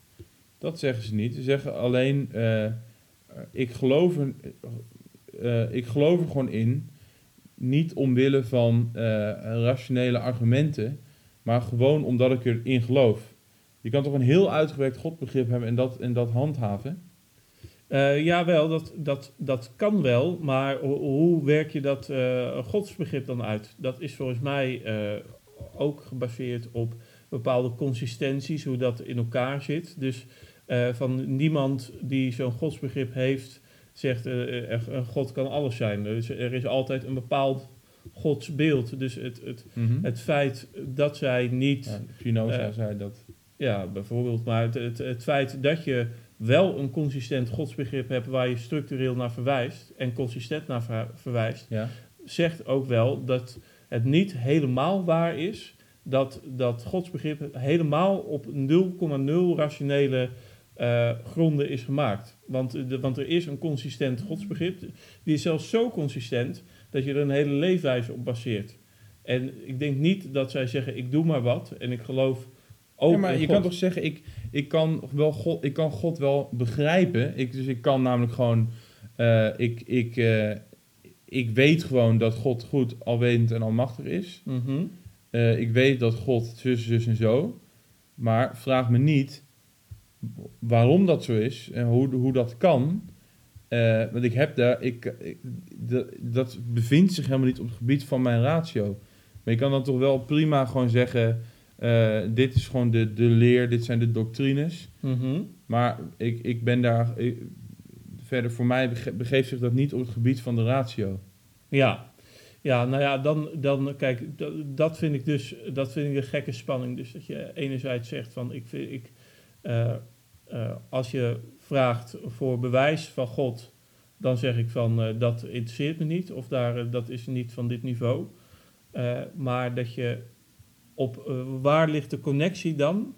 Dat 0.59 0.79
zeggen 0.79 1.05
ze 1.05 1.15
niet. 1.15 1.35
Ze 1.35 1.43
zeggen 1.43 1.79
alleen... 1.79 2.33
eh, 2.33 2.67
ik, 3.51 3.71
geloof 3.71 4.19
er, 4.19 4.35
eh, 5.41 5.75
ik 5.75 5.87
geloof 5.87 6.27
gewoon 6.27 6.49
in... 6.49 6.91
Niet 7.61 7.95
omwille 7.95 8.45
van 8.45 8.91
rationele 9.43 10.19
argumenten... 10.19 11.01
maar 11.43 11.63
gewoon 11.63 12.05
omdat 12.05 12.31
ik 12.31 12.45
erin 12.45 12.83
geloof. 12.83 13.35
Je 13.81 13.91
kan 13.91 14.03
toch 14.03 14.13
een 14.13 14.21
heel 14.21 14.53
uitgewerkt 14.53 14.97
godbegrip 14.97 15.49
hebben... 15.49 15.69
en 15.69 15.75
dat, 15.75 15.99
en 15.99 16.13
dat 16.13 16.31
handhaven? 16.31 17.08
Eh 17.89 18.25
jawel, 18.25 18.69
dat, 18.69 18.93
dat, 18.97 19.35
dat 19.37 19.73
kan 19.77 20.03
wel, 20.03 20.39
maar 20.41 20.77
ho- 20.77 20.99
hoe 20.99 21.45
werk 21.45 21.71
je 21.73 21.81
dat 21.81 22.09
eh, 22.09 22.65
godsbegrip 22.65 23.27
dan 23.27 23.43
uit? 23.43 23.75
Dat 23.79 24.01
is 24.01 24.15
volgens 24.15 24.41
mij 24.41 24.83
eh, 24.85 25.13
ook 25.77 26.03
gebaseerd 26.03 26.69
op 26.73 26.95
bepaalde 27.29 27.75
consistenties, 27.75 28.65
hoe 28.65 28.77
dat 28.77 29.01
in 29.01 29.17
elkaar 29.17 29.63
zit. 29.63 30.01
Dus 30.01 30.27
van 30.93 31.37
niemand 31.37 31.93
die 32.01 32.33
zo'n 32.33 32.51
godsbegrip 32.53 33.15
heeft, 33.15 33.61
zegt 33.93 34.25
een 34.27 35.05
God 35.05 35.33
kan 35.33 35.49
alles 35.51 35.77
zijn. 35.77 36.03
Dus 36.03 36.29
er 36.31 36.53
is 36.53 36.67
altijd 36.67 37.05
een 37.05 37.15
bepaald 37.15 37.69
godsbeeld. 38.13 38.99
Dus 38.99 39.15
het, 39.15 39.41
het, 39.45 39.67
het 40.03 40.21
feit 40.21 40.69
dat 40.87 41.17
zij 41.17 41.49
niet... 41.53 41.85
Ja, 41.85 42.15
Spinoza 42.19 42.71
zei 42.73 42.97
dat. 42.97 43.25
Ja, 43.57 43.87
bijvoorbeeld. 43.87 44.45
Maar 44.45 44.63
het, 44.63 44.75
het, 44.75 44.99
het 44.99 45.23
feit 45.23 45.63
dat 45.63 45.85
je 45.85 46.07
wel 46.39 46.79
een 46.79 46.91
consistent 46.91 47.49
godsbegrip 47.49 48.09
hebt 48.09 48.27
waar 48.27 48.49
je 48.49 48.57
structureel 48.57 49.15
naar 49.15 49.33
verwijst 49.33 49.93
en 49.97 50.13
consistent 50.13 50.67
naar 50.67 50.83
ver- 50.83 51.11
verwijst, 51.15 51.67
Ja. 51.71 51.89
zegt 52.25 52.67
ook 52.67 52.87
wel 52.87 53.25
dat 53.25 53.59
het 53.89 54.05
niet 54.05 54.37
helemaal 54.37 55.05
waar 55.05 55.39
is 55.39 55.75
dat 56.03 56.41
dat 56.45 56.85
godsbegrip 56.85 57.49
helemaal 57.57 58.17
op 58.19 58.47
0,0 58.47 59.57
rationele 59.57 60.29
eh, 60.75 61.11
gronden 61.25 61.69
is 61.69 61.83
gemaakt. 61.83 62.39
Want, 62.47 62.89
de, 62.89 63.01
want 63.01 63.17
er 63.19 63.27
is 63.29 63.47
een 63.47 63.59
consistent 63.59 64.21
godsbegrip, 64.21 64.81
die 65.23 65.35
is 65.35 65.43
zelfs 65.43 65.71
zo 65.71 65.91
consistent 65.91 66.65
dat 66.91 67.05
je 67.05 67.11
er 67.11 67.17
een 67.17 67.31
hele 67.31 67.53
leefwijze 67.53 68.13
op 68.13 68.25
baseert. 68.25 68.79
En 69.23 69.69
ik 69.69 69.79
denk 69.79 69.97
niet 69.97 70.33
dat 70.35 70.51
zij 70.51 70.67
zeggen, 70.67 70.97
ik 70.97 71.11
doe 71.11 71.25
maar 71.25 71.43
wat 71.43 71.71
en 71.79 71.93
ik 71.93 72.01
geloof 72.03 72.49
ook 72.97 73.13
ja, 73.13 73.19
maar 73.19 73.33
je 73.33 73.39
God. 73.39 73.49
kan 73.49 73.63
toch 73.63 73.73
zeggen, 73.73 74.05
ik, 74.05 74.23
ik, 74.51 74.69
kan 74.69 75.09
wel 75.13 75.33
God, 75.33 75.65
ik 75.65 75.73
kan 75.73 75.91
God 75.91 76.19
wel 76.19 76.49
begrijpen. 76.53 77.37
Ik, 77.37 77.53
dus 77.53 77.67
ik 77.67 77.83
kan 77.83 78.03
namelijk 78.03 78.33
gewoon, 78.33 78.69
eh, 79.17 79.49
ik, 79.57 79.81
ik, 79.81 80.17
eh, 80.17 80.51
ik 81.25 81.51
weet 81.51 81.85
gewoon 81.85 82.19
dat 82.19 82.35
God 82.35 82.65
goed, 82.65 83.05
alwetend 83.05 83.51
en 83.51 83.63
almachtig 83.63 84.05
is. 84.05 84.43
Mhm. 84.45 84.85
Eh, 85.31 85.59
ik 85.59 85.73
weet 85.73 86.01
dat 86.01 86.15
God 86.15 86.53
zus, 86.57 86.87
zus 86.87 87.07
en 87.07 87.17
zo. 87.17 87.61
Maar 88.15 88.57
vraag 88.57 88.91
me 88.91 88.99
niet 88.99 89.45
waarom 90.59 91.07
dat 91.07 91.25
zo 91.25 91.33
is 91.33 91.71
en 91.71 91.87
hoe, 91.87 92.15
hoe 92.15 92.33
dat 92.33 92.57
kan. 92.57 93.03
Want 94.13 94.25
ik 94.25 94.33
heb 94.33 94.57
daar, 94.57 94.83
ik, 94.83 95.15
dat 96.21 96.59
bevindt 96.67 97.13
zich 97.13 97.27
helemaal 97.27 97.47
niet 97.47 97.61
op 97.61 97.67
het 97.67 97.77
gebied 97.77 98.05
van 98.05 98.23
mijn 98.23 98.43
ratio. 98.43 98.99
Maar 99.45 99.55
je 99.55 99.61
kan 99.61 99.71
dan 99.71 99.83
toch 99.83 99.99
wel 99.99 100.19
prima 100.19 100.65
gewoon 100.65 100.91
zeggen, 100.91 101.41
eh, 101.79 102.21
dit 102.31 102.55
is 102.55 102.69
gewoon 102.69 102.91
de, 102.91 103.13
de 103.13 103.23
leer, 103.25 103.69
dit 103.69 103.85
zijn 103.85 103.99
de 103.99 104.11
doctrines. 104.11 104.89
Mhm. 105.01 105.41
Maar 105.67 105.99
ik, 106.17 106.41
ik 106.41 106.65
ben 106.65 106.81
daar, 106.83 107.19
ik- 107.19 107.43
verder 108.23 108.51
voor 108.51 108.67
mij 108.67 108.89
bege- 108.89 109.13
begeeft 109.13 109.49
zich 109.49 109.59
dat 109.59 109.73
niet 109.73 109.93
op 109.95 110.01
het 110.01 110.09
gebied 110.09 110.41
van 110.41 110.57
de 110.57 110.65
ratio. 110.65 111.21
Ja. 111.69 112.13
Ja, 112.61 112.85
nou 112.85 113.03
ja, 113.03 113.19
dan, 113.19 113.49
dan 113.57 113.95
kijk, 113.97 114.23
dat, 114.77 114.99
vind 114.99 115.15
ik 115.15 115.25
dus, 115.25 115.55
dat 115.73 115.93
vind 115.93 116.11
ik 116.11 116.17
een 116.17 116.23
gekke 116.29 116.53
spanning. 116.53 116.97
Dus 116.97 117.13
dat 117.13 117.27
je 117.27 117.51
enerzijds 117.55 118.09
zegt 118.09 118.33
van, 118.33 118.53
ik 118.53 118.67
vind, 118.67 118.91
ik, 118.91 119.13
eh, 119.61 119.95
eh, 120.45 120.77
als 120.89 121.11
je 121.11 121.37
vraagt 121.59 122.17
voor 122.25 122.59
bewijs 122.59 123.07
van 123.09 123.27
God, 123.27 123.75
dan 124.17 124.37
zeg 124.39 124.57
ik 124.59 124.71
van, 124.71 125.19
dat 125.19 125.43
interesseert 125.45 125.99
me 125.99 126.05
niet, 126.05 126.33
of 126.33 126.49
daar, 126.49 126.91
dat 126.91 127.09
is 127.09 127.27
niet 127.27 127.53
van 127.53 127.69
dit 127.69 127.83
niveau. 127.83 128.27
Maar 129.35 129.75
dat 129.75 129.95
je 129.95 130.19
op, 130.99 131.17
eh, 131.27 131.43
waar 131.61 131.89
ligt 131.89 132.11
de 132.11 132.21
connectie 132.21 132.75
dan 132.75 133.15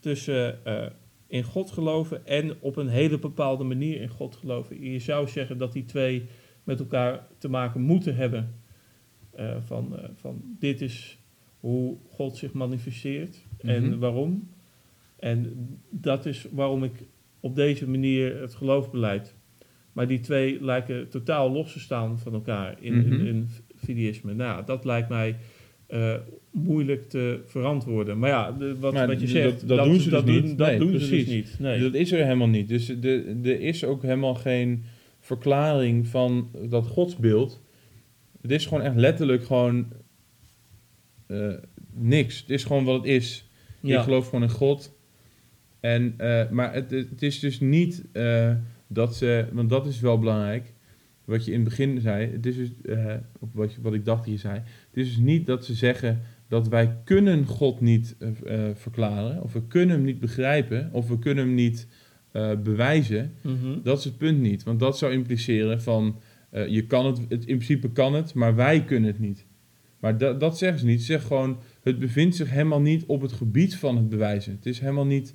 tussen 0.00 0.64
eh, 0.64 0.86
in 1.26 1.42
God 1.42 1.70
geloven 1.70 2.26
en 2.26 2.60
op 2.60 2.76
een 2.76 2.88
hele 2.88 3.18
bepaalde 3.18 3.64
manier 3.64 4.00
in 4.00 4.08
God 4.08 4.36
geloven? 4.36 4.82
Je 4.90 4.98
zou 4.98 5.28
zeggen 5.28 5.58
dat 5.58 5.72
die 5.72 5.84
twee 5.84 6.26
met 6.64 6.78
elkaar 6.80 7.26
te 7.38 7.48
maken 7.48 7.80
moeten 7.80 8.16
hebben. 8.16 8.54
Eh, 9.30 9.56
van, 9.60 9.96
van 10.14 10.42
dit 10.58 10.80
is 10.80 11.18
hoe 11.60 11.96
God 12.08 12.36
zich 12.36 12.52
manifesteert 12.52 13.46
en 13.58 13.88
Mhm. 13.88 13.98
waarom. 13.98 14.50
En 15.16 15.68
dat 15.90 16.26
is 16.26 16.46
waarom 16.50 16.84
ik 16.84 16.92
op 17.40 17.54
deze 17.54 17.88
manier 17.88 18.40
het 18.40 18.54
geloof 18.54 18.90
beleid. 18.90 19.34
Maar 19.92 20.06
die 20.06 20.20
twee 20.20 20.64
lijken 20.64 21.08
totaal 21.08 21.50
los 21.50 21.72
te 21.72 21.80
staan 21.80 22.18
van 22.18 22.32
elkaar 22.34 22.82
in, 22.82 22.94
in, 22.94 23.14
Mhm. 23.14 23.26
in 23.26 23.48
fideïsme. 23.76 24.34
Nou, 24.34 24.64
dat 24.64 24.84
lijkt 24.84 25.08
mij 25.08 25.36
moeilijk 26.56 27.08
te 27.08 27.40
verantwoorden. 27.46 28.18
Maar 28.18 28.30
ja, 28.30 28.52
de- 28.52 28.76
wat, 28.78 28.92
Maar 28.92 29.06
wat 29.06 29.20
je 29.20 29.26
zegt, 29.26 29.68
dat- 29.68 29.68
dat 29.76 29.84
doen 29.86 30.00
ze 30.00 30.10
dus 30.10 30.24
doen- 30.24 30.34
niet. 30.44 30.58
Dat 30.58 30.66
Nee, 30.68 30.78
doen 30.78 30.98
ze 30.98 31.08
dus 31.10 31.26
niet. 31.26 31.56
Nee. 31.58 31.80
Dat 31.80 31.94
is 31.94 32.12
er 32.12 32.22
helemaal 32.22 32.48
niet. 32.48 32.68
Dus 32.68 32.86
de, 32.86 33.38
er 33.44 33.60
is 33.60 33.84
ook 33.84 34.02
helemaal 34.02 34.34
geen 34.34 34.84
verklaring 35.20 36.06
van 36.06 36.50
dat 36.68 36.86
godsbeeld. 36.86 37.62
Het 38.42 38.50
is 38.50 38.66
gewoon 38.66 38.82
echt 38.82 38.96
letterlijk 38.96 39.44
gewoon 39.44 39.86
eh, 41.26 41.52
niks. 41.94 42.40
Het 42.40 42.50
is 42.50 42.64
gewoon 42.64 42.84
wat 42.84 42.96
het 42.96 43.06
is. 43.06 43.48
ja. 43.80 43.96
Ik 43.98 44.04
geloof 44.04 44.24
gewoon 44.28 44.42
in 44.42 44.50
God. 44.50 44.94
En, 45.80 46.14
eh, 46.16 46.50
maar 46.50 46.72
het, 46.74 46.90
het 46.90 47.22
is 47.22 47.38
dus 47.38 47.60
niet 47.60 48.04
eh, 48.12 48.52
dat 48.86 49.16
ze, 49.16 49.46
want 49.52 49.70
dat 49.70 49.86
is 49.86 50.00
wel 50.00 50.18
belangrijk, 50.18 50.72
wat 51.24 51.44
je 51.44 51.52
in 51.52 51.60
het 51.60 51.68
begin 51.68 52.00
zei, 52.00 52.30
het 52.32 52.46
is 52.46 52.56
dus, 52.56 52.70
wat, 53.52 53.72
je- 53.74 53.80
wat 53.80 53.94
ik 53.94 54.04
dacht 54.04 54.24
dat 54.24 54.32
je 54.32 54.38
zei, 54.40 54.54
het 54.54 54.96
is 54.96 55.08
dus 55.08 55.16
niet 55.24 55.46
dat 55.46 55.64
ze 55.64 55.74
zeggen 55.74 56.20
dat 56.48 56.68
wij 56.68 56.96
kunnen 57.04 57.46
God 57.46 57.80
niet 57.80 58.16
eh, 58.18 58.58
verklaren, 58.74 59.42
of 59.42 59.52
we 59.52 59.66
kunnen 59.66 59.96
hem 59.96 60.04
niet 60.04 60.20
begrijpen, 60.20 60.88
of 60.92 61.08
we 61.08 61.18
kunnen 61.18 61.46
hem 61.46 61.54
niet 61.54 61.88
eh, 62.32 62.50
bewijzen. 62.62 63.32
Mhm. 63.40 63.82
Dat 63.82 63.98
is 63.98 64.04
het 64.04 64.18
punt 64.18 64.40
niet, 64.40 64.62
want 64.62 64.80
dat 64.80 64.98
zou 64.98 65.12
impliceren 65.12 65.82
van, 65.82 66.20
je 66.68 66.86
kan 66.86 67.06
het, 67.06 67.18
het, 67.18 67.44
in 67.44 67.56
principe 67.56 67.90
kan 67.90 68.14
het, 68.14 68.34
maar 68.34 68.54
wij 68.54 68.84
kunnen 68.84 69.10
het 69.10 69.18
niet. 69.18 69.46
Maar 70.00 70.18
dat, 70.18 70.40
dat 70.40 70.58
zeggen 70.58 70.78
ze 70.78 70.86
niet. 70.86 71.00
Ze 71.00 71.06
zeggen 71.06 71.26
gewoon, 71.26 71.58
het 71.82 71.98
bevindt 71.98 72.36
zich 72.36 72.50
helemaal 72.50 72.80
niet 72.80 73.04
op 73.06 73.20
het 73.20 73.32
gebied 73.32 73.76
van 73.76 73.96
het 73.96 74.08
bewijzen. 74.08 74.52
Het 74.52 74.66
is 74.66 74.80
helemaal 74.80 75.06
niet, 75.06 75.34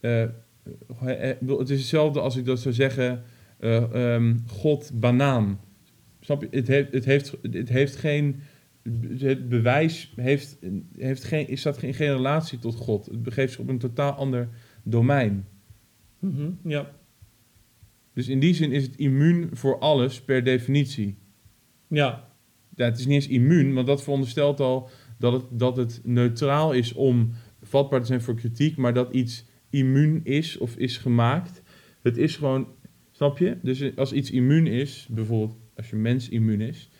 het 0.00 1.70
is 1.70 1.78
hetzelfde 1.78 2.20
als 2.20 2.36
ik 2.36 2.44
dat 2.44 2.60
zou 2.60 2.74
zeggen, 2.74 3.22
eh, 3.64 4.14
ehm, 4.14 4.36
God 4.46 4.90
banaan. 4.94 5.60
Snap 6.20 6.42
je? 6.42 6.48
Het 6.50 6.68
heeft, 6.68 6.92
het 6.92 7.04
heeft, 7.04 7.36
het 7.52 7.68
heeft 7.68 7.96
geen, 7.96 8.40
het 9.18 9.48
bewijs 9.48 10.12
heeft, 10.16 10.58
heeft 10.96 11.24
geen, 11.24 11.48
is 11.48 11.62
dat 11.62 11.78
geen, 11.78 11.94
geen 11.94 12.12
relatie 12.12 12.58
tot 12.58 12.74
God. 12.74 13.06
Het 13.06 13.22
begeeft 13.22 13.52
zich 13.52 13.60
op 13.60 13.68
een 13.68 13.78
totaal 13.78 14.12
ander 14.12 14.48
domein. 14.82 15.46
Mhm. 16.18 16.50
Ja. 16.64 16.90
Dus 18.12 18.28
in 18.28 18.38
die 18.38 18.54
zin 18.54 18.72
is 18.72 18.82
het 18.82 18.96
immuun 18.96 19.48
voor 19.52 19.78
alles 19.78 20.20
per 20.20 20.44
definitie. 20.44 21.18
Ja. 21.88 22.32
Ja, 22.76 22.84
het 22.84 22.98
is 22.98 23.06
niet 23.06 23.14
eens 23.14 23.28
immuun, 23.28 23.74
want 23.74 23.86
dat 23.86 24.02
veronderstelt 24.02 24.60
al 24.60 24.90
dat 25.18 25.32
het, 25.32 25.44
dat 25.50 25.76
het 25.76 26.00
neutraal 26.04 26.72
is 26.72 26.92
om 26.92 27.32
vatbaar 27.62 28.00
te 28.00 28.06
zijn 28.06 28.22
voor 28.22 28.34
kritiek, 28.34 28.76
maar 28.76 28.94
dat 28.94 29.14
iets 29.14 29.44
immuun 29.70 30.20
is 30.24 30.56
of 30.56 30.76
is 30.76 30.96
gemaakt. 30.96 31.62
Het 32.02 32.16
is 32.16 32.36
gewoon, 32.36 32.66
snap 33.10 33.38
je? 33.38 33.56
Dus 33.62 33.96
als 33.96 34.12
iets 34.12 34.30
immuun 34.30 34.66
is, 34.66 35.08
bijvoorbeeld 35.10 35.58
als 35.76 35.90
je 35.90 35.96
mens 35.96 36.28
immuun 36.28 36.60
is, 36.60 36.90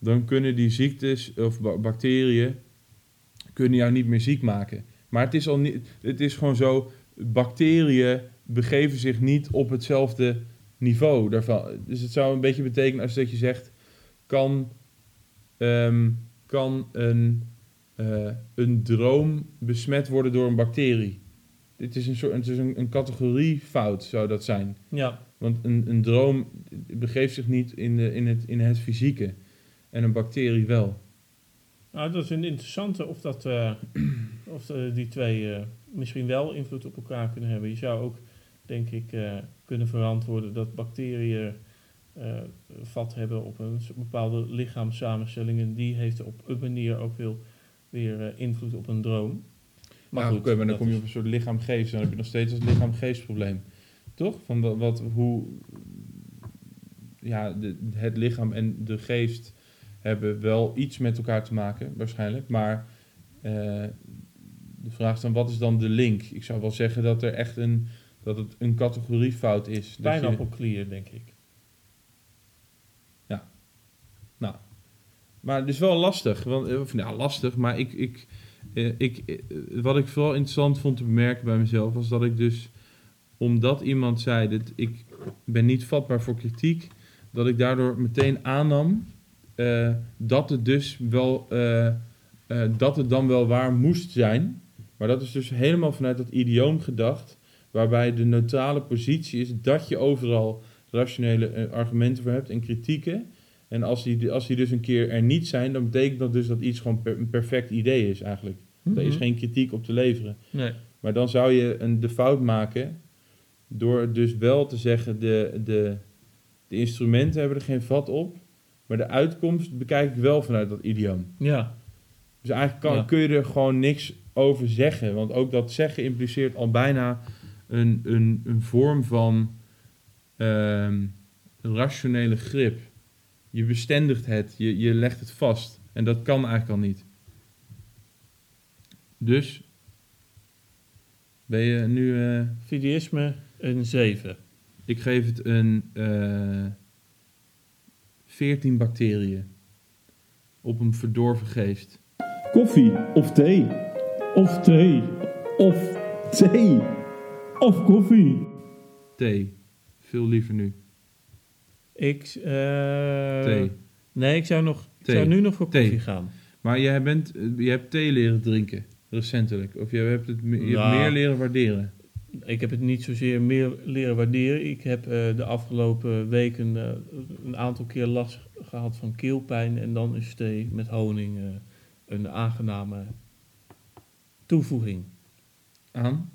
dan 0.00 0.24
kunnen 0.24 0.56
die 0.56 0.70
ziektes 0.70 1.34
of 1.34 1.60
ba- 1.60 1.78
bacteriën 1.78 2.54
kunnen 3.52 3.78
jou 3.78 3.92
niet 3.92 4.06
meer 4.06 4.20
ziek 4.20 4.42
maken. 4.42 4.84
Maar 5.08 5.24
het 5.24 5.34
is, 5.34 5.48
al 5.48 5.58
niet, 5.58 5.88
het 6.00 6.20
is 6.20 6.36
gewoon 6.36 6.56
zo, 6.56 6.90
bacteriën 7.14 8.20
begeven 8.42 8.98
zich 8.98 9.20
niet 9.20 9.50
op 9.50 9.70
hetzelfde 9.70 10.42
niveau 10.78 11.30
daarvan. 11.30 11.78
Dus 11.86 12.00
het 12.00 12.12
zou 12.12 12.34
een 12.34 12.40
beetje 12.40 12.62
betekenen 12.62 13.02
als 13.04 13.14
dat 13.14 13.30
je 13.30 13.36
zegt, 13.36 13.72
kan, 14.26 14.72
ehm, 15.56 16.10
kan 16.46 16.88
een, 16.92 17.42
eh, 17.94 18.30
een 18.54 18.82
droom 18.82 19.46
besmet 19.58 20.08
worden 20.08 20.32
door 20.32 20.46
een 20.46 20.56
bacterie? 20.56 21.20
Dit 21.76 21.96
is 21.96 22.06
een, 22.06 22.16
soort, 22.16 22.32
het 22.32 22.46
is 22.46 22.58
een, 22.58 22.78
een 22.78 22.88
categoriefout, 22.88 24.04
zou 24.04 24.28
dat 24.28 24.44
zijn. 24.44 24.76
Ja. 24.90 25.26
Want 25.38 25.58
een, 25.62 25.84
een 25.86 26.02
droom 26.02 26.48
begeeft 26.86 27.34
zich 27.34 27.48
niet 27.48 27.72
in, 27.72 27.96
de, 27.96 28.14
in, 28.14 28.26
het, 28.26 28.44
in 28.46 28.60
het 28.60 28.78
fysieke. 28.78 29.34
En 29.90 30.02
een 30.04 30.12
bacterie 30.12 30.66
wel. 30.66 31.00
Nou, 31.90 32.12
dat 32.12 32.24
is 32.24 32.30
een 32.30 32.44
interessante 32.44 33.06
of, 33.06 33.20
dat, 33.20 33.46
eh, 33.46 33.72
of 34.56 34.70
eh, 34.70 34.94
die 34.94 35.08
twee 35.08 35.54
eh, 35.54 35.62
misschien 35.84 36.26
wel 36.26 36.52
invloed 36.52 36.84
op 36.84 36.96
elkaar 36.96 37.30
kunnen 37.30 37.50
hebben. 37.50 37.68
Je 37.68 37.76
zou 37.76 38.02
ook, 38.02 38.16
denk 38.62 38.90
ik, 38.90 39.16
kunnen 39.64 39.88
verantwoorden 39.88 40.52
dat 40.52 40.74
bacteriën 40.74 41.52
vat 42.82 43.14
hebben 43.14 43.44
op 43.44 43.58
een 43.58 43.80
bepaalde 43.96 44.46
lichaamssamenstelling. 44.54 45.60
En 45.60 45.74
die 45.74 45.94
heeft 45.94 46.22
op 46.22 46.42
een 46.46 46.58
manier 46.58 46.98
ook 46.98 47.16
wel 47.16 47.38
weer 47.90 48.38
invloed 48.38 48.74
op 48.74 48.88
een 48.88 49.02
droom. 49.02 49.44
Maar 50.08 50.30
goed, 50.30 50.38
oké, 50.38 50.54
maar 50.54 50.66
dan 50.66 50.76
kom 50.76 50.88
je 50.88 50.96
op 50.96 51.02
een 51.02 51.08
soort 51.08 51.26
lichaam-geest. 51.26 51.92
Dan 51.92 52.00
heb 52.00 52.10
je 52.10 52.16
nog 52.16 52.26
steeds 52.26 52.52
het 52.52 52.64
lichaam-geest 52.64 53.24
probleem. 53.24 53.62
Toch? 54.14 54.38
Van 54.44 54.60
wat, 54.60 54.76
wat, 54.76 55.02
hoe... 55.12 55.44
Ja, 57.20 57.52
de, 57.52 57.76
het 57.94 58.16
lichaam 58.16 58.52
en 58.52 58.84
de 58.84 58.98
geest 58.98 59.54
hebben 59.98 60.40
wel 60.40 60.72
iets 60.76 60.98
met 60.98 61.16
elkaar 61.16 61.44
te 61.44 61.54
maken, 61.54 61.92
waarschijnlijk. 61.96 62.48
Maar 62.48 62.86
eh, 63.40 63.52
de 64.76 64.90
vraag 64.90 65.14
is 65.14 65.20
dan, 65.20 65.32
wat 65.32 65.50
is 65.50 65.58
dan 65.58 65.78
de 65.78 65.88
link? 65.88 66.22
Ik 66.22 66.44
zou 66.44 66.60
wel 66.60 66.70
zeggen 66.70 67.02
dat 67.02 67.22
er 67.22 67.34
echt 67.34 67.56
een... 67.56 67.86
Dat 68.22 68.36
het 68.36 68.56
een 68.58 68.74
categoriefout 68.74 69.68
is. 69.68 69.96
Dat 69.96 70.14
je- 70.14 70.20
Pijnappelklier, 70.20 70.88
denk 70.88 71.08
ik. 71.08 71.36
Maar 75.40 75.60
het 75.60 75.68
is 75.68 75.78
wel 75.78 75.96
lastig. 75.96 76.44
Want, 76.44 76.68
eh, 76.68 76.80
of, 76.80 76.94
nou, 76.94 77.16
lastig, 77.16 77.56
maar 77.56 77.78
ik, 77.78 77.92
ik, 77.92 78.26
eh, 78.74 78.92
ik, 78.98 79.42
wat 79.70 79.96
ik 79.96 80.06
vooral 80.06 80.32
interessant 80.32 80.78
vond 80.78 80.96
te 80.96 81.04
bemerken 81.04 81.44
bij 81.44 81.58
mezelf... 81.58 81.94
was 81.94 82.08
dat 82.08 82.24
ik 82.24 82.36
dus, 82.36 82.70
omdat 83.36 83.80
iemand 83.80 84.20
zei 84.20 84.48
dat 84.48 84.72
ik 84.76 85.04
ben 85.44 85.66
niet 85.66 85.84
vatbaar 85.84 86.22
voor 86.22 86.34
kritiek... 86.34 86.88
dat 87.30 87.46
ik 87.46 87.58
daardoor 87.58 88.00
meteen 88.00 88.44
aannam 88.44 89.06
eh, 89.58 89.90
dat 90.16 90.50
het 90.50 90.64
dus 90.64 90.98
wel... 91.10 91.46
eh, 91.50 91.86
eh, 91.86 91.94
dat 92.76 92.96
het 92.96 93.10
dan 93.10 93.26
wel 93.28 93.46
waar 93.46 93.72
moest 93.72 94.10
zijn. 94.10 94.62
Maar 94.96 95.08
dat 95.08 95.22
is 95.22 95.32
dus 95.32 95.50
helemaal 95.50 95.92
vanuit 95.92 96.16
dat 96.16 96.28
idioom 96.28 96.80
gedacht... 96.80 97.38
waarbij 97.70 98.14
de 98.14 98.24
neutrale 98.24 98.82
positie 98.82 99.40
is 99.40 99.60
dat 99.60 99.88
je 99.88 99.96
overal 99.96 100.62
rationele 100.90 101.68
argumenten 101.72 102.22
voor 102.22 102.32
hebt 102.32 102.50
en 102.50 102.60
kritieken... 102.60 103.26
En 103.68 103.82
als 103.82 104.02
die, 104.04 104.30
als 104.30 104.46
die 104.46 104.56
dus 104.56 104.70
een 104.70 104.80
keer 104.80 105.10
er 105.10 105.22
niet 105.22 105.48
zijn, 105.48 105.72
dan 105.72 105.84
betekent 105.84 106.18
dat 106.18 106.32
dus 106.32 106.46
dat 106.46 106.60
iets 106.60 106.80
gewoon 106.80 107.02
per- 107.02 107.18
een 107.18 107.30
perfect 107.30 107.70
idee 107.70 108.10
is 108.10 108.20
eigenlijk. 108.20 108.56
Er 108.84 109.02
is 109.02 109.08
Mhm. 109.08 109.18
geen 109.22 109.34
kritiek 109.34 109.72
op 109.72 109.84
te 109.84 109.92
leveren. 109.92 110.36
Nee. 110.50 110.72
Maar 111.00 111.12
dan 111.12 111.28
zou 111.28 111.52
je 111.52 111.76
een, 111.78 112.00
de 112.00 112.08
fout 112.08 112.40
maken 112.40 113.00
door 113.68 114.12
dus 114.12 114.36
wel 114.36 114.66
te 114.66 114.76
zeggen, 114.76 115.18
de, 115.20 115.60
de, 115.64 115.96
de 116.68 116.76
instrumenten 116.76 117.40
hebben 117.40 117.58
er 117.58 117.64
geen 117.64 117.82
vat 117.82 118.08
op, 118.08 118.36
maar 118.88 118.96
de 118.96 119.08
uitkomst 119.08 119.78
bekijk 119.78 120.10
ik 120.16 120.22
wel 120.22 120.42
vanuit 120.42 120.68
dat 120.68 120.80
idioom. 120.82 121.26
Ja. 121.38 121.76
Dus 122.40 122.50
eigenlijk 122.50 122.80
kan, 122.82 122.94
Ja. 122.96 123.02
kun 123.02 123.18
je 123.18 123.28
er 123.28 123.44
gewoon 123.44 123.78
niks 123.78 124.12
over 124.32 124.68
zeggen, 124.68 125.14
want 125.14 125.32
ook 125.32 125.50
dat 125.50 125.72
zeggen 125.72 126.04
impliceert 126.04 126.54
al 126.56 126.70
bijna 126.70 127.20
een, 127.66 128.00
een, 128.04 128.42
een 128.44 128.62
vorm 128.62 129.04
van 129.04 129.56
ehm, 130.36 131.06
rationele 131.62 132.36
grip. 132.36 132.78
Je 133.50 133.64
bestendigt 133.64 134.26
het, 134.26 134.54
je, 134.58 134.78
je 134.78 134.94
legt 134.94 135.20
het 135.20 135.30
vast. 135.30 135.80
En 135.92 136.04
dat 136.04 136.22
kan 136.22 136.40
eigenlijk 136.40 136.70
al 136.70 136.78
niet. 136.78 137.04
Dus 139.18 139.62
ben 141.46 141.60
je 141.60 141.86
nu. 141.86 142.24
eh, 142.24 142.42
Fideïsme, 142.64 143.34
een 143.58 143.84
7. 143.84 144.36
Ik 144.84 145.00
geef 145.00 145.26
het 145.26 145.44
een 145.46 145.90
eh 145.92 146.66
14 148.38 148.76
bacteriën. 148.76 149.44
Op 150.60 150.80
een 150.80 150.94
verdorven 150.94 151.46
geest. 151.46 152.00
Koffie 152.52 152.92
of 153.14 153.32
thee? 153.32 153.66
Of 154.34 154.60
thee? 154.60 155.02
Of 155.56 155.76
thee? 156.30 156.78
Of 157.58 157.84
koffie? 157.84 158.46
Thee. 159.16 159.56
Veel 159.98 160.28
liever 160.28 160.54
nu. 160.54 160.74
Ik, 161.94 162.22
eh, 162.44 163.42
Thee. 163.42 163.70
Nee, 164.12 164.36
ik 164.36 164.46
zou, 164.46 164.62
nog, 164.62 164.88
ik 165.00 165.10
zou 165.10 165.26
nu 165.26 165.40
nog 165.40 165.54
voor 165.54 165.68
Thee. 165.68 165.82
koffie 165.82 166.00
gaan. 166.00 166.30
Maar 166.60 166.80
jij 166.80 167.02
bent, 167.02 167.36
eh, 167.36 167.42
je 167.56 167.70
hebt 167.70 167.90
thee 167.90 168.12
leren 168.12 168.40
drinken, 168.42 168.84
recentelijk. 169.10 169.76
Of 169.76 169.90
je 169.90 169.98
hebt 169.98 170.26
het 170.26 170.38
je 170.42 170.56
hebt 170.56 170.70
Nou. 170.72 170.98
meer 171.00 171.10
leren 171.10 171.38
waarderen. 171.38 171.92
Ik 172.44 172.60
heb 172.60 172.70
het 172.70 172.80
niet 172.80 173.02
zozeer 173.02 173.42
meer 173.42 173.78
leren 173.84 174.16
waarderen. 174.16 174.66
Ik 174.66 174.82
heb 174.82 175.06
eh, 175.06 175.36
de 175.36 175.44
afgelopen 175.44 176.28
weken 176.28 176.76
eh, 176.76 176.96
een 177.44 177.56
aantal 177.56 177.84
keer 177.84 178.06
last 178.06 178.40
gehad 178.62 178.96
van 178.96 179.14
keelpijn. 179.14 179.78
En 179.78 179.92
dan 179.94 180.16
is 180.16 180.34
thee 180.34 180.68
met 180.72 180.88
honing 180.88 181.38
eh, 181.38 181.44
een 182.06 182.28
aangename 182.28 183.06
toevoeging. 184.46 185.04
Aan? 185.92 186.30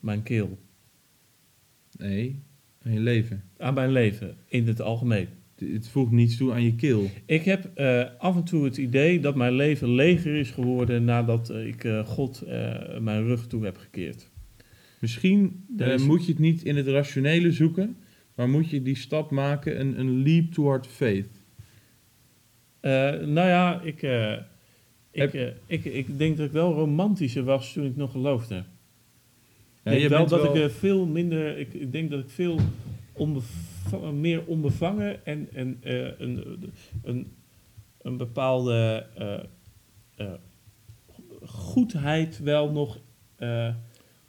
Mijn 0.00 0.22
keel. 0.22 0.58
Nee, 1.98 2.42
aan 2.82 2.92
je 2.92 3.00
leven. 3.00 3.44
Aan 3.58 3.74
mijn 3.74 3.92
leven 3.92 4.36
in 4.46 4.66
het 4.66 4.80
algemeen. 4.80 5.28
Het- 5.56 5.88
voegt 5.88 6.10
niets 6.12 6.36
toe 6.36 6.52
aan 6.52 6.62
je 6.62 6.74
keel. 6.74 7.10
Ik 7.26 7.42
heb 7.44 7.78
af 8.18 8.36
en 8.36 8.44
toe 8.44 8.64
het 8.64 8.76
idee 8.76 9.20
dat 9.20 9.34
mijn 9.34 9.52
leven 9.52 9.88
leger 9.88 10.34
is 10.34 10.50
geworden 10.50 11.04
nadat 11.04 11.50
ik 11.50 11.86
God 12.04 12.42
mijn 13.00 13.24
rug 13.24 13.46
toe 13.46 13.64
heb 13.64 13.76
gekeerd. 13.76 14.30
Misschien 15.02 15.64
eh, 15.78 15.86
moet 16.06 16.24
je 16.26 16.32
het 16.32 16.40
niet 16.40 16.62
in 16.64 16.76
het 16.76 16.86
rationele 16.86 17.52
zoeken, 17.52 17.96
maar 18.34 18.48
moet 18.48 18.70
je 18.70 18.82
die 18.82 18.96
stap 18.96 19.30
maken, 19.30 19.80
een, 19.80 19.98
een 20.00 20.22
leap 20.22 20.52
toward 20.52 20.86
faith. 20.86 21.28
Eh, 22.80 22.90
nou 23.10 23.48
ja, 23.48 23.80
ik, 23.80 24.02
eh, 24.02 24.32
ik, 25.10 25.32
Heb- 25.32 25.56
ik, 25.66 25.84
ik 25.84 26.18
denk 26.18 26.36
dat 26.36 26.46
ik 26.46 26.52
wel 26.52 26.72
romantischer 26.72 27.44
was 27.44 27.72
toen 27.72 27.84
ik 27.86 27.96
nog 27.96 28.10
geloofde. 28.10 28.54
Ja, 28.54 29.90
ik 29.90 29.98
denk 29.98 30.08
wel 30.08 30.26
dat 30.26 30.42
wel- 30.42 30.64
ik 30.64 30.70
veel 30.70 31.06
minder, 31.06 31.58
ik, 31.58 31.74
ik 31.74 31.92
denk 31.92 32.10
dat 32.10 32.20
ik 32.20 32.30
veel 32.30 32.58
onbeva- 33.12 34.10
meer 34.12 34.44
onbevangen 34.46 35.26
en, 35.26 35.48
en 35.52 35.78
een, 36.18 36.44
een, 37.02 37.32
een 38.02 38.16
bepaalde 38.16 39.06
goedheid 41.44 42.38
wel 42.38 42.70
nog 42.72 43.00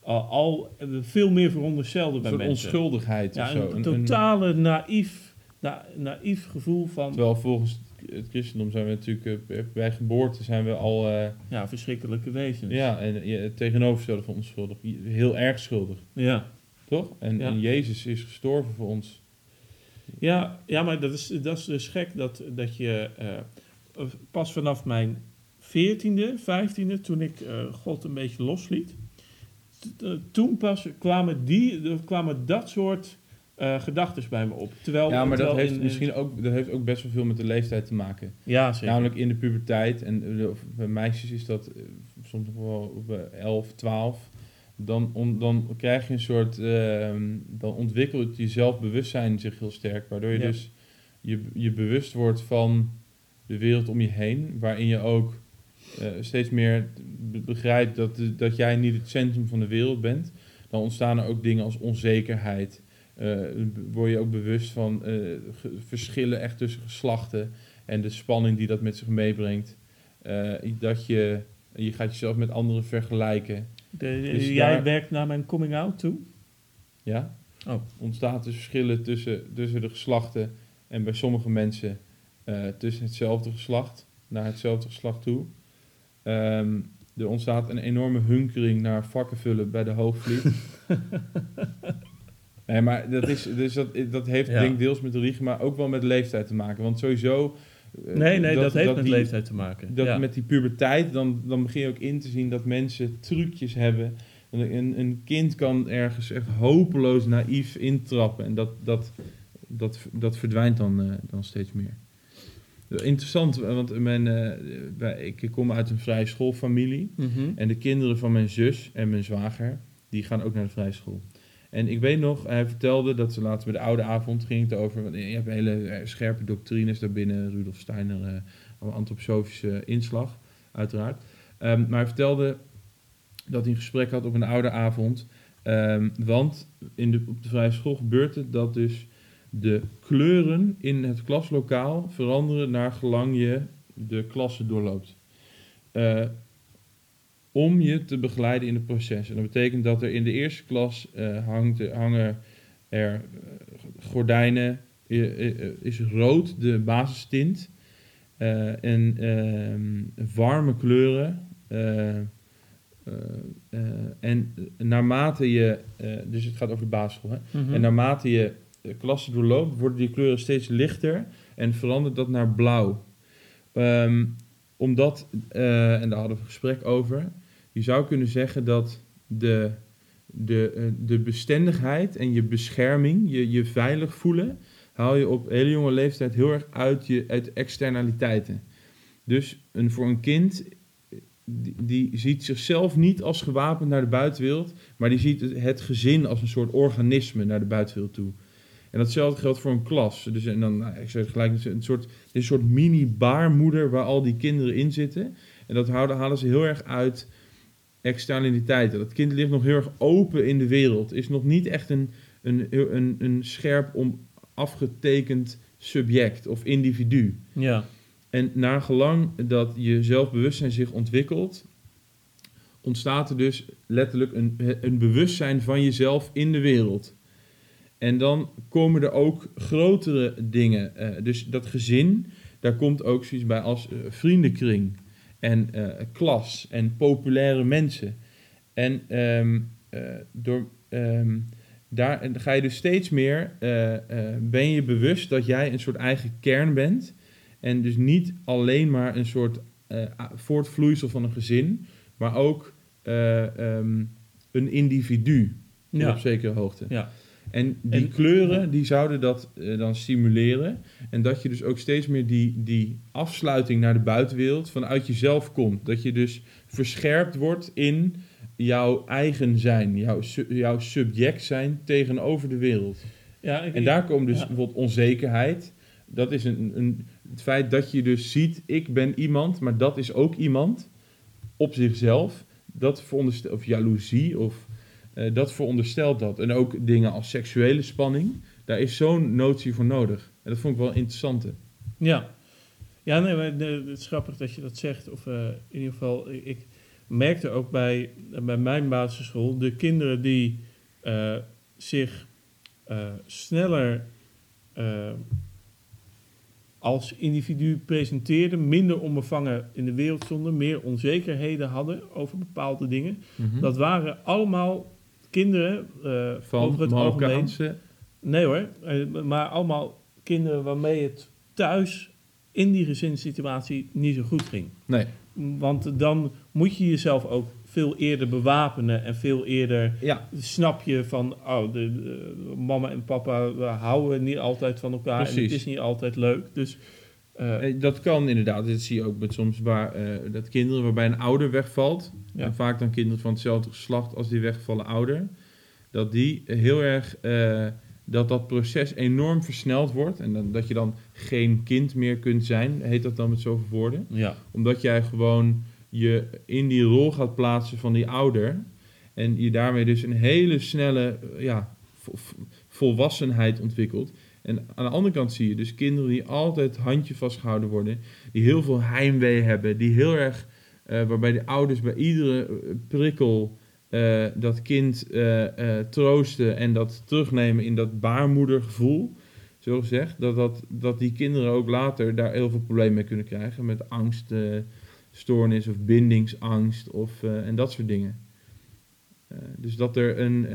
al, 0.04 0.22
al 0.22 0.76
veel 1.02 1.32
meer 1.32 1.52
veronderstelde 1.52 2.20
bij 2.20 2.32
mensen. 2.32 2.50
onschuldigheid 2.50 3.36
Ja, 3.36 3.44
of 3.44 3.50
zo. 3.52 3.70
een, 3.70 3.76
Een- 3.76 3.82
totale 3.82 4.54
naïef, 4.54 5.36
na, 5.60 5.86
naïef 5.98 6.48
gevoel 6.50 6.86
van 6.86 7.12
terwijl 7.12 7.36
volgens 7.36 7.80
het 8.12 8.28
christendom 8.30 8.72
zijn 8.72 8.86
we 8.86 8.92
natuurlijk, 8.92 9.50
eh, 9.50 9.60
bij 9.74 9.92
geboorte 9.92 10.44
zijn 10.44 10.66
we 10.66 10.74
al, 10.74 11.08
eh, 11.10 11.28
ja, 11.50 11.68
verschrikkelijke 11.68 12.32
wezens. 12.32 12.74
ja, 12.74 13.00
en, 13.00 13.42
het 13.42 13.58
tegenovergestelde 13.58 14.24
van 14.24 14.34
onschuldig. 14.36 14.78
Heel 15.04 15.38
erg 15.38 15.60
schuldig, 15.60 15.98
ja. 16.14 16.46
toch? 16.90 17.12
En, 17.20 17.38
Ja. 17.38 17.48
en 17.48 17.60
Jezus 17.60 18.06
is 18.06 18.22
gestorven 18.24 18.74
voor 18.74 18.88
ons. 18.88 19.22
Ja, 20.20 20.60
ja 20.66 20.84
maar 20.84 21.00
dat 21.00 21.14
is, 21.14 21.28
dat 21.28 21.58
is 21.58 21.66
dus 21.66 21.88
gek 21.88 22.16
dat, 22.16 22.44
dat 22.50 22.78
je 22.78 23.10
eh, 23.18 24.06
pas 24.32 24.54
vanaf 24.54 24.86
mijn 24.86 25.24
veertiende, 25.60 26.34
vijftiende, 26.38 27.02
toen 27.02 27.22
ik 27.22 27.34
God 27.72 28.04
een 28.04 28.14
beetje 28.14 28.44
losliet, 28.44 28.96
toen 30.32 30.58
pas 30.58 30.88
kwamen, 31.00 31.46
die, 31.46 31.96
kwamen 32.06 32.46
dat 32.46 32.70
soort 32.70 33.18
eh 33.56 33.82
gedachten 33.82 34.24
bij 34.30 34.48
me 34.48 34.54
op. 34.54 34.72
Terwijl, 34.82 35.10
Ja, 35.10 35.26
maar 35.26 35.38
dat 35.38 35.56
heeft 35.56 35.74
in- 35.76 35.82
misschien 35.84 36.14
ook, 36.14 36.44
dat 36.44 36.54
heeft 36.54 36.70
ook 36.70 36.84
best 36.84 37.04
wel 37.04 37.12
veel 37.12 37.26
met 37.26 37.38
de 37.38 37.44
leeftijd 37.46 37.86
te 37.86 37.94
maken. 37.94 38.34
Ja, 38.44 38.74
zeker. 38.74 38.88
Namelijk 38.88 39.16
in 39.16 39.28
de 39.28 39.36
puberteit, 39.36 40.02
en 40.02 40.40
eh, 40.40 40.48
bij 40.76 40.88
meisjes 40.88 41.32
is 41.32 41.46
dat 41.46 41.68
eh, 41.68 41.82
soms 42.24 42.48
nog 42.48 42.56
wel 42.56 42.94
op 42.96 43.10
eh, 43.12 43.40
11, 43.40 43.74
12. 43.74 44.30
Dan, 44.76 45.10
on- 45.14 45.40
dan 45.40 45.74
krijg 45.78 46.08
je 46.08 46.14
een 46.14 46.20
soort, 46.20 46.60
ehm, 46.60 47.38
dan 47.48 47.74
ontwikkelt 47.74 48.38
je 48.38 48.48
zelfbewustzijn 48.48 49.40
zich 49.40 49.60
heel 49.60 49.72
sterk. 49.72 50.10
Waardoor 50.10 50.32
je 50.32 50.40
Ja. 50.40 50.46
dus 50.46 50.72
je, 51.22 51.42
je 51.54 51.72
bewust 51.72 52.14
wordt 52.14 52.42
van 52.42 52.90
de 53.46 53.58
wereld 53.58 53.90
om 53.90 54.02
je 54.02 54.08
heen. 54.08 54.58
Waarin 54.60 54.88
je 54.88 54.98
ook 55.00 55.34
eh, 56.00 56.08
steeds 56.20 56.50
meer 56.50 56.90
be- 57.20 57.40
begrijpt 57.42 57.96
dat, 57.96 58.20
dat 58.38 58.56
jij 58.56 58.76
niet 58.76 58.94
het 58.94 59.10
centrum 59.10 59.48
van 59.48 59.60
de 59.60 59.68
wereld 59.68 60.02
bent. 60.02 60.32
Dan 60.70 60.82
ontstaan 60.82 61.18
er 61.20 61.26
ook 61.26 61.44
dingen 61.44 61.64
als 61.64 61.78
onzekerheid. 61.78 62.82
Eh, 63.14 63.40
word 63.92 64.12
je 64.12 64.18
ook 64.20 64.32
bewust 64.32 64.72
van 64.72 65.06
eh, 65.06 65.16
verschillen 65.78 66.42
echt 66.42 66.58
tussen 66.58 66.82
geslachten 66.82 67.52
en 67.86 68.02
de 68.02 68.10
spanning 68.10 68.58
die 68.58 68.68
dat 68.68 68.82
met 68.82 68.98
zich 68.98 69.08
meebrengt. 69.08 69.78
Dat 70.80 71.06
je, 71.06 71.42
je 71.76 71.94
gaat 71.94 72.12
jezelf 72.12 72.36
met 72.36 72.50
anderen 72.50 72.84
vergelijken. 72.86 73.68
De- 73.90 74.30
dus 74.34 74.48
jij 74.48 74.74
daar- 74.74 74.84
werkt 74.84 75.12
naar 75.12 75.28
mijn 75.28 75.46
coming 75.46 75.76
out 75.76 76.00
toe? 76.00 76.16
Ja? 77.04 77.38
Oh. 77.68 77.82
Ontstaat 77.98 78.44
dus 78.44 78.54
verschillen 78.56 79.04
tussen, 79.04 79.54
tussen 79.54 79.82
de 79.82 79.90
geslachten 79.90 80.56
en 80.88 81.04
bij 81.04 81.14
sommige 81.14 81.50
mensen 81.50 82.00
tussen 82.78 83.04
hetzelfde 83.04 83.52
geslacht 83.52 84.08
naar 84.28 84.46
hetzelfde 84.46 84.88
geslacht 84.88 85.22
toe. 85.22 85.46
Ehm, 86.24 86.80
er 87.18 87.28
ontstaat 87.28 87.70
een 87.70 87.78
enorme 87.78 88.20
hunkering 88.20 88.82
naar 88.82 89.06
vakken 89.06 89.38
vullen 89.38 89.72
bij 89.72 89.84
de 89.84 89.92
hoogvliet. 89.92 90.44
nee, 92.68 92.82
maar 92.82 93.10
dat, 93.10 93.28
is, 93.30 93.44
dus 93.56 93.74
dat, 93.74 93.88
dat 94.12 94.28
heeft 94.28 94.50
Ja. 94.50 94.60
denk 94.60 94.80
deels 94.80 95.02
met 95.02 95.14
religie, 95.16 95.44
maar 95.44 95.62
ook 95.62 95.76
wel 95.78 95.88
met 95.88 96.04
leeftijd 96.04 96.48
te 96.48 96.54
maken. 96.56 96.84
Want 96.84 97.00
sowieso... 97.00 97.56
eh, 98.08 98.16
Nee, 98.16 98.40
nee, 98.40 98.56
dat, 98.56 98.74
heeft 98.74 98.96
met 98.96 99.04
die- 99.04 99.14
leeftijd 99.14 99.46
te 99.46 99.54
maken. 99.54 99.96
dat 99.96 100.06
ja. 100.06 100.18
met 100.18 100.34
die 100.34 100.44
puberteit, 100.44 101.14
dan, 101.14 101.42
dan 101.46 101.64
begin 101.64 101.82
je 101.82 101.88
ook 101.88 102.00
in 102.00 102.20
te 102.20 102.28
zien 102.28 102.50
dat 102.50 102.66
mensen 102.66 103.20
trucjes 103.20 103.74
hebben. 103.74 104.16
Een, 104.50 105.00
een 105.00 105.22
kind 105.26 105.56
kan 105.56 105.90
ergens 105.90 106.32
echt 106.32 106.48
hopeloos 106.48 107.26
naïef 107.26 107.76
intrappen. 107.76 108.46
En 108.46 108.54
dat, 108.54 108.70
dat, 108.86 109.12
dat, 109.68 110.08
dat 110.12 110.38
verdwijnt 110.38 110.78
dan, 110.78 111.02
eh, 111.02 111.12
dan 111.22 111.44
steeds 111.44 111.72
meer. 111.74 111.98
Interessant, 113.02 113.56
want 113.56 114.00
mijn, 114.00 114.28
eh, 114.28 115.26
ik 115.26 115.48
kom 115.52 115.72
uit 115.72 115.90
een 115.90 116.00
vrije 116.00 116.26
schoolfamilie. 116.26 117.14
Mhm. 117.16 117.52
En 117.56 117.68
de 117.68 117.78
kinderen 117.78 118.18
van 118.18 118.32
mijn 118.32 118.50
zus 118.50 118.92
en 118.94 119.10
mijn 119.10 119.24
zwager, 119.24 119.80
die 120.10 120.24
gaan 120.24 120.42
ook 120.42 120.54
naar 120.54 120.64
de 120.64 120.70
vrije 120.70 120.92
school. 120.92 121.22
En 121.70 121.88
ik 121.88 122.00
weet 122.00 122.20
nog, 122.20 122.48
hij 122.48 122.68
vertelde 122.68 123.14
dat 123.14 123.34
ze 123.34 123.42
laatst 123.42 123.66
bij 123.66 123.74
de 123.80 123.86
oude 123.86 124.04
avond 124.04 124.46
ging 124.46 124.70
het 124.70 124.80
over... 124.80 125.04
want 125.04 125.16
Je 125.16 125.22
hebt 125.22 125.48
hele 125.48 125.72
eh, 125.72 126.06
scherpe 126.06 126.44
doctrines 126.44 127.00
daarbinnen, 127.00 127.52
Rudolf 127.52 127.78
Steiner, 127.78 128.44
allemaal 128.80 129.00
antroposofische 129.00 129.82
inslag, 129.86 130.40
uiteraard. 130.72 131.24
Ehm, 131.58 131.80
maar 131.80 131.98
hij 131.98 132.08
vertelde 132.08 132.58
dat 133.48 133.62
hij 133.62 133.72
een 133.72 133.80
gesprek 133.80 134.12
had 134.12 134.26
op 134.26 134.34
een 134.34 134.44
oude 134.44 134.70
avond. 134.70 135.28
Ehm, 135.64 136.10
want 136.26 136.70
in 136.96 137.12
de, 137.12 137.24
op 137.28 137.44
de 137.44 137.50
vrije 137.50 137.72
school 137.72 137.96
gebeurt 137.96 138.36
het 138.36 138.52
dat 138.52 138.74
dus 138.74 139.08
de 139.56 139.82
kleuren 140.00 140.76
in 140.80 141.04
het 141.04 141.24
klaslokaal 141.24 142.10
veranderen 142.10 142.72
naar 142.72 142.92
gelang 142.92 143.38
je 143.38 143.62
de 143.94 144.24
klasse 144.24 144.66
doorloopt. 144.66 145.18
Eh, 145.92 146.26
om 147.54 147.82
je 147.82 148.06
te 148.06 148.18
begeleiden 148.18 148.68
in 148.68 148.74
het 148.74 148.86
proces. 148.86 149.30
En 149.30 149.36
dat 149.36 149.44
betekent 149.44 149.84
dat 149.84 150.02
er 150.02 150.14
in 150.14 150.24
de 150.24 150.32
eerste 150.32 150.64
klas 150.64 151.12
eh, 151.14 151.46
hangt, 151.46 151.92
hangen 151.92 152.38
er 152.90 153.14
eh, 153.14 153.20
gordijnen, 154.00 154.80
is 155.80 156.00
rood 156.00 156.62
de 156.62 156.80
basistint. 156.80 157.70
eh, 158.38 158.84
en 158.84 159.18
ehm, 159.18 160.26
warme 160.36 160.76
kleuren. 160.76 161.48
en 164.20 164.54
naarmate 164.78 165.52
je, 165.52 165.80
dus 166.26 166.46
het 166.46 166.56
gaat 166.56 166.70
over 166.70 166.84
de 166.84 166.90
basisschool, 166.90 167.32
hè? 167.32 167.60
Mhm. 167.60 167.74
En 167.74 167.82
naarmate 167.82 168.30
je 168.32 168.54
de 168.84 168.96
klasse 168.98 169.32
doorloopt, 169.32 169.80
worden 169.80 169.98
die 169.98 170.10
kleuren 170.10 170.40
steeds 170.40 170.68
lichter 170.68 171.28
en 171.56 171.74
verandert 171.74 172.16
dat 172.16 172.30
naar 172.30 172.50
blauw. 172.50 173.06
Ehm, 173.72 174.26
omdat, 174.78 175.30
eh, 175.50 176.02
en 176.02 176.10
daar 176.10 176.20
hadden 176.20 176.38
we 176.38 176.44
een 176.44 176.50
gesprek 176.50 176.86
over, 176.86 177.32
je 177.72 177.82
zou 177.82 178.06
kunnen 178.06 178.28
zeggen 178.28 178.64
dat 178.64 179.04
de, 179.28 179.72
de, 180.26 180.72
eh, 180.72 180.84
de 181.00 181.20
bestendigheid 181.20 182.16
en 182.16 182.34
je 182.34 182.44
bescherming, 182.44 183.32
je, 183.32 183.52
je 183.52 183.66
veilig 183.66 184.16
voelen, 184.16 184.60
haal 184.94 185.16
je 185.16 185.28
op 185.28 185.50
hele 185.50 185.70
jonge 185.70 185.92
leeftijd 185.92 186.36
heel 186.36 186.52
erg 186.52 186.68
uit, 186.70 187.08
je, 187.08 187.26
uit 187.28 187.54
externaliteiten. 187.54 188.64
Dus 189.24 189.70
een, 189.72 189.92
voor 189.92 190.08
een 190.08 190.20
kind, 190.20 190.64
die, 191.82 192.18
ziet 192.18 192.44
zichzelf 192.44 192.96
niet 192.98 193.22
als 193.22 193.42
gewapend 193.42 193.90
naar 193.90 194.02
de 194.02 194.08
buitenwereld, 194.08 194.74
maar 194.98 195.10
die 195.10 195.20
ziet 195.20 195.42
het 195.42 195.82
gezin 195.82 196.26
als 196.26 196.42
een 196.42 196.48
soort 196.48 196.72
organisme 196.72 197.46
naar 197.46 197.60
de 197.60 197.66
buitenwereld 197.66 198.14
toe. 198.14 198.34
En 198.94 199.00
datzelfde 199.00 199.42
geldt 199.42 199.60
voor 199.60 199.72
een 199.72 199.84
klas. 199.84 200.30
Dus 200.32 200.46
en 200.46 200.60
dan, 200.60 200.78
nou, 200.78 201.00
ik 201.00 201.10
zeg 201.10 201.32
gelijk, 201.32 201.66
een 201.66 201.84
soort, 201.84 202.08
een 202.32 202.44
soort 202.44 202.70
mini-baarmoeder 202.70 203.90
waar 203.90 204.04
al 204.04 204.22
die 204.22 204.36
kinderen 204.36 204.76
in 204.76 204.92
zitten. 204.92 205.36
En 205.68 205.76
dat 205.76 205.90
houden, 205.90 206.18
halen 206.18 206.38
ze 206.38 206.48
heel 206.48 206.64
erg 206.64 206.84
uit 206.84 207.30
externaliteiten. 208.02 209.00
Dat 209.00 209.14
kind 209.14 209.32
ligt 209.32 209.50
nog 209.50 209.64
heel 209.64 209.76
erg 209.76 209.92
open 209.98 210.48
in 210.48 210.58
de 210.58 210.68
wereld. 210.68 211.14
Is 211.14 211.30
nog 211.30 211.44
niet 211.44 211.66
echt 211.66 211.90
een, 211.90 212.10
een, 212.42 212.68
een, 212.70 213.16
een 213.20 213.44
scherp 213.44 213.96
om 213.96 214.28
afgetekend 214.54 215.60
subject 215.78 216.48
of 216.48 216.64
individu. 216.64 217.40
Ja. 217.54 217.86
En 218.30 218.52
naar 218.54 218.82
gelang 218.82 219.48
dat 219.48 219.74
je 219.78 220.04
zelfbewustzijn 220.04 220.72
zich 220.72 220.92
ontwikkelt, 220.92 221.66
ontstaat 222.82 223.30
er 223.30 223.38
dus 223.38 223.66
letterlijk 223.88 224.34
een, 224.34 224.78
een 224.82 224.98
bewustzijn 224.98 225.62
van 225.62 225.84
jezelf 225.84 226.30
in 226.34 226.52
de 226.52 226.60
wereld. 226.60 227.16
En 228.04 228.18
dan 228.18 228.50
komen 228.70 229.02
er 229.04 229.12
ook 229.12 229.52
grotere 229.56 230.34
dingen. 230.50 230.96
eh, 230.96 231.24
dus 231.24 231.46
dat 231.46 231.66
gezin, 231.66 232.26
daar 232.60 232.76
komt 232.76 233.04
ook 233.04 233.26
zoiets 233.26 233.48
bij 233.48 233.60
als 233.60 233.90
eh, 233.90 233.98
vriendenkring 234.10 234.98
en 235.40 235.74
eh, 235.74 236.06
klas 236.12 236.68
en 236.72 236.96
populaire 236.98 237.64
mensen. 237.64 238.16
En 238.74 239.02
ehm, 239.08 239.60
eh, 239.90 240.02
door, 240.32 240.68
ehm, 240.90 241.40
daar 241.90 242.30
ga 242.34 242.52
je 242.52 242.62
dus 242.62 242.76
steeds 242.76 243.10
meer, 243.10 243.52
ben 244.42 244.70
je 244.70 244.84
bewust 244.84 245.30
dat 245.30 245.46
jij 245.46 245.72
een 245.74 245.80
soort 245.80 245.96
eigen 245.96 246.32
kern 246.40 246.74
bent. 246.74 247.14
En 247.60 247.82
dus 247.82 247.98
niet 247.98 248.34
alleen 248.46 248.90
maar 248.90 249.16
een 249.16 249.26
soort 249.26 249.60
voortvloeisel 250.36 251.10
van 251.10 251.24
een 251.24 251.32
gezin, 251.32 251.86
maar 252.18 252.36
ook 252.36 252.74
eh, 253.02 253.58
ehm, 253.78 254.04
een 254.52 254.72
individu 254.72 255.56
Ja. 255.90 256.12
op 256.12 256.18
zekere 256.18 256.54
hoogte. 256.54 256.86
Ja. 256.90 257.12
En 257.54 257.78
die 257.82 258.02
En- 258.02 258.10
kleuren, 258.10 258.70
die 258.70 258.86
zouden 258.86 259.22
dat 259.22 259.52
eh, 259.56 259.78
dan 259.78 259.96
stimuleren. 259.96 260.82
En 261.10 261.22
dat 261.22 261.42
je 261.42 261.50
dus 261.50 261.64
ook 261.64 261.78
steeds 261.78 262.08
meer 262.08 262.28
die, 262.28 262.64
die 262.64 263.00
afsluiting 263.12 263.82
naar 263.82 263.94
de 263.94 264.00
buitenwereld 264.00 264.70
vanuit 264.70 265.08
jezelf 265.08 265.52
komt. 265.52 265.86
Dat 265.86 266.02
je 266.02 266.12
dus 266.12 266.42
verscherpt 266.66 267.36
wordt 267.36 267.72
in 267.74 268.16
jouw 268.56 269.06
eigen 269.06 269.58
zijn, 269.58 269.98
jouw, 269.98 270.20
jouw 270.50 270.80
subject 270.80 271.44
zijn 271.44 271.82
tegenover 271.84 272.50
de 272.50 272.58
wereld. 272.58 273.04
Ja, 273.42 273.62
ik- 273.64 273.74
En 273.74 273.84
daar 273.84 274.06
komt 274.06 274.28
dus 274.28 274.40
ja. 274.40 274.48
bijvoorbeeld 274.48 274.78
onzekerheid. 274.78 275.74
Dat 276.06 276.32
is 276.32 276.44
een, 276.44 276.72
een, 276.76 277.06
het 277.30 277.42
feit 277.42 277.72
dat 277.72 277.92
je 277.92 278.02
dus 278.02 278.32
ziet, 278.32 278.64
ik 278.66 278.94
ben 278.94 279.20
iemand, 279.20 279.60
maar 279.60 279.78
dat 279.78 279.98
is 279.98 280.14
ook 280.14 280.36
iemand 280.36 280.90
op 281.58 281.74
zichzelf. 281.74 282.46
Dat 282.66 283.04
veronderstelt, 283.04 283.54
of 283.54 283.66
jaloezie, 283.66 284.40
of 284.40 284.68
eh, 285.14 285.34
dat 285.34 285.54
veronderstelt 285.54 286.20
dat. 286.20 286.40
En 286.40 286.52
ook 286.52 286.88
dingen 286.88 287.12
als 287.12 287.30
seksuele 287.30 287.82
spanning, 287.82 288.42
daar 288.66 288.80
is 288.80 288.98
zo'n 288.98 289.36
notie 289.36 289.74
voor 289.74 289.86
nodig. 289.86 290.32
En 290.44 290.52
dat 290.52 290.60
vond 290.60 290.74
ik 290.74 290.80
wel 290.80 290.94
interessant. 290.94 291.48
Ja, 291.98 292.30
ja 293.04 293.20
nee, 293.20 293.36
maar 293.36 293.46
het 293.46 293.88
is 293.88 294.08
grappig 294.08 294.38
dat 294.38 294.54
je 294.54 294.62
dat 294.62 294.78
zegt. 294.78 295.10
Of 295.10 295.28
eh, 295.28 295.48
in 295.68 295.78
ieder 295.78 295.92
geval, 295.92 296.32
ik, 296.32 296.46
ik 296.46 296.68
merkte 297.08 297.50
ook 297.50 297.72
bij, 297.72 298.10
bij 298.42 298.58
mijn 298.58 298.90
basisschool... 298.90 299.58
de 299.58 299.76
kinderen 299.76 300.22
die 300.22 300.60
eh, 301.02 301.36
zich 301.78 302.28
sneller 303.26 304.06
als 306.80 307.14
individu 307.14 307.78
presenteerden... 307.78 308.68
minder 308.68 309.00
onbevangen 309.00 309.70
in 309.74 309.86
de 309.86 309.94
wereld 309.94 310.24
stonden... 310.24 310.58
meer 310.58 310.82
onzekerheden 310.82 311.70
hadden 311.70 312.16
over 312.16 312.38
bepaalde 312.38 312.88
dingen. 312.88 313.18
Dat 313.60 313.78
waren 313.78 314.26
allemaal 314.26 314.93
kinderen 315.34 315.88
eh, 316.04 316.32
Van 316.40 316.64
over 316.64 316.82
het 316.82 316.92
algemeen... 316.94 317.50
Nee 318.20 318.46
hoor, 318.46 318.68
eh, 318.84 319.06
maar 319.24 319.48
allemaal 319.48 320.02
kinderen 320.24 320.64
waarmee 320.64 321.04
het 321.04 321.30
thuis 321.54 322.10
in 322.52 322.72
die 322.72 322.86
gezinssituatie 322.86 323.90
niet 323.92 324.16
zo 324.16 324.22
goed 324.24 324.42
ging. 324.42 324.70
Nee, 324.86 325.06
Want 325.34 326.00
dan 326.00 326.32
moet 326.52 326.78
je 326.78 326.90
jezelf 326.90 327.26
ook 327.26 327.48
veel 327.66 327.96
eerder 327.96 328.28
bewapenen 328.30 329.04
en 329.04 329.16
veel 329.16 329.46
eerder 329.46 329.94
ja, 330.00 330.28
snap 330.36 330.82
je 330.82 331.04
van, 331.04 331.36
oh, 331.46 331.74
de, 331.74 331.94
de- 331.94 332.54
mama 332.58 332.90
en 332.90 333.06
papa 333.06 333.54
we 333.54 333.64
houden 333.64 334.24
niet 334.24 334.38
altijd 334.38 334.80
van 334.80 334.92
elkaar 334.92 335.28
en 335.28 335.42
het 335.42 335.52
is 335.52 335.66
niet 335.66 335.80
altijd 335.80 336.16
leuk. 336.16 336.46
Dus 336.54 336.78
eh, 337.34 337.68
Eh, 337.70 337.80
dat 337.80 338.00
kan 338.00 338.30
inderdaad. 338.30 338.68
Dat 338.68 338.80
zie 338.80 338.96
je 338.96 339.04
ook 339.04 339.20
met 339.20 339.34
soms 339.34 339.60
waar 339.60 339.94
eh, 339.94 340.32
dat 340.32 340.50
kinderen 340.50 340.84
waarbij 340.84 341.06
een 341.06 341.20
ouder 341.20 341.52
wegvalt. 341.52 342.14
Ja. 342.36 342.46
En 342.46 342.56
vaak 342.56 342.80
dan 342.80 342.90
kinderen 342.90 343.20
van 343.20 343.32
hetzelfde 343.32 343.70
geslacht 343.70 344.16
als 344.16 344.30
die 344.30 344.40
weggevallen 344.40 344.86
ouder. 344.86 345.28
Dat 345.92 346.12
die 346.12 346.44
heel 346.46 346.84
erg 346.84 347.16
dat 348.06 348.28
dat 348.30 348.48
proces 348.48 348.94
enorm 348.96 349.44
versneld 349.44 349.92
wordt. 349.92 350.20
En 350.20 350.34
dan, 350.34 350.52
dat 350.52 350.68
je 350.68 350.74
dan 350.74 350.96
geen 351.12 351.62
kind 351.64 351.96
meer 351.96 352.18
kunt 352.18 352.46
zijn, 352.46 352.82
heet 352.82 353.04
dat 353.04 353.16
dan 353.16 353.30
met 353.30 353.40
zoveel 353.40 353.68
woorden. 353.70 354.06
ja, 354.10 354.36
Omdat 354.52 354.82
jij 354.82 355.04
gewoon 355.04 355.64
je 355.90 356.24
in 356.46 356.68
die 356.68 356.84
rol 356.84 357.12
gaat 357.12 357.36
plaatsen 357.36 357.78
van 357.78 357.94
die 357.94 358.08
ouder. 358.08 358.64
En 359.14 359.42
je 359.42 359.52
daarmee 359.52 359.86
dus 359.86 360.04
een 360.04 360.14
hele 360.14 360.60
snelle 360.60 361.18
ja, 361.38 361.76
vo- 361.94 362.12
vo- 362.16 362.36
volwassenheid 362.68 363.60
ontwikkelt. 363.60 364.12
En 364.44 364.68
aan 364.76 364.86
de 364.86 364.92
andere 364.92 365.14
kant 365.14 365.34
zie 365.34 365.48
je 365.48 365.56
dus 365.56 365.76
kinderen 365.76 366.10
die 366.10 366.24
altijd 366.24 366.78
handje 366.78 367.16
vastgehouden 367.16 367.70
worden. 367.70 368.00
Die 368.32 368.44
heel 368.44 368.64
veel 368.64 368.82
heimwee 368.82 369.42
hebben. 369.42 369.78
Die 369.78 369.94
heel 369.94 370.16
erg, 370.16 370.48
eh, 370.86 371.04
waarbij 371.04 371.32
de 371.32 371.46
ouders 371.46 371.82
bij 371.82 371.94
iedere 371.94 372.46
eh, 372.46 372.76
prikkel 372.88 373.58
eh, 373.90 374.26
dat 374.36 374.62
kind 374.62 375.08
troosten. 375.90 376.58
En 376.58 376.74
dat 376.74 377.04
terugnemen 377.06 377.64
in 377.64 377.76
dat 377.76 378.00
baarmoedergevoel. 378.00 379.16
Zo 379.60 379.80
gezegd. 379.80 380.20
Dat, 380.20 380.36
dat, 380.36 380.64
dat 380.70 381.00
die 381.00 381.12
kinderen 381.12 381.52
ook 381.52 381.70
later 381.70 382.16
daar 382.16 382.34
heel 382.34 382.50
veel 382.50 382.62
problemen 382.62 382.94
mee 382.94 383.04
kunnen 383.04 383.26
krijgen. 383.26 383.66
Met 383.66 383.90
angststoornis 383.90 385.68
of 385.68 385.80
bindingsangst 385.80 386.90
of, 386.90 387.24
en 387.24 387.56
dat 387.56 387.72
soort 387.72 387.88
dingen. 387.88 388.20
Dus 389.58 389.76
dat 389.76 389.98
er 389.98 390.20
een, 390.20 390.46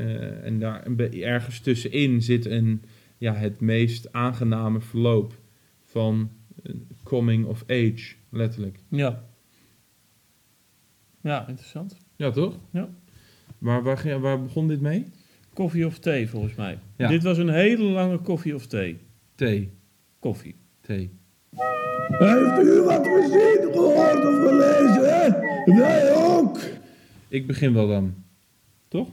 en 0.43 0.59
daar 0.59 0.87
ergens 1.11 1.59
tussenin 1.59 2.21
zit 2.21 2.45
een, 2.45 2.81
ja, 3.19 3.33
het 3.33 3.59
meest 3.59 4.13
aangename 4.13 4.81
verloop 4.81 5.39
van 5.83 6.31
coming 7.03 7.45
of 7.45 7.63
age, 7.67 8.13
letterlijk. 8.29 8.79
ja. 8.89 9.27
Ja, 11.21 11.47
interessant. 11.47 11.97
Ja, 12.15 12.31
toch? 12.31 12.59
Ja. 12.71 12.89
Maar 13.57 13.83
waar, 13.83 13.97
ging- 13.97 14.21
waar 14.21 14.41
begon 14.43 14.67
dit 14.67 14.81
mee? 14.81 15.05
Koffie 15.53 15.85
of 15.85 15.99
thee 15.99 16.29
volgens 16.29 16.55
mij. 16.55 16.79
Ja. 16.97 17.07
Dit 17.07 17.23
was 17.23 17.37
een 17.37 17.49
hele 17.49 17.83
lange 17.83 18.17
koffie 18.17 18.55
of 18.55 18.67
thee. 18.67 18.97
Thee. 19.35 19.71
Koffie. 20.19 20.55
Thee. 20.81 21.09
Heeft 22.07 22.67
u 22.67 22.81
wat 22.81 23.07
gezien, 23.07 23.71
gehoord 23.73 24.25
of 24.25 24.47
gelezen? 24.49 25.77
Wij 25.77 26.15
ook. 26.15 26.59
Ik 27.27 27.47
begin 27.47 27.73
wel 27.73 27.87
dan. 27.87 28.13
Toch? 28.87 29.09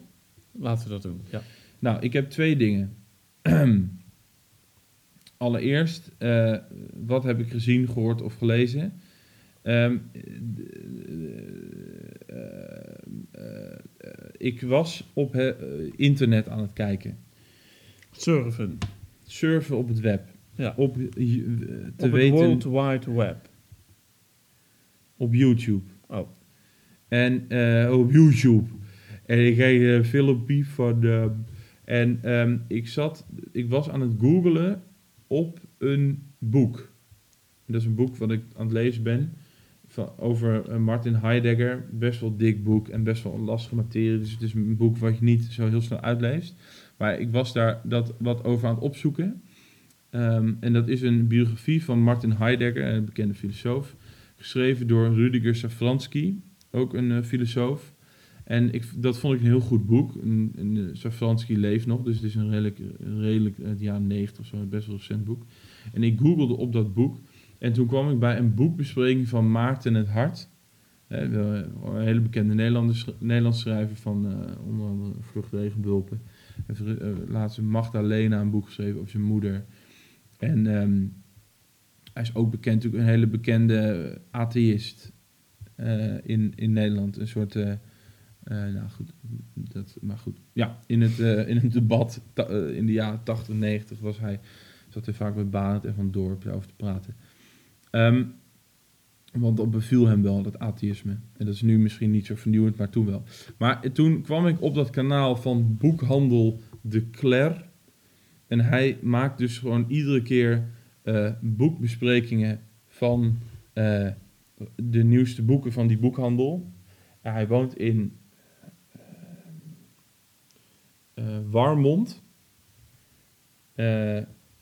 Laten 0.53 0.85
we 0.85 0.91
dat 0.91 1.03
doen. 1.03 1.21
Ja. 1.31 1.43
Nou, 1.79 2.01
ik 2.01 2.13
heb 2.13 2.31
twee 2.31 2.57
dingen. 2.57 2.97
Allereerst, 5.36 6.11
eh, 6.18 6.57
wat 7.07 7.24
heb 7.24 7.38
ik 7.38 7.49
gezien, 7.51 7.88
gehoord 7.88 8.22
of 8.22 8.34
gelezen? 8.34 8.92
Ehm, 9.62 9.97
eh, 12.26 12.36
eh, 13.30 13.78
ik 14.36 14.62
was 14.62 15.11
op 15.12 15.32
het 15.32 15.57
internet 15.97 16.49
aan 16.49 16.61
het 16.61 16.72
kijken. 16.72 17.18
Surfen. 18.11 18.78
Surfen 19.24 19.76
op 19.76 19.88
het 19.88 20.01
web. 20.01 20.28
Ja. 20.55 20.74
Op, 20.76 20.94
te 20.94 21.92
Op 21.97 22.11
weten, 22.11 22.34
World 22.36 22.64
Wide 22.64 23.12
Web. 23.12 23.49
op 25.16 25.34
YouTube. 25.34 25.84
Oh. 26.07 26.28
En 27.09 27.34
op 27.92 28.12
YouTube. 28.12 28.68
En 29.26 29.47
ik 29.47 29.55
kreeg 29.55 29.97
een 29.97 30.05
filmpje 30.05 30.64
van. 30.64 31.05
ehm, 31.05 31.30
en 31.87 32.18
ehm, 32.22 32.59
ik 32.66 32.89
zat. 32.89 33.26
Ik 33.53 33.68
was 33.68 33.91
aan 33.91 34.01
het 34.01 34.12
googelen 34.18 34.82
op 35.26 35.61
een 35.78 36.22
boek. 36.39 36.93
Dat 37.66 37.80
is 37.80 37.87
een 37.87 37.95
boek 37.95 38.16
wat 38.16 38.30
ik 38.30 38.43
aan 38.57 38.64
het 38.64 38.72
lezen 38.72 39.03
ben. 39.03 39.32
Van, 39.87 40.11
over 40.18 40.68
eh, 40.70 40.78
Martin 40.78 41.14
Heidegger. 41.14 41.87
Best 41.93 42.20
wel 42.20 42.37
dik 42.37 42.64
boek 42.64 42.89
en 42.89 43.03
best 43.03 43.22
wel 43.22 43.34
een 43.34 43.45
lastige 43.45 43.74
materie. 43.74 44.18
Dus 44.18 44.32
het 44.32 44.43
is 44.43 44.55
een 44.55 44.76
boek 44.76 44.97
wat 44.97 45.18
je 45.18 45.24
niet 45.24 45.45
zo 45.45 45.68
heel 45.68 45.80
snel 45.80 46.01
uitleest. 46.01 46.55
Maar 46.97 47.20
ik 47.20 47.30
was 47.30 47.53
daar 47.53 47.80
dat 47.84 48.14
wat 48.18 48.45
over 48.45 48.68
aan 48.68 48.74
het 48.74 48.84
opzoeken. 48.84 49.43
Ehm, 50.11 50.53
en 50.61 50.72
dat 50.72 50.89
is 50.89 51.03
een 51.03 51.26
biografie 51.26 51.84
van 51.84 52.01
Martin 52.03 52.30
Heidegger, 52.30 52.87
een 52.87 53.05
bekende 53.05 53.34
filosoof. 53.34 53.97
Geschreven 54.37 54.87
door 54.87 55.14
Rudiger 55.14 55.55
Safransky, 55.55 56.34
ook 56.70 56.95
een 56.95 57.12
eh, 57.12 57.22
filosoof. 57.22 57.95
En 58.47 58.72
ik, 58.72 59.03
dat 59.03 59.18
vond 59.18 59.34
ik 59.34 59.40
een 59.40 59.47
heel 59.47 59.61
goed 59.61 59.86
boek. 59.86 60.16
En, 60.16 60.94
eh, 61.20 61.47
leeft 61.47 61.86
nog, 61.86 62.03
dus 62.03 62.14
het 62.14 62.24
is 62.24 62.34
een 62.34 62.51
redelijk, 62.51 62.80
redelijk 63.18 63.57
uit 63.64 63.78
de 63.78 63.84
jaren 63.84 64.07
90 64.07 64.40
of 64.40 64.47
zo, 64.47 64.66
best 64.66 64.86
wel 64.86 64.97
recent 64.97 65.24
boek. 65.24 65.47
En 65.92 66.03
ik 66.03 66.18
googelde 66.18 66.57
op 66.57 66.72
dat 66.72 66.94
boek. 66.94 67.20
En 67.59 67.72
toen 67.72 67.86
kwam 67.86 68.11
ik 68.11 68.18
bij 68.18 68.38
een 68.38 68.55
boekbespreking 68.55 69.28
van 69.28 69.51
Maarten 69.51 69.94
het 69.94 70.09
Hart. 70.09 70.49
Wel, 71.07 71.55
een 71.84 72.01
hele 72.01 72.20
bekende 72.20 72.55
Nederlandse, 72.55 73.14
Nederlandse 73.18 73.61
schrijver 73.61 73.97
van 73.97 74.26
eh, 74.26 74.66
onder 74.66 74.86
andere 74.86 75.12
Vlucht 75.20 75.53
Regenbulpen. 75.53 76.20
Heeft 76.66 76.99
eh, 76.99 77.09
laatst 77.28 77.61
Magdalena 77.61 78.40
een 78.40 78.51
boek 78.51 78.64
geschreven 78.64 78.99
over 78.99 79.11
zijn 79.11 79.22
moeder. 79.22 79.64
En 80.38 80.66
ehm, 80.66 81.05
hij 82.12 82.22
is 82.22 82.34
ook 82.34 82.51
bekend, 82.51 82.74
natuurlijk 82.74 83.03
een 83.03 83.09
hele 83.11 83.26
bekende 83.26 84.20
atheïst 84.30 85.12
eh, 85.74 86.14
in, 86.22 86.53
in 86.55 86.72
Nederland. 86.72 87.16
Een 87.16 87.28
soort, 87.28 87.57
eh, 88.47 88.57
nou 88.57 88.88
goed, 88.88 89.12
dat, 89.55 89.97
maar 90.01 90.18
goed. 90.18 90.38
Ja, 90.53 90.78
in 90.86 91.01
het, 91.01 91.20
eh, 91.20 91.49
in 91.49 91.57
het 91.57 91.72
debat 91.72 92.20
eh, 92.34 92.76
in 92.76 92.86
de 92.86 92.92
jaren 92.92 93.22
80, 93.22 93.55
90 93.55 93.99
was 93.99 94.18
hij, 94.18 94.40
zat 94.88 95.05
hij 95.05 95.14
vaak 95.14 95.34
met 95.34 95.51
Barend 95.51 95.84
en 95.84 95.94
Van 95.94 96.11
Dorp 96.11 96.42
daarover 96.42 96.68
te 96.68 96.74
praten. 96.74 97.14
Ehm, 97.90 98.24
want 99.32 99.57
dat 99.57 99.70
beviel 99.70 100.07
hem 100.07 100.22
wel, 100.22 100.42
dat 100.42 100.59
atheïsme. 100.59 101.16
En 101.36 101.47
dat 101.47 101.55
is 101.55 101.62
nu 101.62 101.78
misschien 101.78 102.11
niet 102.11 102.26
zo 102.26 102.34
vernieuwend, 102.34 102.76
maar 102.76 102.90
toen 102.90 103.07
wel. 103.07 103.22
Maar 103.59 103.92
toen 103.92 104.22
kwam 104.22 104.47
ik 104.47 104.61
op 104.61 104.74
dat 104.74 104.90
kanaal 104.90 105.36
van 105.36 105.76
boekhandel 105.78 106.61
De 106.80 107.11
Cler. 107.11 107.64
En 108.47 108.61
hij 108.61 108.99
maakt 109.03 109.38
dus 109.38 109.59
gewoon 109.59 109.84
iedere 109.88 110.22
keer 110.22 110.64
boekbesprekingen 111.40 112.61
van 112.86 113.38
de 114.76 115.05
nieuwste 115.05 115.42
boeken 115.42 115.72
van 115.72 115.86
die 115.86 115.99
boekhandel. 115.99 116.72
Ja, 117.22 117.32
hij 117.32 117.49
woont 117.49 117.76
in 117.76 118.12
Warmond. 121.51 122.23
Eh, 123.75 124.17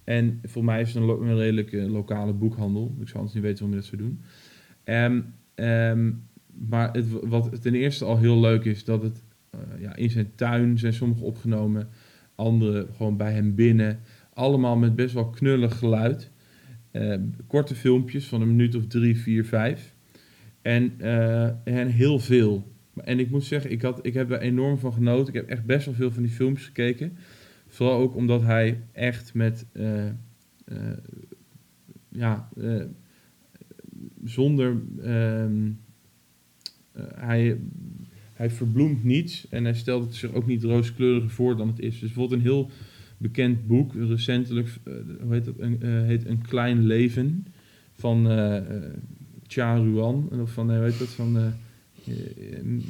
en 0.04 0.40
voor 0.42 0.64
mij 0.64 0.80
is 0.80 0.86
het 0.88 0.96
een, 0.96 1.04
lo- 1.04 1.18
redelijke 1.36 1.76
lokale 1.90 2.32
boekhandel. 2.32 2.94
Ik 3.00 3.06
zou 3.06 3.18
anders 3.18 3.34
niet 3.34 3.42
weten 3.42 3.58
waarom 3.68 3.70
je 3.70 3.90
dat 3.90 3.98
zou 3.98 4.02
doen. 4.02 4.20
Ehm, 4.84 5.20
ehm, 5.54 6.12
maar 6.68 6.92
het, 6.92 7.06
wat 7.10 7.62
ten 7.62 7.74
eerste 7.74 8.04
al 8.04 8.18
heel 8.18 8.40
leuk 8.40 8.64
is, 8.64 8.84
dat 8.84 9.02
het 9.02 9.22
eh, 9.50 9.60
ja, 9.80 9.96
in 9.96 10.10
zijn 10.10 10.32
tuin 10.34 10.78
zijn 10.78 10.92
sommige 10.92 11.24
opgenomen. 11.24 11.88
Andere 12.34 12.86
gewoon 12.96 13.16
bij 13.16 13.32
hem 13.32 13.54
binnen. 13.54 14.00
Allemaal 14.32 14.76
met 14.76 14.94
best 14.96 15.14
wel 15.14 15.30
knullig 15.30 15.78
geluid. 15.78 16.30
Eh, 16.90 17.16
korte 17.46 17.74
filmpjes 17.74 18.26
van 18.26 18.40
een 18.40 18.48
minuut 18.48 18.74
of 18.74 18.86
drie, 18.86 19.18
vier, 19.18 19.44
vijf. 19.44 19.94
En, 20.62 20.94
eh, 21.00 21.44
en 21.64 21.88
heel 21.88 22.18
veel. 22.18 22.72
En 22.96 23.18
ik 23.18 23.30
moet 23.30 23.44
zeggen, 23.44 23.70
ik, 23.70 23.82
had, 23.82 24.06
ik 24.06 24.14
heb 24.14 24.30
er 24.30 24.40
enorm 24.40 24.78
van 24.78 24.92
genoten. 24.92 25.34
Ik 25.34 25.40
heb 25.40 25.48
echt 25.48 25.64
best 25.64 25.84
wel 25.86 25.94
veel 25.94 26.10
van 26.12 26.22
die 26.22 26.32
filmpjes 26.32 26.66
gekeken. 26.66 27.16
Vooral 27.68 27.98
ook 27.98 28.16
omdat 28.16 28.42
hij 28.42 28.80
echt 28.92 29.34
met... 29.34 29.66
eh, 29.72 30.06
eh, 30.64 30.96
ja, 32.08 32.48
eh, 32.56 32.84
zonder... 34.24 34.76
ehm, 35.02 35.70
eh, 36.92 37.04
hij, 37.14 37.58
hij 38.32 38.50
verbloemt 38.50 39.04
niets 39.04 39.48
en 39.48 39.64
hij 39.64 39.74
stelt 39.74 40.04
het 40.04 40.14
zich 40.14 40.32
ook 40.32 40.46
niet 40.46 40.62
rooskleuriger 40.62 41.30
voor 41.30 41.56
dan 41.56 41.68
het 41.68 41.78
is. 41.78 41.90
Dus 41.90 42.00
bijvoorbeeld 42.00 42.40
een 42.40 42.46
heel 42.46 42.70
bekend 43.18 43.66
boek, 43.66 43.94
recentelijk, 43.94 44.68
hoe 45.20 45.32
heet 45.32 45.44
dat, 45.44 45.58
een, 45.58 45.82
heet 46.04 46.26
Een 46.26 46.42
Klein 46.42 46.86
Leven, 46.86 47.46
van 47.92 48.24
Cha 49.46 49.74
Ruan, 49.76 50.28
of 50.40 50.52
van, 50.52 50.70
heet 50.70 50.98
dat, 50.98 51.08
van 51.08 51.54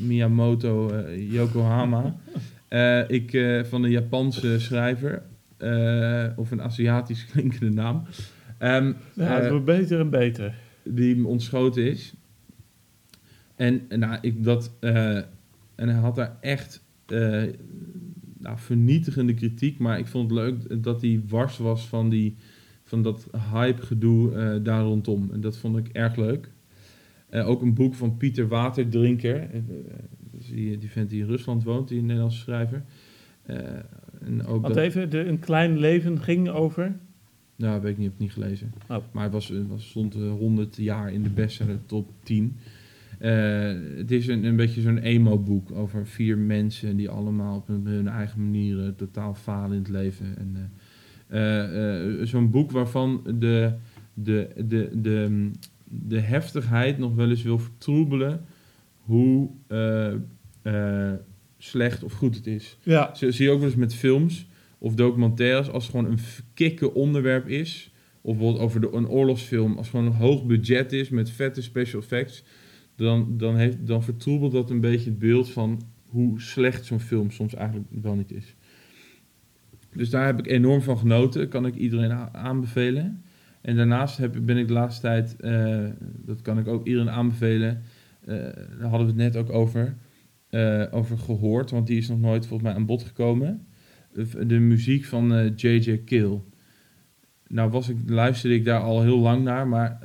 Miyamoto 0.01 0.89
eh, 0.91 1.33
Yokohama. 1.33 2.15
Eh, 2.69 3.09
ik, 3.11 3.33
eh, 3.33 3.65
van 3.65 3.83
een 3.85 3.91
Japanse 3.91 4.59
schrijver, 4.61 5.23
eh, 5.57 6.27
of 6.37 6.51
een 6.51 6.63
Aziatisch 6.63 7.27
klinkende 7.27 7.71
naam. 7.73 8.03
Ehm, 8.59 8.93
Ja, 9.15 9.37
eh, 9.37 9.41
het 9.41 9.51
wordt 9.51 9.65
beter 9.65 10.01
en 10.01 10.11
beter. 10.11 10.55
die 10.83 11.27
ontschoten 11.27 11.91
is. 11.91 12.15
En, 13.57 13.83
nou, 13.89 14.19
ik 14.21 14.45
dat, 14.45 14.73
eh, 14.81 15.17
en 15.75 15.89
hij 15.89 15.95
had 15.95 16.15
daar 16.17 16.37
echt 16.41 16.83
eh, 17.07 17.43
nou, 18.39 18.59
vernietigende 18.59 19.35
kritiek, 19.35 19.79
maar 19.79 19.99
ik 19.99 20.07
vond 20.07 20.31
het 20.31 20.39
leuk 20.39 20.83
dat 20.83 21.01
hij 21.03 21.21
wars 21.29 21.59
was 21.59 21.87
van, 21.89 22.09
die, 22.09 22.37
van 22.85 23.03
dat 23.03 23.27
hype-gedoe 23.53 24.35
eh, 24.35 24.55
daar 24.63 24.83
rondom. 24.83 25.29
En 25.33 25.41
dat 25.41 25.57
vond 25.57 25.77
ik 25.77 25.89
erg 25.89 26.17
leuk. 26.17 26.51
Eh, 27.35 27.49
ook 27.49 27.63
een 27.63 27.75
boek 27.75 27.95
van 27.95 28.17
Pieter 28.17 28.49
Waterdrinker, 28.49 29.51
eh, 29.51 29.61
dus 30.31 30.47
die, 30.47 30.79
die 30.79 30.91
vent 30.91 31.11
die 31.11 31.21
in 31.21 31.27
Rusland 31.27 31.65
woont, 31.65 31.89
die 31.89 32.03
Nederlandse 32.03 32.39
schrijver. 32.39 32.85
Eh, 33.43 33.57
en 34.25 34.47
ook 34.47 34.67
dat- 34.67 34.77
even, 34.77 35.11
de, 35.11 35.19
een 35.19 35.39
klein 35.39 35.79
leven 35.79 36.21
ging 36.21 36.49
over. 36.49 36.97
nou, 37.57 37.81
weet 37.83 37.91
ik 37.93 37.97
niet, 37.99 38.07
heb 38.07 38.15
ik 38.15 38.21
niet 38.21 38.33
gelezen. 38.33 38.73
Oh. 38.89 38.97
Maar 39.13 39.23
het 39.23 39.33
was, 39.33 39.49
het 39.49 39.69
was, 39.69 39.89
stond 39.89 40.15
eh, 40.15 40.31
100 40.31 40.77
jaar 40.77 41.13
in 41.13 41.23
de 41.23 41.31
bestseller 41.31 41.79
top 41.87 42.11
10. 42.23 42.57
Eh, 43.19 43.73
het 43.97 44.11
is 44.11 44.27
een, 44.27 44.45
een 44.45 44.57
beetje 44.57 44.81
zo'n 44.81 44.99
emo-boek 44.99 45.73
over 45.73 46.07
vier 46.07 46.39
mensen 46.39 46.97
die 46.97 47.09
allemaal 47.09 47.57
op 47.57 47.67
hun, 47.67 47.87
hun 47.87 48.09
eigen 48.09 48.43
manieren 48.43 48.97
totaal 48.97 49.35
falen 49.35 49.73
in 49.77 49.83
het 49.83 49.89
leven. 49.91 50.39
En, 50.39 50.71
eh, 51.29 51.61
eh, 51.61 52.21
eh, 52.21 52.27
zo'n 52.27 52.51
boek 52.51 52.71
waarvan 52.71 53.23
de, 53.39 53.73
de, 54.15 54.49
de, 54.69 54.91
de, 55.01 55.51
de 56.03 56.21
heftigheid 56.21 56.99
nog 56.99 57.15
wel 57.15 57.31
eens 57.31 57.43
wil 57.43 57.59
vertroebelen 57.59 58.45
hoe 58.99 59.51
eh, 59.67 60.13
eh, 60.63 61.19
slecht 61.59 62.03
of 62.03 62.13
goed 62.13 62.35
het 62.37 62.47
is. 62.47 62.79
Ja. 62.83 63.15
Zo 63.15 63.31
zie 63.31 63.45
je 63.45 63.51
ook 63.51 63.59
wel 63.59 63.69
eens 63.69 63.77
met 63.77 63.95
films 63.95 64.47
of 64.79 64.95
documentaires, 64.95 65.71
als 65.71 65.87
het 65.87 65.95
gewoon 65.95 66.11
een 66.11 66.19
kikke 66.55 66.95
onderwerp 66.95 67.49
is, 67.49 67.93
of 68.21 68.37
bijvoorbeeld 68.37 68.65
over 68.65 68.81
de, 68.81 68.93
een 68.93 69.09
oorlogsfilm, 69.09 69.77
als 69.77 69.87
het 69.87 69.97
gewoon 69.97 70.07
een 70.07 70.19
hoog 70.19 70.45
budget 70.45 70.93
is 70.93 71.09
met 71.09 71.31
vette 71.31 71.63
special 71.63 72.01
effects, 72.01 72.45
dan, 72.97 73.37
dan, 73.37 73.57
heeft, 73.57 73.87
dan 73.87 74.03
vertroebelt 74.03 74.53
dat 74.53 74.71
een 74.71 74.81
beetje 74.81 75.11
het 75.11 75.19
beeld 75.19 75.51
van 75.51 75.83
hoe 76.09 76.41
slecht 76.41 76.85
zo'n 76.85 77.01
film 77.01 77.31
soms 77.31 77.55
eigenlijk 77.55 77.87
wel 78.03 78.15
niet 78.15 78.33
is. 78.33 78.55
Dus 79.95 80.11
daar 80.11 80.27
heb 80.27 80.39
ik 80.39 80.47
enorm 80.47 80.83
van 80.83 80.99
genoten, 80.99 81.49
kan 81.49 81.67
ik 81.67 81.75
iedereen 81.75 82.13
aanbevelen. 82.33 83.23
En 83.65 83.77
daarnaast 83.77 84.17
heb, 84.17 84.37
ben 84.43 84.57
ik 84.57 84.67
de 84.67 84.73
laatste 84.73 85.01
tijd, 85.01 85.37
eh, 85.37 85.85
dat 86.25 86.43
kan 86.43 86.59
ik 86.59 86.69
ook 86.69 86.87
iedereen 86.87 87.11
aanbevelen, 87.11 87.83
eh, 88.25 88.37
daar 88.79 88.89
hadden 88.89 89.01
we 89.01 89.23
het 89.23 89.33
net 89.33 89.37
ook 89.37 89.51
over, 89.51 89.97
eh, 90.51 90.85
over 90.91 91.19
gehoord, 91.19 91.71
want 91.71 91.87
die 91.87 91.99
is 91.99 92.09
nog 92.09 92.21
nooit 92.21 92.47
volgens 92.47 92.69
mij 92.69 92.79
aan 92.79 92.87
bod 92.87 93.03
gekomen. 93.03 93.67
De, 94.47 94.59
muziek 94.59 95.05
van 95.05 95.53
J.J. 95.57 95.97
Kill. 96.05 96.41
Nou 97.49 97.71
was 97.71 97.89
ik, 97.89 97.97
luisterde 98.07 98.57
ik 98.57 98.65
daar 98.65 98.81
al 98.81 99.03
heel 99.03 99.19
lang 99.19 99.45
naar, 99.45 99.69
maar 99.69 99.99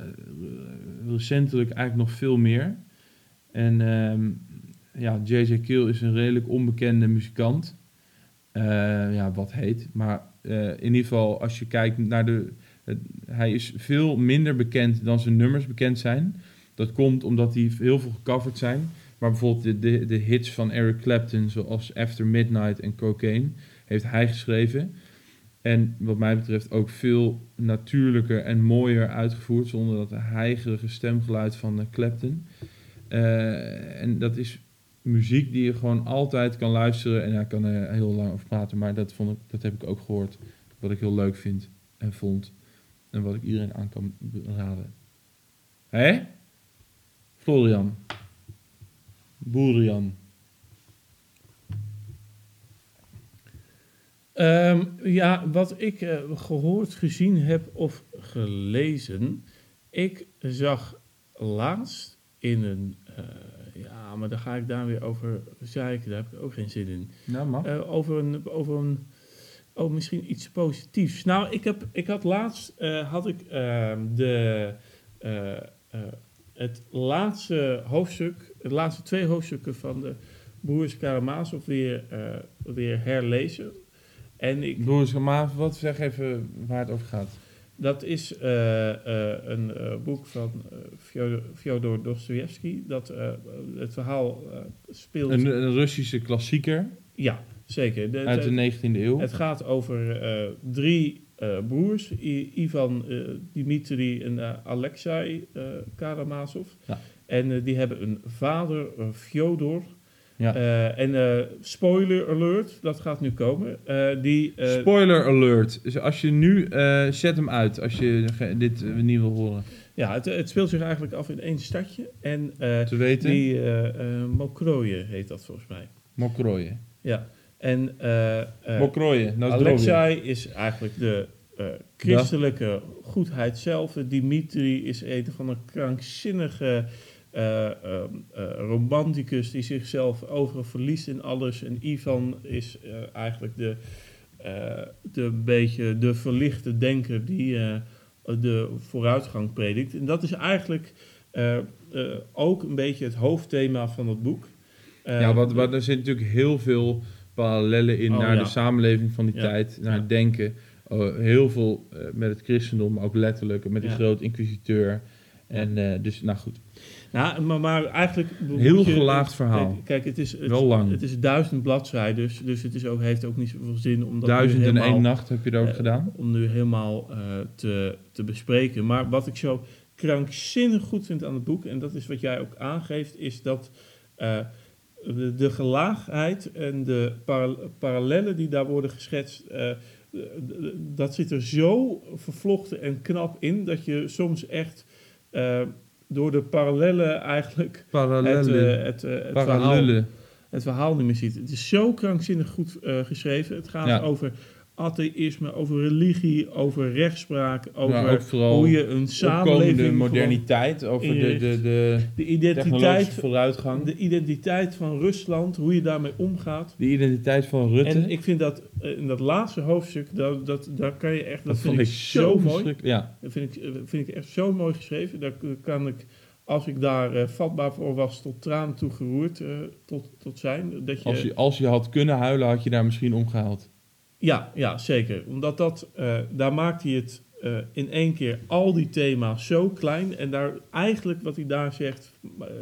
recentelijk 1.06 1.70
eigenlijk 1.70 2.08
nog 2.08 2.18
veel 2.18 2.36
meer. 2.36 2.76
En 3.52 3.80
ehm, 3.80 4.30
ja, 5.02 5.20
J.J. 5.24 5.58
Kill 5.58 5.88
is 5.88 6.00
een 6.00 6.14
redelijk 6.14 6.48
onbekende 6.48 7.06
muzikant. 7.06 7.78
Ja, 8.52 9.30
wat 9.32 9.52
heet. 9.52 9.88
Maar 9.92 10.22
in 10.76 10.82
ieder 10.82 11.02
geval, 11.02 11.40
als 11.40 11.58
je 11.58 11.66
kijkt 11.66 11.98
naar 11.98 12.24
de... 12.24 12.52
het- 12.90 13.36
hij 13.36 13.52
is 13.52 13.72
veel 13.76 14.16
minder 14.16 14.56
bekend 14.56 15.04
dan 15.04 15.20
zijn 15.20 15.36
nummers 15.36 15.66
bekend 15.66 15.98
zijn. 15.98 16.40
Dat 16.74 16.92
komt 16.92 17.24
omdat 17.24 17.52
die 17.52 17.72
heel 17.78 17.98
veel 17.98 18.10
gecoverd 18.10 18.58
zijn. 18.58 18.90
Maar 19.18 19.30
bijvoorbeeld 19.30 19.64
de, 19.64 19.78
de, 19.78 20.04
de 20.06 20.16
hits 20.16 20.52
van 20.52 20.70
Eric 20.70 21.00
Clapton, 21.00 21.50
zoals 21.50 21.94
After 21.94 22.26
Midnight 22.26 22.80
en 22.80 22.94
Cocaine, 22.94 23.48
heeft 23.84 24.04
hij 24.04 24.28
geschreven. 24.28 24.94
En 25.62 25.94
wat 25.98 26.18
mij 26.18 26.36
betreft 26.36 26.70
ook 26.70 26.88
veel 26.88 27.46
natuurlijker 27.54 28.38
en 28.42 28.62
mooier 28.62 29.08
uitgevoerd, 29.08 29.66
zonder 29.68 29.96
dat 29.96 30.10
heigerige 30.14 30.88
stemgeluid 30.88 31.56
van 31.56 31.80
eh, 31.80 31.86
Clapton. 31.90 32.46
Eh, 33.08 34.02
en 34.02 34.18
dat 34.18 34.36
is 34.36 34.60
muziek 35.02 35.52
die 35.52 35.62
je 35.64 35.74
gewoon 35.74 36.06
altijd 36.06 36.56
kan 36.56 36.70
luisteren. 36.70 37.24
En 37.24 37.40
ik 37.40 37.48
kan 37.48 37.64
er 37.64 37.92
heel 37.92 38.14
lang 38.14 38.32
over 38.32 38.46
praten, 38.46 38.78
maar 38.78 38.94
dat, 38.94 39.12
vond 39.12 39.30
ik, 39.30 39.36
dat 39.46 39.62
heb 39.62 39.74
ik 39.82 39.88
ook 39.88 40.00
gehoord. 40.00 40.38
Wat 40.78 40.90
ik 40.90 40.98
heel 41.00 41.14
leuk 41.14 41.36
vind 41.36 41.68
en 41.98 42.12
vond. 42.12 42.52
En 43.10 43.22
wat 43.22 43.34
ik 43.34 43.42
iedereen 43.42 43.74
aan 43.74 43.88
kan 43.88 44.14
raden. 44.46 44.94
Hé? 45.88 46.20
Florian. 47.36 47.96
Boerian. 49.38 50.14
Ehm, 54.32 54.84
ja, 55.02 55.50
wat 55.50 55.74
ik 55.80 56.00
eh, 56.00 56.36
gehoord, 56.36 56.94
gezien 56.94 57.36
heb 57.36 57.70
of 57.76 58.04
gelezen. 58.12 59.44
Ik 59.90 60.26
zag 60.38 61.00
laatst 61.34 62.18
in 62.38 62.62
een. 62.64 62.96
eh, 63.16 63.24
ja, 63.74 64.16
maar 64.16 64.28
daar 64.28 64.38
ga 64.38 64.56
ik 64.56 64.68
daar 64.68 64.86
weer 64.86 65.02
over 65.02 65.42
zeiken. 65.60 66.10
Daar 66.10 66.22
heb 66.22 66.32
ik 66.32 66.42
ook 66.42 66.52
geen 66.54 66.70
zin 66.70 66.86
in. 66.88 67.10
Nou. 67.24 67.66
Eh, 67.66 67.90
over 67.92 68.18
een. 68.18 68.48
Over 68.48 68.76
een 68.76 69.06
oh, 69.80 69.90
misschien 69.90 70.30
iets 70.30 70.50
positiefs. 70.50 71.24
Nou, 71.24 71.50
ik, 71.50 71.64
heb, 71.64 71.86
ik 71.92 72.06
had 72.06 72.24
laatst. 72.24 72.72
eh, 72.78 73.10
had 73.10 73.26
ik 73.26 73.40
ehm, 73.40 74.14
de. 74.14 74.74
eh, 75.18 75.56
eh, 75.56 75.60
het 76.52 76.82
laatste 76.90 77.82
hoofdstuk. 77.86 78.54
De 78.62 78.68
laatste 78.68 79.02
twee 79.02 79.24
hoofdstukken 79.24 79.74
van 79.74 80.00
de 80.00 80.14
Broers 80.60 80.96
Karamazov 80.96 81.64
weer, 81.64 82.04
weer 82.62 83.04
herlezen. 83.04 83.72
En 84.36 84.62
ik, 84.62 84.84
Boris 84.84 85.12
Gamaaf, 85.12 85.54
wat 85.54 85.76
zeg 85.76 85.98
even 85.98 86.50
waar 86.66 86.78
het 86.78 86.90
over 86.90 87.06
gaat. 87.06 87.38
dat 87.76 88.02
is 88.02 88.34
een 88.40 89.72
boek 90.04 90.26
van 90.26 90.62
Fyodor, 90.96 91.42
Fyodor 91.54 92.02
Dostoevsky. 92.02 92.82
Dat 92.86 93.12
het 93.76 93.92
verhaal 93.92 94.42
speelt. 94.90 95.30
Een, 95.30 95.46
een 95.46 95.72
Russische 95.72 96.18
klassieker 96.18 96.88
ja, 97.14 97.44
zeker. 97.72 98.10
De- 98.10 98.24
uit 98.24 98.42
de- 98.42 98.48
de 98.54 98.54
19e 98.72 99.00
eeuw. 99.00 99.18
Het 99.18 99.32
gaat 99.32 99.64
over 99.64 100.22
eh, 100.22 100.48
drie 100.72 101.24
eh, 101.36 101.58
broers, 101.68 102.12
I- 102.12 102.52
Ivan, 102.54 103.04
eh, 103.08 103.16
Dimitri 103.52 104.22
en 104.22 104.38
eh, 104.38 104.50
Alexei 104.64 105.46
eh, 105.52 105.62
Karamazov. 105.96 106.66
Ja. 106.86 106.98
En 107.26 107.52
eh, 107.52 107.64
die 107.64 107.76
hebben 107.76 108.02
een 108.02 108.20
vader, 108.26 108.86
uh, 108.98 109.06
Fyodor. 109.12 109.82
Ja. 110.36 110.54
Eh, 110.54 110.98
en 110.98 111.14
eh, 111.14 111.44
spoiler 111.60 112.28
alert, 112.28 112.78
dat 112.82 113.00
gaat 113.00 113.20
nu 113.20 113.32
komen. 113.32 113.86
Eh, 113.86 114.22
die, 114.22 114.52
eh, 114.56 114.68
Spoiler 114.68 115.24
alert. 115.24 115.82
Dus 115.82 115.98
als 115.98 116.20
je 116.20 116.30
nu... 116.30 116.64
eh, 116.64 117.06
zet 117.10 117.36
hem 117.36 117.50
uit 117.50 117.80
als 117.80 117.98
je 117.98 118.24
dit 118.58 118.84
niet 119.02 119.20
wil 119.20 119.30
horen. 119.36 119.62
ja, 119.94 120.12
het, 120.14 120.24
het 120.24 120.48
speelt 120.48 120.68
zich 120.68 120.80
eigenlijk 120.80 121.12
af 121.12 121.28
in 121.28 121.40
één 121.40 121.58
stadje. 121.58 122.10
En 122.20 122.52
eh, 122.58 122.80
Te 122.80 122.96
weten? 122.96 123.30
die 123.30 123.60
Mokroje 124.26 125.04
heet 125.08 125.28
dat 125.28 125.44
volgens 125.44 125.66
mij. 125.66 125.88
Mokrooien. 126.14 126.80
Ja. 127.00 127.26
En 127.60 127.98
is 129.38 129.52
Alexei 129.52 130.16
is 130.16 130.48
eigenlijk 130.48 130.98
de 130.98 131.26
eh, 131.60 131.66
christelijke 131.96 132.82
goedheid 133.02 133.58
zelf. 133.58 133.92
Dimitri 133.92 134.86
is 134.86 135.02
een 135.02 135.26
van 135.36 135.46
de 135.46 135.56
krankzinnige 135.66 136.84
eh, 137.30 137.66
ehm, 137.66 138.08
eh, 138.34 138.44
romanticus 138.56 139.50
die 139.50 139.62
zichzelf 139.62 140.24
overal 140.24 140.64
verliest 140.64 141.08
in 141.08 141.22
alles. 141.22 141.62
En 141.62 141.78
Ivan 141.80 142.38
is 142.42 142.78
eigenlijk 143.12 143.56
de, 143.56 143.76
de 145.12 145.30
beetje 145.30 145.98
de 145.98 146.14
verlichte 146.14 146.78
denker 146.78 147.24
die 147.24 147.58
de 148.24 148.68
vooruitgang 148.76 149.52
predikt. 149.52 149.94
En 149.94 150.04
dat 150.04 150.22
is 150.22 150.32
eigenlijk 150.32 150.92
ook 152.32 152.62
een 152.62 152.74
beetje 152.74 153.04
het 153.04 153.14
hoofdthema 153.14 153.88
van 153.88 154.08
het 154.08 154.22
boek. 154.22 154.48
Ja, 155.04 155.34
wat, 155.34 155.72
er 155.72 155.82
zitten 155.82 156.06
natuurlijk 156.06 156.34
heel 156.34 156.58
veel 156.58 157.02
parallellen 157.40 157.98
in 157.98 158.12
Oh, 158.12 158.18
naar 158.18 158.34
ja. 158.34 158.42
de 158.42 158.48
samenleving 158.48 159.12
van 159.12 159.26
die 159.26 159.34
Ja. 159.34 159.40
tijd, 159.40 159.78
naar 159.82 159.92
het 159.94 160.08
denken. 160.08 160.54
Oh, 160.86 161.16
heel 161.16 161.50
veel 161.50 161.86
eh, 161.92 161.98
met 162.12 162.28
het 162.28 162.40
christendom, 162.42 162.92
maar 162.92 163.04
ook 163.04 163.14
letterlijk 163.14 163.68
met 163.68 163.82
Ja. 163.82 163.88
grote 163.90 164.24
inquisiteur. 164.24 165.02
En 165.46 165.78
eh, 165.92 165.98
dus, 166.02 166.22
nou 166.22 166.38
goed. 166.38 166.60
Nou, 167.12 167.40
maar, 167.42 167.60
maar 167.60 167.84
eigenlijk... 167.84 168.28
Heel 168.56 168.78
je- 168.86 168.92
gelaagd 168.92 169.34
verhaal. 169.34 169.70
Kijk, 169.72 169.84
kijk, 169.84 170.04
het 170.04 170.18
is, 170.18 170.32
het, 170.32 170.46
Wel 170.50 170.64
lang. 170.64 170.90
Het 170.90 171.02
is 171.02 171.18
duizend 171.18 171.62
bladzijden, 171.62 172.26
dus, 172.26 172.40
dus 172.44 172.62
het 172.62 172.74
is 172.74 172.86
ook, 172.86 173.00
heeft 173.00 173.24
ook 173.24 173.36
niet 173.36 173.48
zoveel 173.48 173.76
zin 173.76 174.04
om 174.04 174.20
dat 174.20 174.28
Duizend 174.28 174.64
en 174.64 174.76
één 174.76 175.02
nacht 175.02 175.28
heb 175.28 175.44
je 175.44 175.50
er 175.50 175.60
ook 175.60 175.68
eh, 175.68 175.74
gedaan. 175.74 176.12
Om 176.16 176.30
nu 176.30 176.46
helemaal 176.46 177.10
te, 177.54 177.98
te 178.12 178.24
bespreken. 178.24 178.86
Maar 178.86 179.08
wat 179.08 179.26
ik 179.26 179.36
zo 179.36 179.64
krankzinnig 179.94 180.82
goed 180.82 181.06
vind 181.06 181.24
aan 181.24 181.34
het 181.34 181.44
boek, 181.44 181.64
en 181.64 181.78
dat 181.78 181.94
is 181.94 182.06
wat 182.06 182.20
jij 182.20 182.40
ook 182.40 182.56
aangeeft, 182.58 183.18
is 183.18 183.42
dat 183.42 183.70
de, 185.04 185.34
de 185.34 185.50
gelaagdheid 185.50 186.52
en 186.52 186.84
de 186.84 187.12
para- 187.24 187.56
parallellen 187.78 188.36
die 188.36 188.48
daar 188.48 188.66
worden 188.66 188.90
geschetst, 188.90 189.40
eh, 189.46 189.70
dat 190.76 191.14
zit 191.14 191.30
er 191.30 191.42
zo 191.42 192.02
vervlochten 192.14 192.80
en 192.82 193.02
knap 193.02 193.36
in, 193.40 193.64
dat 193.64 193.84
je 193.84 194.08
soms 194.08 194.46
echt 194.46 194.84
eh, 195.30 195.60
door 196.08 196.30
de 196.30 196.42
parallellen 196.42 197.20
eigenlijk 197.20 197.76
het, 197.76 197.90
Parallellen. 197.90 198.78
eh, 198.78 198.84
het, 198.84 199.02
het, 199.02 199.26
verhaal, 199.32 199.84
het 200.50 200.62
verhaal 200.62 200.94
niet 200.96 201.06
meer 201.06 201.14
ziet. 201.16 201.34
Het 201.34 201.50
is 201.50 201.68
zo 201.68 201.92
krankzinnig 201.92 202.48
goed 202.48 202.76
geschreven. 202.82 203.56
Het 203.56 203.68
gaat 203.68 203.86
Ja. 203.86 204.00
over 204.00 204.32
atheïsme, 204.80 205.52
over 205.54 205.80
religie, 205.82 206.50
over 206.50 206.92
rechtspraak, 206.92 207.66
over 207.74 208.20
hoe 208.38 208.70
je 208.70 208.86
een 208.86 209.06
samenleving... 209.08 209.78
gewoon- 209.78 209.96
moderniteit, 209.96 210.84
over 210.84 211.14
de, 211.14 211.36
de, 211.36 211.60
de 211.62 211.98
de 212.16 212.24
identiteit, 212.24 213.08
vooruitgang. 213.08 213.84
de 213.84 213.96
identiteit 213.96 214.74
van 214.74 214.98
Rusland, 214.98 215.56
hoe 215.56 215.74
je 215.74 215.82
daarmee 215.82 216.12
omgaat. 216.16 216.74
De 216.78 216.86
identiteit 216.86 217.46
van 217.46 217.68
Rutte. 217.68 217.98
En 217.98 218.10
ik 218.10 218.22
vind 218.22 218.38
dat 218.38 218.62
eh, 218.80 218.98
in 218.98 219.06
dat 219.06 219.20
laatste 219.20 219.60
hoofdstuk, 219.60 220.16
dat, 220.16 220.46
dat, 220.46 220.70
daar 220.76 220.96
kan 220.96 221.12
je 221.12 221.24
echt, 221.24 221.44
dat, 221.44 221.58
vind 221.58 221.74
vond 221.74 221.86
ik 221.88 221.94
zo 221.94 222.38
mooi. 222.38 222.74
Ja, 222.82 223.18
Dat 223.20 223.32
vind 223.32 223.56
ik, 223.56 223.62
eh, 223.62 223.70
vind 223.84 224.08
ik 224.08 224.14
echt 224.14 224.28
zo 224.28 224.52
mooi 224.52 224.74
geschreven. 224.74 225.20
Daar 225.20 225.34
kan 225.62 225.86
ik, 225.86 226.06
als 226.44 226.66
ik 226.66 226.80
daar 226.80 227.14
eh, 227.14 227.28
vatbaar 227.28 227.72
voor 227.74 227.94
was, 227.94 228.22
tot 228.22 228.42
tranen 228.42 228.74
toe 228.74 228.90
geroerd 228.90 229.42
tot, 229.86 230.10
tot 230.18 230.38
zijn. 230.38 230.84
Dat 230.84 231.02
je, 231.02 231.08
als 231.08 231.22
je, 231.22 231.34
als 231.34 231.58
je 231.58 231.66
had 231.66 231.88
kunnen 231.88 232.16
huilen, 232.16 232.48
had 232.48 232.62
je 232.62 232.70
daar 232.70 232.84
misschien 232.84 233.12
omgehaald. 233.14 233.69
Ja, 234.20 234.52
ja, 234.54 234.78
zeker. 234.78 235.24
Omdat 235.26 235.56
dat, 235.56 235.90
eh, 235.94 236.18
daar 236.30 236.54
maakt 236.54 236.82
hij 236.82 236.92
het 236.92 237.22
eh, 237.40 237.56
in 237.72 237.90
één 237.90 238.14
keer 238.14 238.38
al 238.46 238.72
die 238.72 238.88
thema's 238.88 239.46
zo 239.46 239.68
klein. 239.68 240.16
En 240.16 240.30
daar 240.30 240.52
eigenlijk 240.70 241.22
wat 241.22 241.36
hij 241.36 241.46
daar 241.46 241.72
zegt, 241.72 242.18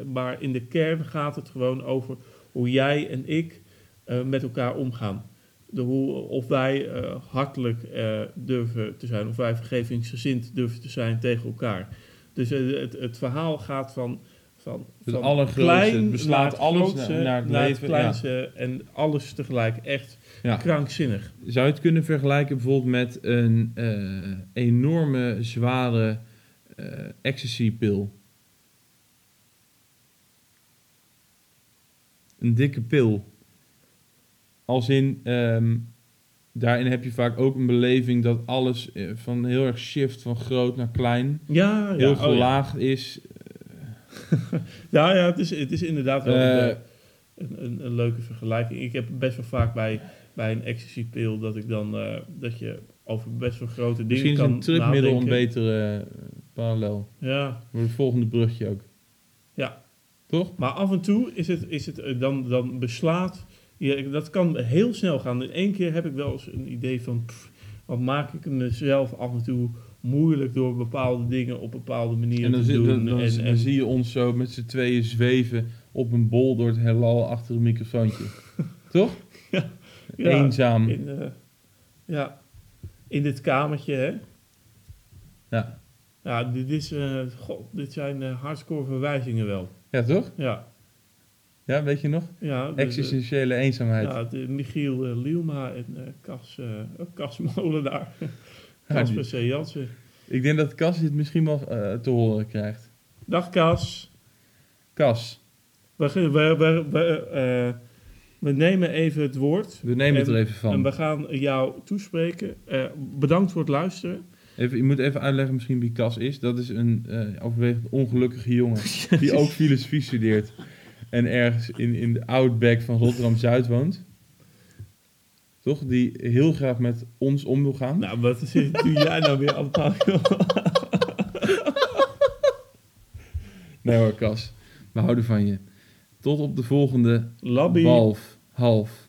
maar- 0.07 0.43
in 0.43 0.53
de 0.53 0.67
kern 0.67 1.05
gaat 1.05 1.37
het 1.37 1.49
gewoon 1.49 1.85
over 1.85 2.17
hoe 2.53 2.71
jij 2.71 3.09
en 3.09 3.29
ik 3.29 3.63
eh, 4.05 4.23
met 4.23 4.43
elkaar 4.43 4.77
omgaan. 4.77 5.31
De 5.71 5.81
hoe, 5.81 6.13
of 6.15 6.47
wij 6.47 6.89
hartelijk 7.31 7.87
durven 8.35 8.97
te 8.97 9.07
zijn, 9.07 9.29
of 9.29 9.37
wij 9.37 9.57
vergevingsgezind 9.57 10.55
durven 10.55 10.81
te 10.81 10.89
zijn 10.89 11.21
tegen 11.21 11.47
elkaar. 11.47 11.97
Dus 12.33 12.51
het, 12.51 12.93
het 12.93 13.19
verhaal 13.19 13.59
gaat 13.59 13.93
van, 13.93 14.21
van, 14.63 14.87
Het 15.05 15.15
van 15.15 15.23
allergrootste, 15.23 15.61
klein 15.61 15.95
het 16.03 16.11
beslaat 16.11 16.51
het 16.53 16.61
alles 16.61 16.91
grootste, 16.91 17.13
naar- 17.13 17.47
naar 17.51 17.69
het 17.69 17.79
kleinste 17.79 18.51
en 18.55 18.83
alles 18.93 19.33
tegelijk. 19.33 19.77
Echt 19.77 20.19
Ja. 20.43 20.57
krankzinnig. 20.57 21.33
Zou 21.47 21.67
je 21.67 21.73
het 21.73 21.81
kunnen 21.81 22.05
vergelijken 22.05 22.57
bijvoorbeeld 22.57 22.91
met 22.91 23.19
een 23.25 23.71
eh, 23.75 24.39
enorme, 24.53 25.37
zware 25.41 26.19
eh 26.77 26.87
ecstasy-pil? 27.23 28.13
Een 32.39 32.55
dikke 32.55 32.81
pil. 32.81 33.25
Als 34.65 34.89
in, 34.89 35.21
ehm, 35.25 35.77
daarin 36.53 36.87
heb 36.87 37.05
je 37.05 37.11
vaak 37.13 37.39
ook 37.39 37.55
een 37.57 37.67
beleving 37.67 38.23
dat 38.23 38.47
alles 38.47 38.93
eh, 38.93 39.11
van 39.15 39.45
heel 39.45 39.67
erg 39.67 39.79
shift, 39.79 40.23
van 40.23 40.37
groot 40.37 40.77
naar 40.77 40.89
klein, 40.91 41.41
Ja, 41.47 41.89
ja. 41.91 41.97
heel 41.97 42.11
oh 42.11 42.17
ja. 42.17 42.23
gelaagd 42.23 42.77
is. 42.77 43.21
Ja, 44.91 45.15
ja 45.15 45.27
het, 45.27 45.39
is, 45.39 45.51
het 45.51 45.73
is 45.73 45.83
inderdaad 45.83 46.25
wel 46.25 46.35
Eh, 46.35 46.67
een, 46.67 46.77
een, 47.35 47.65
een, 47.65 47.85
een 47.85 47.95
leuke 47.95 48.21
vergelijking. 48.21 48.81
Ik 48.81 48.93
heb 48.93 49.07
best 49.19 49.37
wel 49.37 49.45
vaak 49.45 49.75
bij, 49.75 50.01
bij 50.35 50.53
een 50.53 50.65
ecstasy-pil 50.65 51.39
dat 51.39 51.57
ik 51.57 51.69
dan 51.69 51.97
eh, 51.99 52.17
dat 52.29 52.59
je 52.59 52.79
over 53.05 53.37
best 53.37 53.59
wel 53.59 53.69
grote 53.69 54.07
dingen 54.07 54.09
Misschien 54.09 54.33
is 54.33 54.39
kan 54.39 54.53
een 54.53 54.61
trucmiddel 54.61 55.17
een 55.21 55.25
betere 55.25 55.97
eh, 55.99 56.07
parallel. 56.53 57.09
Ja, 57.19 57.61
Voor 57.71 57.81
het 57.81 57.91
volgende 57.91 58.27
brugje 58.27 58.69
ook. 58.69 58.81
ja. 59.55 59.87
Toch? 60.27 60.57
Maar 60.57 60.71
af 60.71 60.91
en 60.91 61.01
toe 61.01 61.31
is 61.35 61.49
het, 61.49 61.65
is 61.69 61.87
het 61.87 61.99
eh, 61.99 62.21
dan, 62.21 62.49
dan 62.49 62.79
beslaat. 62.79 63.47
Je, 63.77 64.09
dat 64.11 64.31
kan 64.31 64.57
heel 64.59 64.95
snel 64.95 65.19
gaan. 65.19 65.43
In 65.43 65.51
één 65.51 65.73
keer 65.73 65.93
heb 65.93 66.07
ik 66.07 66.13
wel 66.13 66.33
eens 66.33 66.47
een 66.53 66.73
idee 66.73 67.03
van. 67.03 67.25
pff, 67.25 67.51
wat 67.85 67.99
maak 67.99 68.33
ik 68.33 68.47
mezelf 68.47 69.15
af 69.15 69.33
en 69.33 69.43
toe 69.43 69.71
moeilijk 70.01 70.55
door 70.55 70.77
bepaalde 70.77 71.27
dingen 71.29 71.61
op 71.61 71.71
bepaalde 71.71 72.17
manieren 72.17 72.65
te 72.65 72.73
doen. 72.73 72.87
dan, 72.87 73.05
dan, 73.05 73.19
en, 73.21 73.37
dan 73.37 73.45
en- 73.45 73.57
zie 73.57 73.75
je 73.75 73.85
ons 73.85 74.13
zo 74.13 74.33
met 74.33 74.51
z'n 74.51 74.65
tweeën 74.65 75.03
zweven 75.03 75.67
op 75.93 76.13
een 76.13 76.29
bol 76.29 76.57
door 76.57 76.67
het 76.69 76.79
heelal 76.79 77.29
achter 77.29 77.55
een 77.55 77.63
microfoontje. 77.63 78.25
Toch? 78.91 79.11
Ja. 79.51 79.71
Eenzaam. 80.17 80.89
In, 80.89 81.09
eh, 81.09 81.27
ja, 82.05 82.41
in 83.09 83.23
dit 83.23 83.41
kamertje, 83.41 83.95
hè? 83.95 84.13
Ja. 85.51 85.81
Ja, 86.25 86.45
dit, 86.45 86.71
is, 86.71 86.93
eh, 86.93 87.21
god, 87.37 87.61
dit 87.73 87.93
zijn 87.93 88.23
eh, 88.23 88.41
hardcore 88.43 88.85
verwijzingen 88.85 89.47
wel. 89.47 89.69
ja, 89.91 90.03
toch? 90.03 90.33
Ja, 90.37 90.67
Ja, 91.65 91.83
weet 91.83 92.01
je 92.01 92.09
nog? 92.09 92.25
ja. 92.41 92.71
de- 92.73 92.83
Existentiële 92.83 93.55
eenzaamheid. 93.55 94.09
ja, 94.09 94.25
de 94.25 94.49
Michiel 94.49 95.17
Lielma 95.17 95.73
en 95.73 96.15
Cas, 96.21 96.61
Cas 97.15 97.39
Molenaar. 97.39 98.13
Ja, 98.89 98.95
Casper 98.95 99.23
die- 99.23 99.31
C. 99.31 99.49
Jansen. 99.51 99.89
Ik 100.27 100.43
denk 100.43 100.57
dat 100.59 100.75
Cas 100.75 101.01
dit 101.01 101.13
misschien 101.13 101.45
wel 101.45 101.69
eh, 101.69 101.95
te 101.95 102.11
horen 102.11 102.47
krijgt. 102.47 102.91
Dag 103.25 103.51
Cas. 103.51 104.11
Cas, 104.95 105.45
We, 105.97 106.11
we, 106.13 106.31
we, 106.59 106.85
we, 106.91 107.29
eh, 107.29 107.75
we 108.39 108.53
nemen 108.53 108.91
even 108.91 109.23
het 109.23 109.37
woord. 109.37 109.81
we 109.83 109.95
nemen 109.95 110.19
het 110.21 110.29
En- 110.29 110.35
er 110.35 110.41
even 110.41 110.53
En 110.55 110.59
van. 110.61 110.83
we 110.83 110.93
gaan 110.93 111.27
jou 111.31 111.73
toespreken. 111.85 112.55
Eh, 112.65 112.85
bedankt 113.19 113.53
voor 113.53 113.61
het 113.61 113.71
luisteren. 113.71 114.25
Even, 114.57 114.77
je 114.77 114.83
moet 114.83 114.99
even 114.99 115.21
uitleggen 115.21 115.55
misschien 115.55 115.81
wie 115.81 115.93
Cas 115.93 116.17
is. 116.17 116.41
Dat 116.41 116.59
is 116.59 116.69
een 116.69 117.07
overwegend 117.43 117.87
ongelukkige 117.91 118.55
jongen 118.55 118.81
die 119.21 119.33
ook 119.33 119.49
filosofie 119.49 120.01
studeert. 120.01 120.53
En 121.11 121.27
ergens 121.27 121.71
in, 121.71 121.95
in 121.95 122.13
de 122.13 122.27
outback 122.27 122.81
van 122.83 122.99
Rotterdam-Zuid 122.99 123.67
woont. 123.67 124.05
Toch? 125.61 125.79
Die 125.85 126.13
heel 126.17 126.53
graag 126.53 126.79
met 126.79 127.07
ons 127.19 127.45
om 127.45 127.63
wil 127.63 127.73
gaan. 127.73 127.99
Nou, 127.99 128.21
wat 128.21 128.43
is- 128.43 128.53
doe 128.53 128.93
jij 128.93 129.19
nou 129.19 129.39
weer 129.39 129.55
allemaal? 129.55 129.93
Nee 133.83 133.99
hoor, 133.99 134.15
Cas. 134.15 134.53
We 134.93 135.01
houden 135.01 135.25
van 135.25 135.47
je. 135.47 135.59
Tot 136.21 136.41
op 136.41 136.57
de 136.57 136.63
volgende 136.63 137.29
Labby. 137.41 137.83
Balf, 137.83 138.39
half. 138.53 139.08